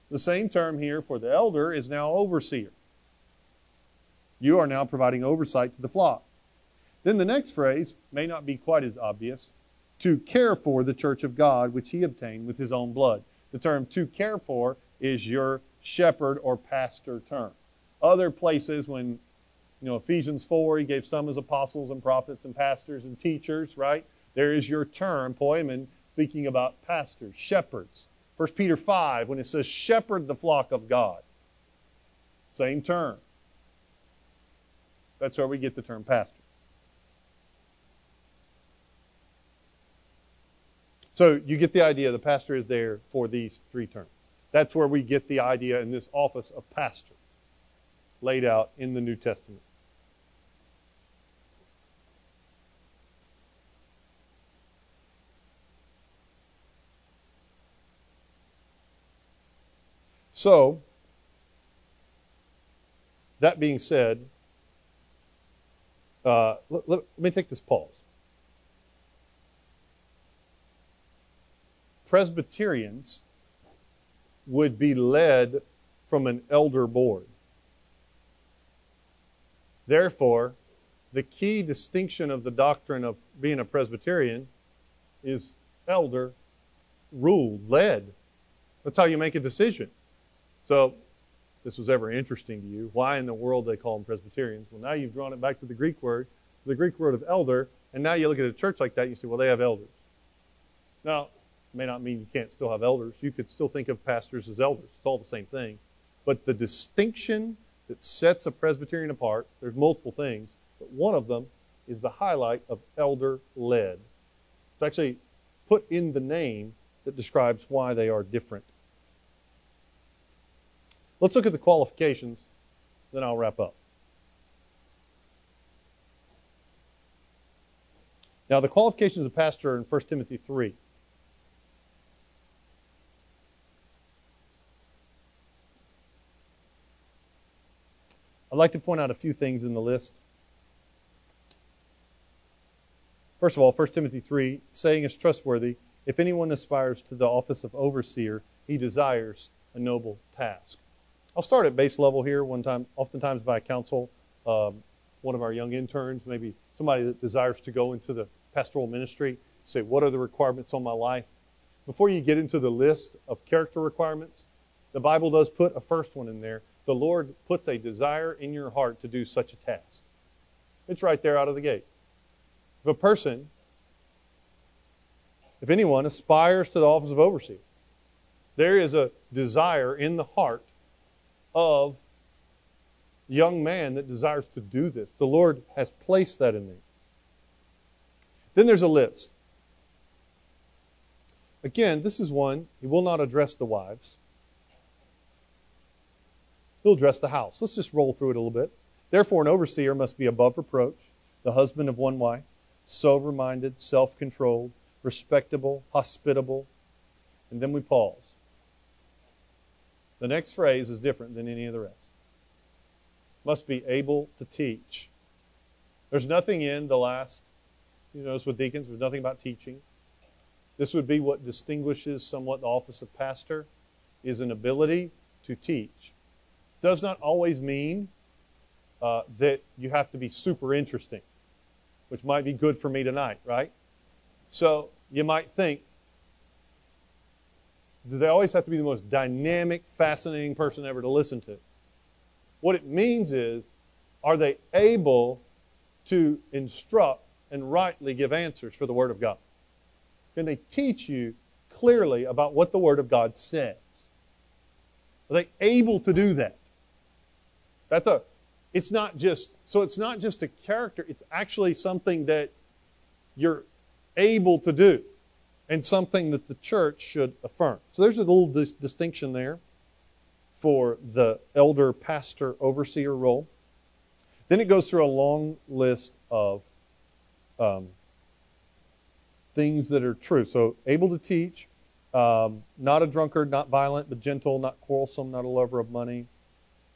the 0.10 0.18
same 0.18 0.48
term 0.48 0.80
here 0.80 1.02
for 1.02 1.20
the 1.20 1.32
elder 1.32 1.74
is 1.74 1.90
now 1.90 2.12
overseer. 2.12 2.72
You 4.40 4.58
are 4.58 4.68
now 4.68 4.86
providing 4.86 5.24
oversight 5.24 5.76
to 5.76 5.82
the 5.82 5.90
flock. 5.90 6.24
Then 7.04 7.18
the 7.18 7.26
next 7.26 7.52
phrase 7.52 7.94
may 8.12 8.26
not 8.26 8.46
be 8.46 8.56
quite 8.56 8.86
as 8.86 8.98
obvious 8.98 9.52
to 10.00 10.18
care 10.20 10.56
for 10.56 10.84
the 10.84 10.94
church 10.94 11.26
of 11.26 11.36
God, 11.36 11.74
which 11.74 11.90
he 11.90 12.04
obtained 12.04 12.48
with 12.48 12.58
his 12.58 12.72
own 12.72 12.94
blood. 12.94 13.24
The 13.52 13.60
term 13.60 13.86
to 13.88 14.08
care 14.08 14.38
for 14.38 14.78
is 15.02 15.28
your 15.28 15.60
shepherd 15.82 16.40
or 16.42 16.56
pastor 16.56 17.22
term. 17.28 17.52
Other 18.02 18.32
places, 18.32 18.88
when 18.88 19.20
you 19.84 19.90
know 19.90 19.98
Ephesians 19.98 20.46
4, 20.46 20.80
he 20.80 20.86
gave 20.86 21.06
some 21.06 21.28
as 21.28 21.36
apostles 21.36 21.90
and 21.90 22.02
prophets 22.02 22.46
and 22.46 22.56
pastors 22.56 23.04
and 23.04 23.20
teachers, 23.20 23.78
right? 23.78 24.06
There 24.34 24.54
is 24.54 24.70
your 24.70 24.86
term, 24.86 25.34
poimen, 25.34 25.88
speaking 26.14 26.48
about 26.48 26.82
pastors, 26.88 27.34
shepherds. 27.36 28.06
1 28.38 28.48
Peter 28.54 28.78
5, 28.78 29.28
when 29.28 29.40
it 29.40 29.48
says 29.48 29.68
shepherd 29.68 30.26
the 30.26 30.36
flock 30.36 30.72
of 30.72 30.88
God. 30.88 31.22
Same 32.58 32.82
term. 32.82 33.18
That's 35.20 35.38
where 35.38 35.50
we 35.50 35.58
get 35.58 35.76
the 35.76 35.82
term 35.82 36.06
pastor. 36.06 36.32
So 41.14 41.42
you 41.46 41.58
get 41.58 41.74
the 41.74 41.82
idea 41.82 42.10
the 42.14 42.20
pastor 42.20 42.56
is 42.56 42.68
there 42.68 43.02
for 43.12 43.28
these 43.28 43.60
three 43.74 43.88
terms. 43.88 44.08
That's 44.54 44.74
where 44.74 44.88
we 44.88 45.02
get 45.02 45.28
the 45.28 45.42
idea 45.42 45.82
in 45.82 45.92
this 45.92 46.08
office 46.14 46.52
of 46.56 46.64
pastor 46.70 47.16
laid 48.22 48.46
out 48.46 48.70
in 48.78 48.94
the 48.94 49.02
New 49.02 49.18
Testament. 49.18 49.62
So, 60.44 60.82
that 63.40 63.62
being 63.62 63.80
said, 63.80 64.26
uh, 66.26 66.56
let, 66.70 66.90
let, 66.90 67.00
let 67.18 67.18
me 67.18 67.32
take 67.32 67.50
this 67.50 67.62
pause. 67.62 67.94
Presbyterians 72.10 73.22
would 74.46 74.78
be 74.78 74.94
led 74.94 75.62
from 76.10 76.28
an 76.28 76.42
elder 76.50 76.88
board. 76.88 77.24
Therefore, 79.88 80.56
the 81.14 81.24
key 81.24 81.62
distinction 81.62 82.30
of 82.30 82.44
the 82.44 82.52
doctrine 82.52 83.06
of 83.06 83.16
being 83.40 83.62
a 83.62 83.66
Presbyterian 83.66 84.50
is 85.24 85.54
elder 85.88 86.34
ruled, 87.14 87.70
led. 87.70 88.12
That's 88.84 88.98
how 88.98 89.06
you 89.06 89.18
make 89.18 89.36
a 89.36 89.40
decision. 89.40 89.90
So, 90.66 90.96
this 91.64 91.78
was 91.78 91.90
ever 91.90 92.12
interesting 92.12 92.62
to 92.62 92.68
you, 92.68 92.90
why 92.94 93.18
in 93.18 93.26
the 93.26 93.34
world 93.34 93.66
they 93.66 93.78
call 93.78 93.98
them 93.98 94.06
Presbyterians? 94.06 94.68
Well, 94.72 94.82
now 94.82 94.94
you've 94.94 95.14
drawn 95.14 95.34
it 95.34 95.40
back 95.40 95.60
to 95.62 95.66
the 95.66 95.74
Greek 95.74 96.02
word, 96.02 96.28
the 96.66 96.76
Greek 96.76 97.00
word 97.00 97.14
of 97.14 97.24
elder, 97.28 97.70
and 97.94 98.04
now 98.04 98.14
you 98.14 98.28
look 98.28 98.40
at 98.40 98.46
a 98.46 98.54
church 98.54 98.80
like 98.80 98.96
that, 98.96 99.04
and 99.04 99.12
you 99.12 99.16
say, 99.16 99.28
well, 99.28 99.38
they 99.38 99.48
have 99.48 99.62
elders. 99.62 99.88
Now, 101.04 101.30
may 101.74 101.86
not 101.86 102.02
mean 102.02 102.20
you 102.20 102.28
can't 102.34 102.52
still 102.52 102.70
have 102.72 102.84
elders. 102.84 103.14
You 103.22 103.32
could 103.32 103.50
still 103.50 103.68
think 103.68 103.88
of 103.90 104.04
pastors 104.06 104.48
as 104.48 104.60
elders. 104.60 104.86
It's 104.86 105.06
all 105.06 105.18
the 105.18 105.26
same 105.26 105.46
thing. 105.48 105.80
But 106.26 106.46
the 106.46 106.54
distinction 106.54 107.58
that 107.88 108.04
sets 108.04 108.46
a 108.46 108.52
Presbyterian 108.52 109.10
apart, 109.10 109.48
there's 109.62 109.76
multiple 109.76 110.12
things, 110.12 110.50
but 110.80 110.90
one 110.92 111.16
of 111.16 111.28
them 111.28 111.48
is 111.88 112.00
the 112.00 112.10
highlight 112.10 112.62
of 112.70 112.80
elder 112.98 113.40
led. 113.56 114.00
It's 114.76 114.84
actually 114.84 115.18
put 115.68 115.86
in 115.90 116.14
the 116.14 116.20
name 116.20 116.74
that 117.06 117.16
describes 117.16 117.66
why 117.68 117.94
they 117.94 118.10
are 118.10 118.24
different. 118.24 118.64
Let's 121.24 121.38
look 121.38 121.46
at 121.46 121.54
the 121.54 121.58
qualifications, 121.58 122.42
then 123.14 123.24
I'll 123.24 123.38
wrap 123.38 123.58
up. 123.58 123.76
Now, 128.50 128.60
the 128.60 128.68
qualifications 128.68 129.26
of 129.26 129.34
pastor 129.34 129.78
in 129.78 129.84
1 129.84 130.02
Timothy 130.02 130.36
3. 130.36 130.76
I'd 138.52 138.58
like 138.58 138.74
to 138.74 138.80
point 138.80 139.00
out 139.00 139.10
a 139.10 139.16
few 139.16 139.32
things 139.32 139.64
in 139.64 139.74
the 139.74 139.80
list. 139.80 140.12
First 143.40 143.56
of 143.56 143.64
all, 143.64 143.72
1 143.72 143.88
Timothy 143.94 144.20
3, 144.20 144.60
saying 144.74 145.06
is 145.06 145.16
trustworthy. 145.16 145.78
If 146.06 146.20
anyone 146.20 146.52
aspires 146.52 147.02
to 147.04 147.16
the 147.16 147.28
office 147.28 147.64
of 147.64 147.74
overseer, 147.74 148.44
he 148.68 148.78
desires 148.78 149.48
a 149.74 149.80
noble 149.80 150.20
task. 150.36 150.80
I'll 151.36 151.44
start 151.44 151.66
at 151.66 151.76
base 151.76 151.98
level 152.00 152.24
here. 152.24 152.44
One 152.44 152.64
time, 152.64 152.86
oftentimes 152.96 153.44
by 153.44 153.60
counsel, 153.60 154.10
um, 154.46 154.84
one 155.22 155.36
of 155.36 155.42
our 155.42 155.54
young 155.54 155.74
interns, 155.74 156.22
maybe 156.26 156.54
somebody 156.78 157.04
that 157.04 157.22
desires 157.22 157.60
to 157.62 157.72
go 157.72 157.94
into 157.94 158.14
the 158.14 158.28
pastoral 158.54 158.88
ministry, 158.88 159.38
say, 159.66 159.82
what 159.82 160.04
are 160.04 160.10
the 160.10 160.20
requirements 160.20 160.74
on 160.74 160.84
my 160.84 160.92
life? 160.92 161.26
Before 161.86 162.10
you 162.10 162.22
get 162.22 162.38
into 162.38 162.60
the 162.60 162.70
list 162.70 163.16
of 163.28 163.44
character 163.46 163.82
requirements, 163.82 164.46
the 164.92 165.00
Bible 165.00 165.32
does 165.32 165.50
put 165.50 165.76
a 165.76 165.82
first 165.82 166.16
one 166.16 166.28
in 166.28 166.40
there 166.42 166.62
the 166.86 166.96
Lord 166.96 167.34
puts 167.48 167.68
a 167.68 167.78
desire 167.78 168.34
in 168.34 168.54
your 168.54 168.70
heart 168.70 169.02
to 169.02 169.08
do 169.08 169.26
such 169.26 169.54
a 169.54 169.56
task. 169.58 170.00
It's 170.88 171.04
right 171.04 171.22
there 171.22 171.38
out 171.38 171.48
of 171.48 171.56
the 171.56 171.62
gate. 171.62 171.86
If 172.84 172.90
a 172.90 172.94
person, 172.94 173.50
if 175.62 175.70
anyone 175.70 176.06
aspires 176.06 176.70
to 176.70 176.80
the 176.80 176.88
office 176.88 177.12
of 177.12 177.20
overseer, 177.20 177.58
there 178.56 178.78
is 178.78 178.94
a 178.94 179.12
desire 179.34 179.96
in 179.96 180.18
the 180.18 180.26
heart 180.26 180.64
of 181.54 181.96
young 183.28 183.64
man 183.64 183.96
that 183.96 184.08
desires 184.08 184.46
to 184.54 184.62
do 184.62 184.90
this. 184.90 185.10
The 185.18 185.28
Lord 185.28 185.64
has 185.76 185.90
placed 186.06 186.40
that 186.40 186.56
in 186.56 186.68
me. 186.68 186.76
Then 188.56 188.68
there's 188.68 188.82
a 188.82 188.88
list. 188.88 189.32
Again, 191.64 192.04
this 192.04 192.20
is 192.20 192.30
one, 192.30 192.68
he 192.82 192.88
will 192.88 193.02
not 193.02 193.22
address 193.22 193.56
the 193.56 193.66
wives. 193.66 194.18
He'll 196.84 196.94
address 196.94 197.20
the 197.20 197.30
house. 197.30 197.62
Let's 197.62 197.76
just 197.76 197.94
roll 197.94 198.14
through 198.14 198.32
it 198.32 198.36
a 198.36 198.40
little 198.40 198.52
bit. 198.52 198.72
Therefore, 199.10 199.42
an 199.42 199.48
overseer 199.48 199.96
must 199.96 200.18
be 200.18 200.26
above 200.26 200.58
reproach, 200.58 200.98
the 201.44 201.54
husband 201.54 201.88
of 201.88 201.98
one 201.98 202.20
wife, 202.20 202.44
sober 202.88 203.32
minded, 203.32 203.76
self 203.82 204.18
controlled, 204.18 204.72
respectable, 205.02 205.84
hospitable. 205.94 206.68
And 207.50 207.62
then 207.62 207.72
we 207.72 207.80
pause. 207.80 208.23
The 210.24 210.30
next 210.30 210.54
phrase 210.54 210.90
is 210.90 211.00
different 211.00 211.36
than 211.36 211.50
any 211.50 211.66
of 211.66 211.74
the 211.74 211.82
rest. 211.82 211.98
Must 213.44 213.68
be 213.68 213.84
able 213.86 214.30
to 214.40 214.46
teach. 214.46 215.10
There's 216.12 216.26
nothing 216.26 216.62
in 216.62 216.88
the 216.88 216.98
last, 216.98 217.42
you 218.14 218.24
notice 218.24 218.46
with 218.46 218.58
deacons, 218.58 218.88
there's 218.88 219.02
nothing 219.02 219.20
about 219.20 219.42
teaching. 219.42 219.82
This 220.78 220.94
would 220.94 221.08
be 221.08 221.20
what 221.20 221.46
distinguishes 221.46 222.26
somewhat 222.26 222.62
the 222.62 222.68
office 222.68 223.02
of 223.02 223.14
pastor, 223.18 223.66
is 224.24 224.40
an 224.40 224.52
ability 224.52 225.12
to 225.46 225.58
teach 225.58 226.14
does 226.80 227.04
not 227.04 227.20
always 227.20 227.60
mean 227.60 228.08
uh, 229.02 229.24
that 229.40 229.62
you 229.78 229.90
have 229.90 230.10
to 230.12 230.18
be 230.18 230.30
super 230.30 230.74
interesting, 230.74 231.22
which 232.08 232.24
might 232.24 232.46
be 232.46 232.54
good 232.54 232.80
for 232.80 232.88
me 232.88 233.04
tonight, 233.04 233.40
right? 233.44 233.74
So 234.52 234.88
you 235.12 235.26
might 235.26 235.50
think, 235.58 235.82
they 238.06 238.28
always 238.28 238.52
have 238.54 238.66
to 238.66 238.72
be 238.72 238.78
the 238.78 238.84
most 238.84 239.10
dynamic, 239.10 239.84
fascinating 239.98 240.56
person 240.56 240.86
ever 240.86 241.02
to 241.02 241.10
listen 241.10 241.40
to? 241.42 241.58
What 242.62 242.76
it 242.76 242.86
means 242.86 243.32
is, 243.32 243.66
are 244.24 244.38
they 244.38 244.58
able 244.74 245.42
to 246.08 246.40
instruct 246.52 247.22
and 247.52 247.72
rightly 247.72 248.14
give 248.14 248.34
answers 248.34 248.74
for 248.74 248.86
the 248.86 248.94
Word 248.94 249.12
of 249.12 249.20
God? 249.20 249.38
Can 250.36 250.46
they 250.46 250.58
teach 250.72 251.08
you 251.08 251.34
clearly 251.70 252.26
about 252.26 252.54
what 252.54 252.72
the 252.72 252.80
Word 252.80 253.00
of 253.00 253.10
God 253.10 253.38
says? 253.38 253.76
Are 255.30 255.36
they 255.36 255.50
able 255.62 256.00
to 256.02 256.14
do 256.14 256.34
that? 256.36 256.58
That's 257.90 258.08
a, 258.08 258.22
it's 258.74 258.92
not 258.92 259.18
just, 259.18 259.56
so 259.66 259.82
it's 259.82 259.98
not 259.98 260.20
just 260.20 260.44
a 260.44 260.48
character, 260.48 261.06
it's 261.08 261.24
actually 261.32 261.74
something 261.74 262.26
that 262.26 262.52
you're 263.36 263.64
able 264.18 264.60
to 264.60 264.74
do 264.74 265.04
and 265.70 265.86
something 265.86 266.32
that 266.32 266.48
the 266.48 266.56
church 266.56 267.02
should 267.02 267.34
affirm. 267.44 267.80
So 267.94 268.02
there's 268.02 268.18
a 268.18 268.22
little 268.22 268.48
dis- 268.48 268.74
distinction 268.74 269.34
there 269.34 269.60
for 270.60 270.98
the 271.14 271.40
elder, 271.56 271.92
pastor, 271.92 272.56
overseer 272.60 273.16
role. 273.16 273.48
Then 274.48 274.60
it 274.60 274.68
goes 274.68 274.90
through 274.90 275.06
a 275.06 275.08
long 275.08 275.58
list 275.68 276.14
of 276.30 276.62
um, 277.60 277.88
things 279.56 279.90
that 279.90 280.04
are 280.04 280.14
true. 280.14 280.46
So, 280.46 280.76
able 280.86 281.10
to 281.10 281.18
teach, 281.18 281.68
um, 282.14 282.64
not 282.78 283.02
a 283.02 283.08
drunkard, 283.08 283.50
not 283.50 283.70
violent, 283.70 284.10
but 284.10 284.20
gentle, 284.20 284.60
not 284.60 284.80
quarrelsome, 284.82 285.32
not 285.32 285.46
a 285.46 285.48
lover 285.48 285.80
of 285.80 285.92
money, 285.92 286.28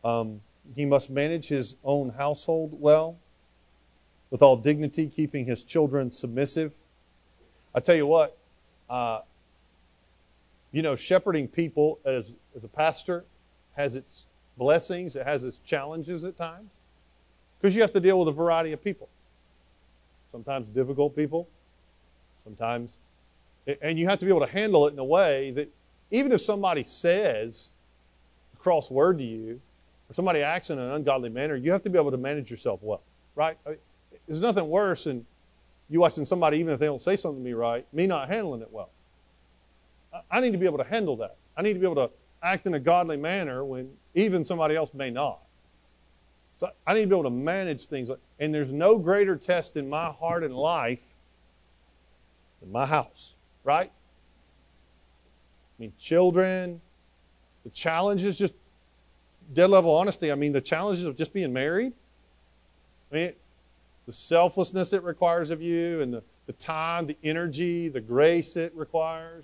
um, 0.03 0.41
he 0.75 0.85
must 0.85 1.09
manage 1.09 1.47
his 1.47 1.75
own 1.83 2.11
household 2.11 2.71
well, 2.79 3.17
with 4.29 4.41
all 4.41 4.57
dignity, 4.57 5.11
keeping 5.13 5.45
his 5.45 5.63
children 5.63 6.11
submissive. 6.11 6.73
I 7.73 7.79
tell 7.79 7.95
you 7.95 8.05
what, 8.05 8.37
uh, 8.89 9.21
you 10.71 10.81
know, 10.81 10.95
shepherding 10.95 11.47
people 11.47 11.99
as, 12.05 12.31
as 12.55 12.63
a 12.63 12.67
pastor 12.67 13.25
has 13.75 13.95
its 13.95 14.23
blessings, 14.57 15.15
it 15.15 15.25
has 15.25 15.43
its 15.43 15.57
challenges 15.65 16.23
at 16.23 16.37
times, 16.37 16.71
because 17.59 17.75
you 17.75 17.81
have 17.81 17.93
to 17.93 17.99
deal 17.99 18.19
with 18.19 18.27
a 18.27 18.31
variety 18.31 18.71
of 18.71 18.83
people. 18.83 19.07
sometimes 20.31 20.67
difficult 20.67 21.15
people, 21.15 21.47
sometimes. 22.43 22.91
And 23.81 23.97
you 23.99 24.07
have 24.07 24.19
to 24.19 24.25
be 24.25 24.29
able 24.29 24.45
to 24.45 24.51
handle 24.51 24.87
it 24.87 24.93
in 24.93 24.99
a 24.99 25.03
way 25.03 25.51
that 25.51 25.69
even 26.11 26.31
if 26.31 26.41
somebody 26.41 26.83
says 26.83 27.69
a 28.53 28.57
cross 28.57 28.89
word 28.89 29.17
to 29.17 29.23
you, 29.23 29.59
or 30.09 30.13
somebody 30.13 30.41
acts 30.41 30.69
in 30.69 30.79
an 30.79 30.91
ungodly 30.91 31.29
manner, 31.29 31.55
you 31.55 31.71
have 31.71 31.83
to 31.83 31.89
be 31.89 31.97
able 31.97 32.11
to 32.11 32.17
manage 32.17 32.49
yourself 32.49 32.79
well, 32.81 33.01
right? 33.35 33.57
I 33.65 33.69
mean, 33.71 33.77
there's 34.27 34.41
nothing 34.41 34.69
worse 34.69 35.03
than 35.03 35.25
you 35.89 35.99
watching 35.99 36.25
somebody, 36.25 36.57
even 36.57 36.73
if 36.73 36.79
they 36.79 36.85
don't 36.85 37.01
say 37.01 37.15
something 37.15 37.41
to 37.41 37.45
me 37.45 37.53
right, 37.53 37.85
me 37.93 38.07
not 38.07 38.27
handling 38.29 38.61
it 38.61 38.71
well. 38.71 38.89
I 40.29 40.39
need 40.41 40.51
to 40.51 40.57
be 40.57 40.65
able 40.65 40.79
to 40.79 40.83
handle 40.83 41.15
that. 41.17 41.37
I 41.55 41.61
need 41.61 41.73
to 41.73 41.79
be 41.79 41.85
able 41.85 42.07
to 42.07 42.09
act 42.41 42.65
in 42.65 42.73
a 42.73 42.79
godly 42.79 43.17
manner 43.17 43.63
when 43.63 43.89
even 44.15 44.43
somebody 44.43 44.75
else 44.75 44.93
may 44.93 45.09
not. 45.09 45.39
So 46.57 46.71
I 46.85 46.93
need 46.93 47.01
to 47.01 47.07
be 47.07 47.13
able 47.13 47.23
to 47.23 47.29
manage 47.29 47.85
things. 47.85 48.09
And 48.39 48.53
there's 48.53 48.71
no 48.71 48.97
greater 48.97 49.35
test 49.35 49.77
in 49.77 49.89
my 49.89 50.11
heart 50.11 50.43
and 50.43 50.55
life 50.55 50.99
than 52.61 52.71
my 52.71 52.85
house, 52.85 53.33
right? 53.63 53.91
I 55.77 55.81
mean, 55.81 55.93
children, 55.99 56.81
the 57.63 57.69
challenges, 57.69 58.37
just 58.37 58.55
dead 59.53 59.69
level 59.69 59.95
honesty. 59.95 60.31
I 60.31 60.35
mean, 60.35 60.51
the 60.51 60.61
challenges 60.61 61.05
of 61.05 61.15
just 61.15 61.33
being 61.33 61.53
married. 61.53 61.93
I 63.11 63.15
mean, 63.15 63.33
the 64.07 64.13
selflessness 64.13 64.93
it 64.93 65.03
requires 65.03 65.51
of 65.51 65.61
you, 65.61 66.01
and 66.01 66.13
the, 66.13 66.23
the 66.47 66.53
time, 66.53 67.05
the 67.05 67.17
energy, 67.23 67.89
the 67.89 68.01
grace 68.01 68.55
it 68.55 68.73
requires. 68.73 69.43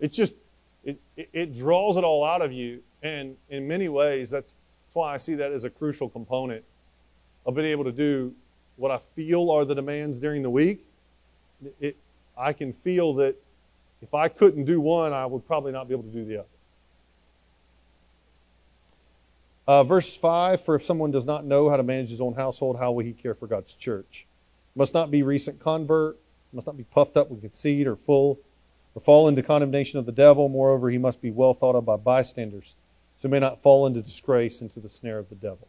It 0.00 0.12
just 0.12 0.34
it, 0.82 0.98
it, 1.16 1.28
it 1.32 1.58
draws 1.58 1.96
it 1.96 2.04
all 2.04 2.24
out 2.24 2.42
of 2.42 2.52
you. 2.52 2.82
And 3.02 3.36
in 3.50 3.68
many 3.68 3.88
ways, 3.88 4.30
that's, 4.30 4.52
that's 4.52 4.94
why 4.94 5.14
I 5.14 5.18
see 5.18 5.34
that 5.34 5.52
as 5.52 5.64
a 5.64 5.70
crucial 5.70 6.08
component 6.08 6.64
of 7.44 7.54
being 7.54 7.68
able 7.68 7.84
to 7.84 7.92
do 7.92 8.34
what 8.76 8.90
I 8.90 8.98
feel 9.14 9.50
are 9.50 9.64
the 9.64 9.74
demands 9.74 10.18
during 10.18 10.42
the 10.42 10.50
week. 10.50 10.84
It, 11.80 11.96
I 12.36 12.52
can 12.52 12.72
feel 12.72 13.14
that 13.14 13.36
if 14.02 14.14
I 14.14 14.28
couldn't 14.28 14.64
do 14.64 14.80
one, 14.80 15.12
I 15.12 15.26
would 15.26 15.46
probably 15.46 15.72
not 15.72 15.88
be 15.88 15.94
able 15.94 16.04
to 16.04 16.10
do 16.10 16.24
the 16.24 16.38
other. 16.38 16.48
Uh, 19.66 19.82
verse 19.82 20.16
5 20.16 20.64
For 20.64 20.74
if 20.76 20.84
someone 20.84 21.10
does 21.10 21.26
not 21.26 21.44
know 21.44 21.68
how 21.68 21.76
to 21.76 21.82
manage 21.82 22.10
his 22.10 22.20
own 22.20 22.34
household, 22.34 22.78
how 22.78 22.92
will 22.92 23.04
he 23.04 23.12
care 23.12 23.34
for 23.34 23.46
God's 23.46 23.74
church? 23.74 24.26
Must 24.74 24.94
not 24.94 25.10
be 25.10 25.22
recent 25.22 25.58
convert, 25.58 26.18
must 26.52 26.66
not 26.66 26.76
be 26.76 26.84
puffed 26.84 27.16
up 27.16 27.30
with 27.30 27.40
conceit 27.40 27.86
or 27.86 27.96
full, 27.96 28.38
or 28.94 29.02
fall 29.02 29.28
into 29.28 29.42
condemnation 29.42 29.98
of 29.98 30.06
the 30.06 30.12
devil. 30.12 30.48
Moreover, 30.48 30.90
he 30.90 30.98
must 30.98 31.20
be 31.20 31.30
well 31.30 31.54
thought 31.54 31.74
of 31.74 31.84
by 31.84 31.96
bystanders, 31.96 32.74
so 33.20 33.28
he 33.28 33.32
may 33.32 33.40
not 33.40 33.62
fall 33.62 33.86
into 33.86 34.02
disgrace 34.02 34.60
into 34.60 34.80
the 34.80 34.90
snare 34.90 35.18
of 35.18 35.28
the 35.28 35.34
devil. 35.34 35.66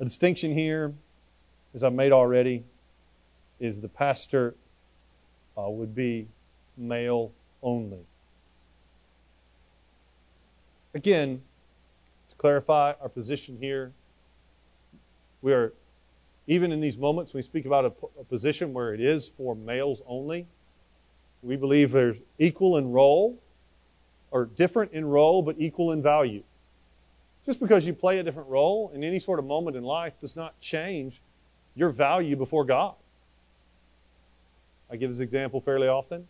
A 0.00 0.04
distinction 0.04 0.54
here, 0.54 0.94
as 1.74 1.84
I've 1.84 1.92
made 1.92 2.10
already, 2.10 2.64
is 3.60 3.82
the 3.82 3.88
pastor 3.88 4.54
uh, 5.56 5.68
would 5.68 5.94
be 5.94 6.26
male 6.76 7.32
only. 7.62 8.06
Again, 10.94 11.42
to 12.30 12.36
clarify 12.36 12.94
our 13.00 13.08
position 13.08 13.56
here, 13.60 13.92
we 15.42 15.52
are, 15.52 15.72
even 16.46 16.72
in 16.72 16.80
these 16.80 16.96
moments, 16.96 17.32
we 17.32 17.42
speak 17.42 17.64
about 17.64 17.84
a, 17.84 18.20
a 18.20 18.24
position 18.24 18.72
where 18.72 18.92
it 18.92 19.00
is 19.00 19.28
for 19.36 19.54
males 19.54 20.02
only. 20.06 20.46
We 21.42 21.56
believe 21.56 21.92
there's 21.92 22.16
equal 22.38 22.76
in 22.76 22.90
role, 22.90 23.38
or 24.30 24.44
different 24.44 24.92
in 24.92 25.04
role, 25.04 25.42
but 25.42 25.56
equal 25.58 25.92
in 25.92 26.02
value. 26.02 26.42
Just 27.46 27.60
because 27.60 27.86
you 27.86 27.94
play 27.94 28.18
a 28.18 28.22
different 28.22 28.48
role 28.48 28.90
in 28.94 29.02
any 29.02 29.18
sort 29.18 29.38
of 29.38 29.44
moment 29.44 29.76
in 29.76 29.82
life 29.82 30.12
does 30.20 30.36
not 30.36 30.60
change 30.60 31.20
your 31.74 31.90
value 31.90 32.36
before 32.36 32.64
God. 32.64 32.94
I 34.90 34.96
give 34.96 35.10
this 35.10 35.20
example 35.20 35.60
fairly 35.60 35.88
often. 35.88 36.26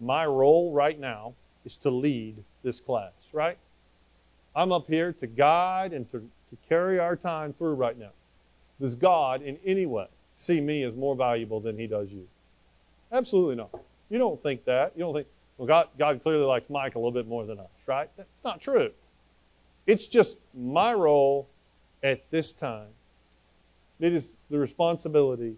My 0.00 0.24
role 0.24 0.72
right 0.72 0.98
now 0.98 1.34
is 1.64 1.76
to 1.78 1.90
lead 1.90 2.36
this 2.62 2.80
class, 2.80 3.12
right? 3.32 3.58
I'm 4.54 4.72
up 4.72 4.88
here 4.88 5.12
to 5.12 5.26
guide 5.26 5.92
and 5.92 6.10
to, 6.10 6.18
to 6.18 6.56
carry 6.68 6.98
our 6.98 7.16
time 7.16 7.52
through 7.52 7.74
right 7.74 7.98
now. 7.98 8.10
Does 8.80 8.94
God 8.94 9.42
in 9.42 9.58
any 9.64 9.86
way 9.86 10.06
see 10.36 10.60
me 10.60 10.82
as 10.84 10.94
more 10.94 11.14
valuable 11.14 11.60
than 11.60 11.78
he 11.78 11.86
does 11.86 12.10
you? 12.10 12.26
Absolutely 13.12 13.56
not. 13.56 13.70
You 14.08 14.18
don't 14.18 14.42
think 14.42 14.64
that. 14.64 14.92
You 14.96 15.04
don't 15.04 15.14
think, 15.14 15.28
well, 15.58 15.68
God, 15.68 15.88
God 15.98 16.22
clearly 16.22 16.44
likes 16.44 16.70
Mike 16.70 16.94
a 16.94 16.98
little 16.98 17.12
bit 17.12 17.28
more 17.28 17.44
than 17.44 17.58
us, 17.58 17.68
right? 17.86 18.10
That's 18.16 18.28
not 18.44 18.60
true. 18.60 18.90
It's 19.86 20.06
just 20.06 20.38
my 20.54 20.94
role 20.94 21.48
at 22.02 22.28
this 22.30 22.52
time. 22.52 22.88
It 24.00 24.12
is 24.12 24.32
the 24.50 24.58
responsibility 24.58 25.56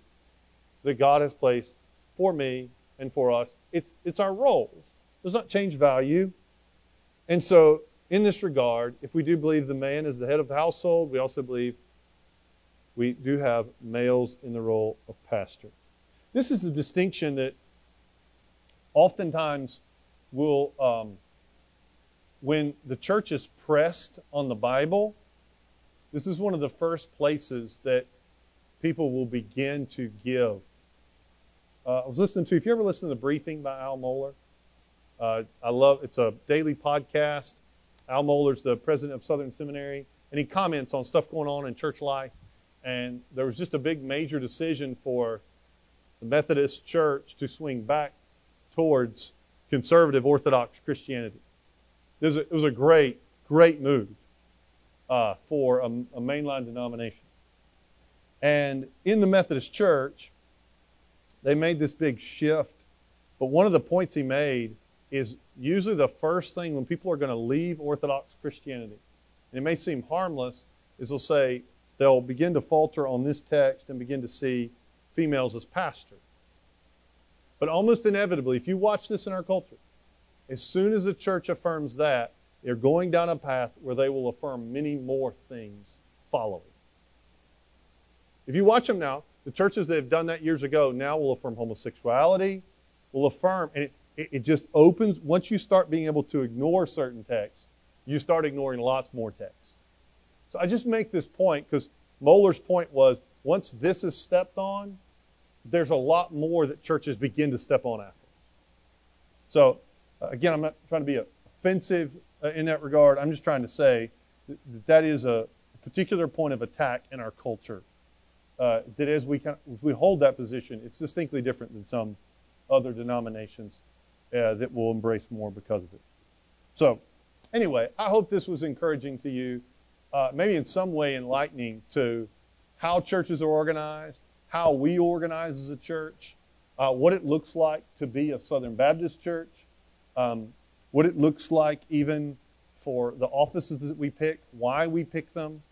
that 0.83 0.99
God 0.99 1.23
has 1.23 1.33
placed 1.33 1.75
for 2.17 2.33
me 2.33 2.69
and 2.99 3.13
for 3.13 3.31
us. 3.31 3.55
It's, 3.73 3.89
it's 4.05 4.21
our 4.21 4.35
roles. 4.35 4.71
It 4.75 5.23
does 5.25 5.35
not 5.35 5.49
change 5.49 5.77
value. 5.77 6.33
And 7.29 7.43
so 7.43 7.83
in 8.13 8.23
this 8.23 8.43
regard, 8.43 8.95
if 9.01 9.15
we 9.15 9.23
do 9.23 9.39
believe 9.39 9.67
the 9.67 9.73
man 9.73 10.05
is 10.05 10.19
the 10.19 10.27
head 10.27 10.39
of 10.39 10.47
the 10.47 10.55
household, 10.55 11.11
we 11.11 11.19
also 11.19 11.41
believe 11.41 11.75
we 12.95 13.15
do 13.15 13.39
have 13.39 13.67
males 13.81 14.37
in 14.43 14.53
the 14.53 14.61
role 14.61 14.99
of 15.09 15.15
pastor. 15.31 15.69
This 16.35 16.51
is 16.51 16.61
the 16.61 16.71
distinction 16.71 17.37
that 17.37 17.55
oftentimes 18.93 19.81
will, 20.31 20.75
um, 20.79 21.17
when 22.43 22.75
the 22.85 22.97
church 22.97 23.33
is 23.33 23.49
pressed 23.65 24.19
on 24.31 24.51
the 24.51 24.55
Bible, 24.55 25.15
this 26.13 26.27
is 26.27 26.39
one 26.39 26.53
of 26.53 26.61
the 26.61 26.69
first 26.69 27.17
places 27.17 27.79
that 27.83 28.05
people 28.83 29.11
will 29.11 29.25
begin 29.25 29.87
to 29.87 30.13
give. 30.23 30.61
Uh, 31.87 32.01
I 32.01 32.07
was 32.07 32.19
listening 32.19 32.45
to, 32.45 32.57
if 32.57 32.67
you 32.67 32.73
ever 32.73 32.83
listen 32.83 33.09
to 33.09 33.15
the 33.15 33.21
briefing 33.21 33.63
by 33.63 33.81
Al 33.81 33.97
Mohler, 33.97 34.35
uh, 35.19 35.45
I 35.65 35.71
love, 35.71 36.01
it's 36.05 36.19
a 36.19 36.35
daily 36.47 36.75
podcast. 36.75 37.55
Al 38.13 38.23
Mohler's 38.23 38.63
the 38.63 38.77
president 38.77 39.15
of 39.15 39.25
Southern 39.25 39.53
Seminary, 39.57 40.05
and 40.31 40.39
he 40.39 40.45
comments 40.45 40.93
on 40.93 41.03
stuff 41.05 41.31
going 41.31 41.49
on 41.49 41.67
in 41.67 41.75
church 41.75 42.03
life. 42.03 42.33
And 42.85 43.23
there 43.35 43.47
was 43.47 43.57
just 43.57 43.73
a 43.73 43.79
big 43.79 44.05
major 44.05 44.39
decision 44.39 44.97
for 45.03 45.41
the 46.21 46.27
Methodist 46.27 46.85
Church 46.85 47.37
to 47.39 47.49
swing 47.49 47.83
back 47.83 48.13
towards 48.75 49.33
conservative 49.71 50.27
Orthodox 50.27 50.79
Christianity. 50.85 51.41
It 52.21 52.27
was 52.27 52.37
a, 52.37 52.41
it 52.41 52.53
was 52.53 52.65
a 52.65 52.71
great, 52.71 53.19
great 53.49 53.81
move 53.81 54.09
uh, 55.09 55.35
for 55.49 55.79
a, 55.79 55.87
a 55.87 56.21
mainline 56.21 56.67
denomination. 56.67 57.19
And 58.43 58.89
in 59.07 59.21
the 59.21 59.27
Methodist 59.27 59.73
Church, 59.73 60.31
they 61.43 61.55
made 61.55 61.79
this 61.79 61.93
big 61.95 62.21
shift. 62.21 62.75
But 63.39 63.47
one 63.47 63.65
of 63.65 63.73
the 63.73 63.81
points 63.81 64.15
he 64.15 64.23
made 64.23 64.77
is 65.11 65.37
usually 65.59 65.95
the 65.95 66.09
first 66.09 66.55
thing 66.55 66.75
when 66.75 66.87
people 66.87 67.11
are 67.11 67.17
going 67.17 67.31
to 67.31 67.37
leave 67.37 67.81
Orthodox 67.81 68.35
Christianity, 68.41 68.99
and 69.51 69.59
it 69.59 69.63
may 69.63 69.77
seem 69.77 70.03
harmless, 70.05 70.65
is 70.99 71.09
they'll 71.11 71.19
say 71.19 71.63
they'll 71.99 72.21
begin 72.21 72.55
to 72.55 72.61
falter 72.61 73.07
on 73.07 73.25
this 73.25 73.41
text 73.41 73.89
and 73.89 73.99
begin 73.99 74.23
to 74.23 74.29
see 74.29 74.71
females 75.15 75.55
as 75.55 75.65
pastor. 75.65 76.17
But 77.59 77.69
almost 77.69 78.07
inevitably, 78.07 78.57
if 78.57 78.67
you 78.67 78.77
watch 78.77 79.09
this 79.09 79.27
in 79.27 79.33
our 79.33 79.43
culture, 79.43 79.77
as 80.49 80.63
soon 80.63 80.93
as 80.93 81.05
the 81.05 81.15
church 81.15 81.49
affirms 81.49 81.95
that, 81.97 82.33
they're 82.65 82.75
going 82.75 83.11
down 83.11 83.29
a 83.29 83.37
path 83.37 83.71
where 83.81 83.95
they 83.95 84.09
will 84.09 84.29
affirm 84.29 84.73
many 84.73 84.97
more 84.97 85.35
things 85.49 85.87
following. 86.31 86.63
If 88.47 88.55
you 88.55 88.65
watch 88.65 88.87
them 88.87 88.99
now, 88.99 89.25
the 89.45 89.51
churches 89.51 89.87
that 89.89 89.97
have 89.97 90.09
done 90.09 90.27
that 90.27 90.43
years 90.43 90.63
ago 90.63 90.93
now 90.93 91.17
will 91.17 91.33
affirm 91.33 91.57
homosexuality, 91.57 92.63
will 93.13 93.27
affirm, 93.27 93.71
and 93.75 93.85
it, 93.85 93.93
it, 94.17 94.29
it 94.33 94.43
just 94.43 94.67
opens, 94.75 95.19
once 95.21 95.51
you 95.51 95.59
start 95.59 95.91
being 95.91 96.07
able 96.07 96.23
to 96.25 96.43
ignore 96.43 96.87
certain 96.87 97.25
texts, 97.25 97.67
you 98.07 98.19
start 98.19 98.45
ignoring 98.45 98.81
lots 98.81 99.09
more 99.13 99.31
texts. 99.31 99.75
So 100.51 100.59
I 100.59 100.67
just 100.67 100.87
make 100.87 101.11
this 101.11 101.27
point 101.27 101.67
because 101.71 101.89
Mohler's 102.23 102.59
point 102.59 102.93
was 102.93 103.19
once 103.45 103.71
this 103.81 104.05
is 104.05 104.17
stepped 104.17 104.59
on, 104.59 104.99
there's 105.65 105.91
a 105.91 105.97
lot 105.97 106.35
more 106.35 106.67
that 106.67 106.83
churches 106.83 107.17
begin 107.17 107.51
to 107.53 107.59
step 107.59 107.85
on 107.85 108.01
after. 108.01 108.13
So, 109.49 109.79
uh, 110.21 110.29
again, 110.29 110.53
I'm 110.53 110.61
not 110.61 110.75
trying 110.89 111.03
to 111.03 111.07
be 111.07 111.21
offensive 111.61 112.11
uh, 112.43 112.51
in 112.51 112.67
that 112.67 112.83
regard. 112.83 113.19
I'm 113.19 113.31
just 113.31 113.45
trying 113.45 113.63
to 113.63 113.69
say 113.69 114.11
that 114.49 114.87
that 114.87 115.05
is 115.05 115.25
a 115.25 115.47
particular 115.83 116.27
point 116.29 116.53
of 116.53 116.63
attack 116.63 117.05
in 117.13 117.21
our 117.21 117.31
culture. 117.31 117.83
Uh, 118.59 118.83
that 118.97 119.09
as 119.09 119.25
we, 119.25 119.39
kind 119.39 119.57
of, 119.67 119.83
we 119.83 119.93
hold 119.93 120.21
that 120.21 120.37
position, 120.37 120.81
it's 120.85 120.99
distinctly 120.99 121.41
different 121.43 121.73
than 121.73 121.87
some 121.87 122.17
other 122.71 122.93
denominations 122.93 123.81
uh, 124.35 124.55
that 124.55 124.73
will 124.73 124.91
embrace 124.91 125.27
more 125.31 125.51
because 125.51 125.83
of 125.83 125.93
it. 125.93 126.01
So, 126.75 127.01
anyway, 127.53 127.89
I 127.99 128.09
hope 128.09 128.31
this 128.31 128.49
was 128.49 128.63
encouraging 128.63 129.19
to 129.21 129.31
you, 129.31 129.63
uh, 130.13 130.31
maybe 130.33 130.57
in 130.57 130.65
some 130.65 130.93
way 130.93 131.17
enlightening 131.17 131.83
to 131.93 132.29
how 132.79 133.01
churches 133.01 133.43
are 133.43 133.49
organized, 133.49 134.21
how 134.49 134.73
we 134.73 134.99
organize 134.99 135.57
as 135.57 135.71
a 135.71 135.77
church, 135.77 136.37
uh, 136.79 136.91
what 136.91 137.13
it 137.13 137.25
looks 137.25 137.55
like 137.55 137.85
to 137.99 138.07
be 138.07 138.31
a 138.31 138.41
Southern 138.41 138.75
Baptist 138.75 139.23
church, 139.23 139.67
um, 140.17 140.49
what 140.91 141.07
it 141.07 141.17
looks 141.17 141.51
like 141.51 141.83
even 141.91 142.37
for 142.83 143.15
the 143.19 143.27
offices 143.27 143.81
that 143.81 143.97
we 143.97 144.11
pick, 144.11 144.41
why 144.53 144.87
we 144.87 145.05
pick 145.05 145.33
them, 145.35 145.63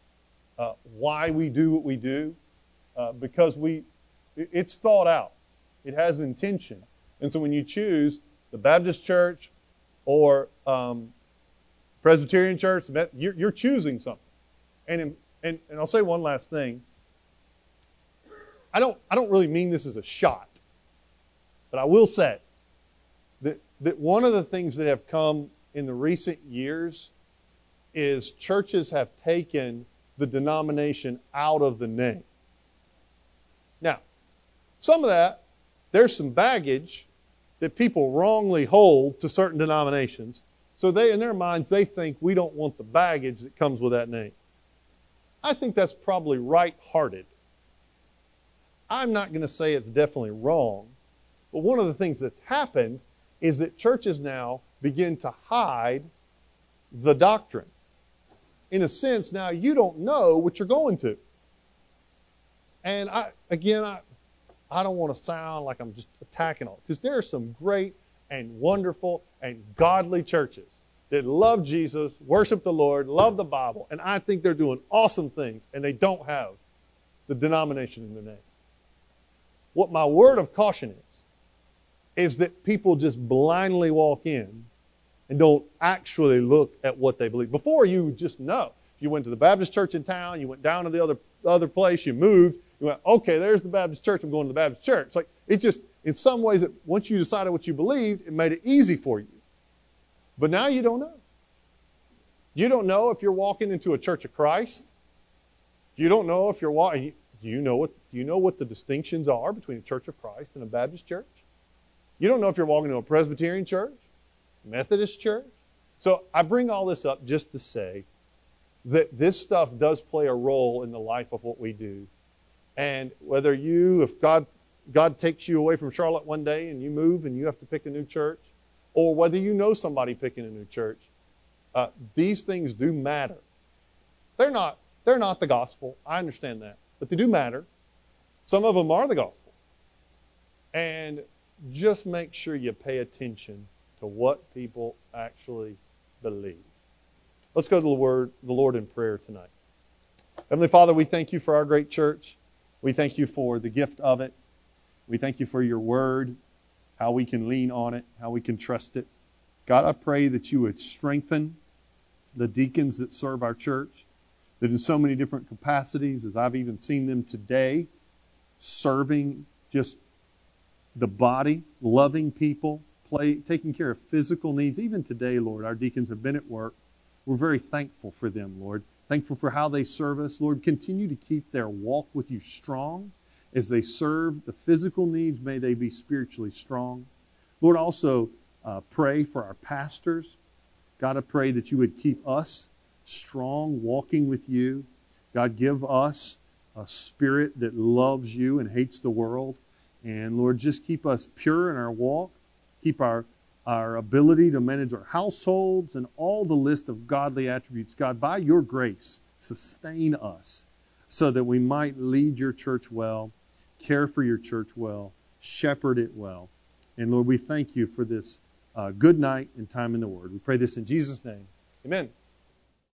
uh, 0.58 0.74
why 0.96 1.30
we 1.30 1.48
do 1.48 1.70
what 1.70 1.82
we 1.82 1.96
do, 1.96 2.34
uh, 2.96 3.12
because 3.12 3.56
we 3.56 3.82
it's 4.36 4.76
thought 4.76 5.06
out. 5.06 5.32
It 5.84 5.94
has 5.94 6.20
intention. 6.20 6.82
And 7.20 7.32
so 7.32 7.40
when 7.40 7.52
you 7.52 7.62
choose 7.62 8.20
the 8.50 8.58
Baptist 8.58 9.04
church 9.04 9.50
or 10.04 10.48
um, 10.66 11.12
Presbyterian 12.02 12.58
church, 12.58 12.86
you're, 13.16 13.52
choosing 13.52 14.00
something. 14.00 14.20
And, 14.88 15.00
in, 15.00 15.16
and, 15.42 15.58
and 15.68 15.78
I'll 15.78 15.86
say 15.86 16.02
one 16.02 16.22
last 16.22 16.48
thing. 16.50 16.82
I 18.72 18.80
don't, 18.80 18.96
I 19.10 19.14
don't 19.14 19.30
really 19.30 19.48
mean 19.48 19.70
this 19.70 19.86
as 19.86 19.96
a 19.96 20.02
shot, 20.02 20.48
but 21.70 21.78
I 21.78 21.84
will 21.84 22.06
say 22.06 22.38
that, 23.42 23.60
that 23.80 23.98
one 23.98 24.24
of 24.24 24.32
the 24.32 24.44
things 24.44 24.76
that 24.76 24.86
have 24.86 25.06
come 25.08 25.50
in 25.74 25.86
the 25.86 25.94
recent 25.94 26.38
years 26.48 27.10
is 27.94 28.30
churches 28.32 28.90
have 28.90 29.08
taken 29.24 29.84
the 30.18 30.26
denomination 30.26 31.18
out 31.34 31.62
of 31.62 31.78
the 31.78 31.86
name. 31.86 32.22
Now, 33.80 34.00
some 34.80 35.02
of 35.02 35.10
that, 35.10 35.42
there's 35.92 36.16
some 36.16 36.30
baggage 36.30 37.06
that 37.60 37.76
people 37.76 38.10
wrongly 38.10 38.64
hold 38.64 39.20
to 39.20 39.28
certain 39.28 39.58
denominations. 39.58 40.42
So 40.76 40.90
they, 40.90 41.12
in 41.12 41.20
their 41.20 41.34
minds, 41.34 41.68
they 41.68 41.84
think 41.84 42.16
we 42.20 42.34
don't 42.34 42.54
want 42.54 42.76
the 42.78 42.84
baggage 42.84 43.42
that 43.42 43.56
comes 43.56 43.80
with 43.80 43.92
that 43.92 44.08
name. 44.08 44.32
I 45.44 45.54
think 45.54 45.74
that's 45.74 45.92
probably 45.92 46.38
right 46.38 46.74
hearted. 46.92 47.26
I'm 48.88 49.12
not 49.12 49.30
going 49.30 49.42
to 49.42 49.48
say 49.48 49.74
it's 49.74 49.88
definitely 49.88 50.32
wrong, 50.32 50.88
but 51.52 51.60
one 51.60 51.78
of 51.78 51.86
the 51.86 51.94
things 51.94 52.18
that's 52.18 52.40
happened 52.46 53.00
is 53.40 53.58
that 53.58 53.78
churches 53.78 54.20
now 54.20 54.60
begin 54.82 55.16
to 55.18 55.32
hide 55.44 56.02
the 56.92 57.14
doctrine. 57.14 57.66
In 58.70 58.82
a 58.82 58.88
sense, 58.88 59.32
now 59.32 59.50
you 59.50 59.74
don't 59.74 59.98
know 59.98 60.36
what 60.36 60.58
you're 60.58 60.68
going 60.68 60.96
to. 60.98 61.16
And 62.84 63.10
I, 63.10 63.30
again, 63.50 63.84
I, 63.84 64.00
I 64.70 64.82
don't 64.82 64.96
want 64.96 65.14
to 65.16 65.24
sound 65.24 65.64
like 65.64 65.80
I'm 65.80 65.94
just 65.94 66.08
attacking 66.22 66.68
all, 66.68 66.80
because 66.86 67.00
there 67.00 67.16
are 67.16 67.22
some 67.22 67.54
great 67.60 67.94
and 68.30 68.60
wonderful 68.60 69.22
and 69.42 69.62
godly 69.76 70.22
churches 70.22 70.66
that 71.10 71.24
love 71.24 71.64
Jesus, 71.64 72.12
worship 72.24 72.62
the 72.62 72.72
Lord, 72.72 73.08
love 73.08 73.36
the 73.36 73.44
Bible, 73.44 73.88
and 73.90 74.00
I 74.00 74.20
think 74.20 74.42
they're 74.42 74.54
doing 74.54 74.80
awesome 74.90 75.30
things, 75.30 75.64
and 75.74 75.82
they 75.82 75.92
don't 75.92 76.24
have 76.26 76.50
the 77.26 77.34
denomination 77.34 78.04
in 78.04 78.14
their 78.14 78.22
name. 78.22 78.42
What 79.72 79.90
my 79.90 80.04
word 80.04 80.38
of 80.38 80.54
caution 80.54 80.90
is, 80.90 81.22
is 82.16 82.36
that 82.38 82.64
people 82.64 82.96
just 82.96 83.18
blindly 83.28 83.90
walk 83.90 84.26
in 84.26 84.66
and 85.28 85.38
don't 85.38 85.64
actually 85.80 86.40
look 86.40 86.72
at 86.84 86.96
what 86.98 87.18
they 87.18 87.28
believe. 87.28 87.50
Before 87.50 87.86
you 87.86 88.10
just 88.12 88.40
know. 88.40 88.72
You 88.98 89.08
went 89.08 89.24
to 89.24 89.30
the 89.30 89.36
Baptist 89.36 89.72
church 89.72 89.94
in 89.94 90.04
town, 90.04 90.40
you 90.40 90.48
went 90.48 90.62
down 90.62 90.84
to 90.84 90.90
the 90.90 91.02
other, 91.02 91.16
other 91.46 91.66
place, 91.66 92.04
you 92.04 92.12
moved, 92.12 92.56
you 92.80 92.86
went, 92.86 93.00
okay, 93.04 93.38
there's 93.38 93.60
the 93.60 93.68
Baptist 93.68 94.02
church. 94.02 94.22
I'm 94.24 94.30
going 94.30 94.46
to 94.46 94.48
the 94.48 94.54
Baptist 94.54 94.82
church. 94.82 95.14
Like, 95.14 95.28
it 95.46 95.58
just, 95.58 95.82
in 96.04 96.14
some 96.14 96.42
ways, 96.42 96.62
it, 96.62 96.72
once 96.86 97.10
you 97.10 97.18
decided 97.18 97.50
what 97.50 97.66
you 97.66 97.74
believed, 97.74 98.26
it 98.26 98.32
made 98.32 98.52
it 98.52 98.62
easy 98.64 98.96
for 98.96 99.20
you. 99.20 99.28
But 100.38 100.50
now 100.50 100.68
you 100.68 100.80
don't 100.80 101.00
know. 101.00 101.12
You 102.54 102.68
don't 102.68 102.86
know 102.86 103.10
if 103.10 103.20
you're 103.20 103.32
walking 103.32 103.70
into 103.70 103.92
a 103.92 103.98
church 103.98 104.24
of 104.24 104.34
Christ. 104.34 104.86
You 105.96 106.08
don't 106.08 106.26
know 106.26 106.48
if 106.48 106.62
you're 106.62 106.70
walking. 106.70 107.12
Do 107.42 107.48
you 107.48 107.60
know 107.60 107.76
what? 107.76 107.90
Do 108.10 108.18
you 108.18 108.24
know 108.24 108.38
what 108.38 108.58
the 108.58 108.64
distinctions 108.64 109.28
are 109.28 109.52
between 109.52 109.78
a 109.78 109.82
church 109.82 110.08
of 110.08 110.20
Christ 110.20 110.50
and 110.54 110.62
a 110.62 110.66
Baptist 110.66 111.06
church? 111.06 111.26
You 112.18 112.28
don't 112.28 112.40
know 112.40 112.48
if 112.48 112.56
you're 112.56 112.66
walking 112.66 112.90
to 112.90 112.96
a 112.96 113.02
Presbyterian 113.02 113.64
church, 113.64 113.94
Methodist 114.64 115.20
church. 115.20 115.46
So 116.00 116.22
I 116.32 116.42
bring 116.42 116.70
all 116.70 116.86
this 116.86 117.04
up 117.04 117.24
just 117.24 117.52
to 117.52 117.58
say 117.58 118.04
that 118.86 119.16
this 119.16 119.38
stuff 119.38 119.68
does 119.78 120.00
play 120.00 120.26
a 120.26 120.34
role 120.34 120.82
in 120.82 120.90
the 120.90 120.98
life 120.98 121.32
of 121.32 121.44
what 121.44 121.60
we 121.60 121.72
do 121.72 122.06
and 122.76 123.10
whether 123.20 123.52
you, 123.54 124.02
if 124.02 124.20
God, 124.20 124.46
God 124.92 125.18
takes 125.18 125.48
you 125.48 125.58
away 125.58 125.76
from 125.76 125.90
Charlotte 125.90 126.24
one 126.24 126.44
day 126.44 126.70
and 126.70 126.82
you 126.82 126.90
move 126.90 127.26
and 127.26 127.36
you 127.36 127.46
have 127.46 127.58
to 127.60 127.66
pick 127.66 127.86
a 127.86 127.90
new 127.90 128.04
church, 128.04 128.40
or 128.94 129.14
whether 129.14 129.36
you 129.38 129.54
know 129.54 129.74
somebody 129.74 130.14
picking 130.14 130.44
a 130.44 130.50
new 130.50 130.64
church, 130.66 130.98
uh, 131.74 131.88
these 132.14 132.42
things 132.42 132.72
do 132.72 132.92
matter. 132.92 133.36
They're 134.36 134.50
not, 134.50 134.78
they're 135.04 135.18
not 135.18 135.38
the 135.40 135.46
gospel. 135.46 135.96
I 136.06 136.18
understand 136.18 136.62
that. 136.62 136.76
But 136.98 137.08
they 137.08 137.16
do 137.16 137.28
matter. 137.28 137.64
Some 138.46 138.64
of 138.64 138.74
them 138.74 138.90
are 138.90 139.06
the 139.06 139.14
gospel. 139.14 139.52
And 140.74 141.22
just 141.72 142.06
make 142.06 142.34
sure 142.34 142.56
you 142.56 142.72
pay 142.72 142.98
attention 142.98 143.66
to 144.00 144.06
what 144.06 144.52
people 144.54 144.96
actually 145.14 145.76
believe. 146.22 146.56
Let's 147.54 147.68
go 147.68 147.78
to 147.78 147.82
the 147.82 147.88
word, 147.88 148.30
the 148.42 148.52
Lord 148.52 148.76
in 148.76 148.86
prayer 148.86 149.18
tonight. 149.18 149.50
Heavenly 150.48 150.68
Father, 150.68 150.94
we 150.94 151.04
thank 151.04 151.32
you 151.32 151.40
for 151.40 151.54
our 151.54 151.64
great 151.64 151.90
church. 151.90 152.36
We 152.82 152.92
thank 152.92 153.18
you 153.18 153.26
for 153.26 153.58
the 153.58 153.68
gift 153.68 154.00
of 154.00 154.20
it. 154.20 154.32
We 155.08 155.18
thank 155.18 155.40
you 155.40 155.46
for 155.46 155.62
your 155.62 155.78
word, 155.78 156.36
how 156.98 157.10
we 157.10 157.24
can 157.24 157.48
lean 157.48 157.70
on 157.70 157.94
it, 157.94 158.04
how 158.20 158.30
we 158.30 158.40
can 158.40 158.56
trust 158.56 158.96
it. 158.96 159.06
God, 159.66 159.84
I 159.84 159.92
pray 159.92 160.28
that 160.28 160.50
you 160.52 160.60
would 160.62 160.80
strengthen 160.80 161.56
the 162.34 162.48
deacons 162.48 162.98
that 162.98 163.12
serve 163.12 163.42
our 163.42 163.54
church, 163.54 164.04
that 164.60 164.70
in 164.70 164.78
so 164.78 164.98
many 164.98 165.14
different 165.14 165.48
capacities, 165.48 166.24
as 166.24 166.36
I've 166.36 166.56
even 166.56 166.80
seen 166.80 167.06
them 167.06 167.24
today, 167.24 167.86
serving 168.60 169.46
just 169.72 169.96
the 170.96 171.06
body, 171.06 171.62
loving 171.82 172.30
people, 172.30 172.82
play, 173.08 173.36
taking 173.36 173.74
care 173.74 173.90
of 173.90 173.98
physical 174.10 174.52
needs. 174.52 174.78
Even 174.78 175.02
today, 175.02 175.38
Lord, 175.38 175.64
our 175.64 175.74
deacons 175.74 176.08
have 176.08 176.22
been 176.22 176.36
at 176.36 176.48
work. 176.48 176.74
We're 177.26 177.36
very 177.36 177.58
thankful 177.58 178.14
for 178.18 178.30
them, 178.30 178.56
Lord. 178.60 178.82
Thankful 179.10 179.34
for 179.34 179.50
how 179.50 179.68
they 179.68 179.82
serve 179.82 180.20
us. 180.20 180.40
Lord, 180.40 180.62
continue 180.62 181.08
to 181.08 181.16
keep 181.16 181.50
their 181.50 181.68
walk 181.68 182.06
with 182.14 182.30
you 182.30 182.40
strong 182.44 183.10
as 183.52 183.68
they 183.68 183.82
serve 183.82 184.44
the 184.44 184.52
physical 184.52 185.04
needs. 185.04 185.40
May 185.40 185.58
they 185.58 185.74
be 185.74 185.90
spiritually 185.90 186.52
strong. 186.52 187.06
Lord, 187.60 187.76
also 187.76 188.30
uh, 188.64 188.82
pray 188.88 189.24
for 189.24 189.42
our 189.42 189.54
pastors. 189.54 190.36
God, 191.00 191.16
I 191.16 191.22
pray 191.22 191.50
that 191.50 191.72
you 191.72 191.78
would 191.78 191.98
keep 191.98 192.24
us 192.24 192.68
strong, 193.04 193.82
walking 193.82 194.28
with 194.28 194.48
you. 194.48 194.84
God, 195.34 195.56
give 195.56 195.84
us 195.84 196.38
a 196.76 196.86
spirit 196.86 197.58
that 197.58 197.76
loves 197.76 198.32
you 198.32 198.60
and 198.60 198.70
hates 198.70 199.00
the 199.00 199.10
world. 199.10 199.56
And 200.04 200.38
Lord, 200.38 200.58
just 200.58 200.86
keep 200.86 201.04
us 201.04 201.28
pure 201.34 201.68
in 201.68 201.76
our 201.76 201.90
walk. 201.90 202.30
Keep 202.84 203.00
our 203.00 203.24
our 203.66 203.96
ability 203.96 204.50
to 204.50 204.60
manage 204.60 204.92
our 204.92 205.06
households, 205.10 205.94
and 205.94 206.06
all 206.16 206.44
the 206.44 206.54
list 206.54 206.88
of 206.88 207.06
godly 207.06 207.48
attributes. 207.48 207.94
God, 207.94 208.20
by 208.20 208.38
your 208.38 208.62
grace, 208.62 209.20
sustain 209.38 210.14
us 210.14 210.66
so 211.08 211.30
that 211.30 211.44
we 211.44 211.58
might 211.58 211.98
lead 211.98 212.38
your 212.38 212.52
church 212.52 212.90
well, 212.90 213.30
care 213.78 214.06
for 214.06 214.22
your 214.22 214.38
church 214.38 214.68
well, 214.76 215.12
shepherd 215.40 215.98
it 215.98 216.14
well. 216.14 216.48
And 216.96 217.10
Lord, 217.10 217.26
we 217.26 217.38
thank 217.38 217.74
you 217.74 217.86
for 217.86 218.04
this 218.04 218.40
uh, 218.76 218.92
good 218.92 219.18
night 219.18 219.48
and 219.56 219.68
time 219.68 219.94
in 219.94 220.00
the 220.00 220.08
Word. 220.08 220.32
We 220.32 220.38
pray 220.38 220.56
this 220.56 220.76
in 220.76 220.84
Jesus' 220.84 221.24
name. 221.24 221.46
Amen. 221.84 222.10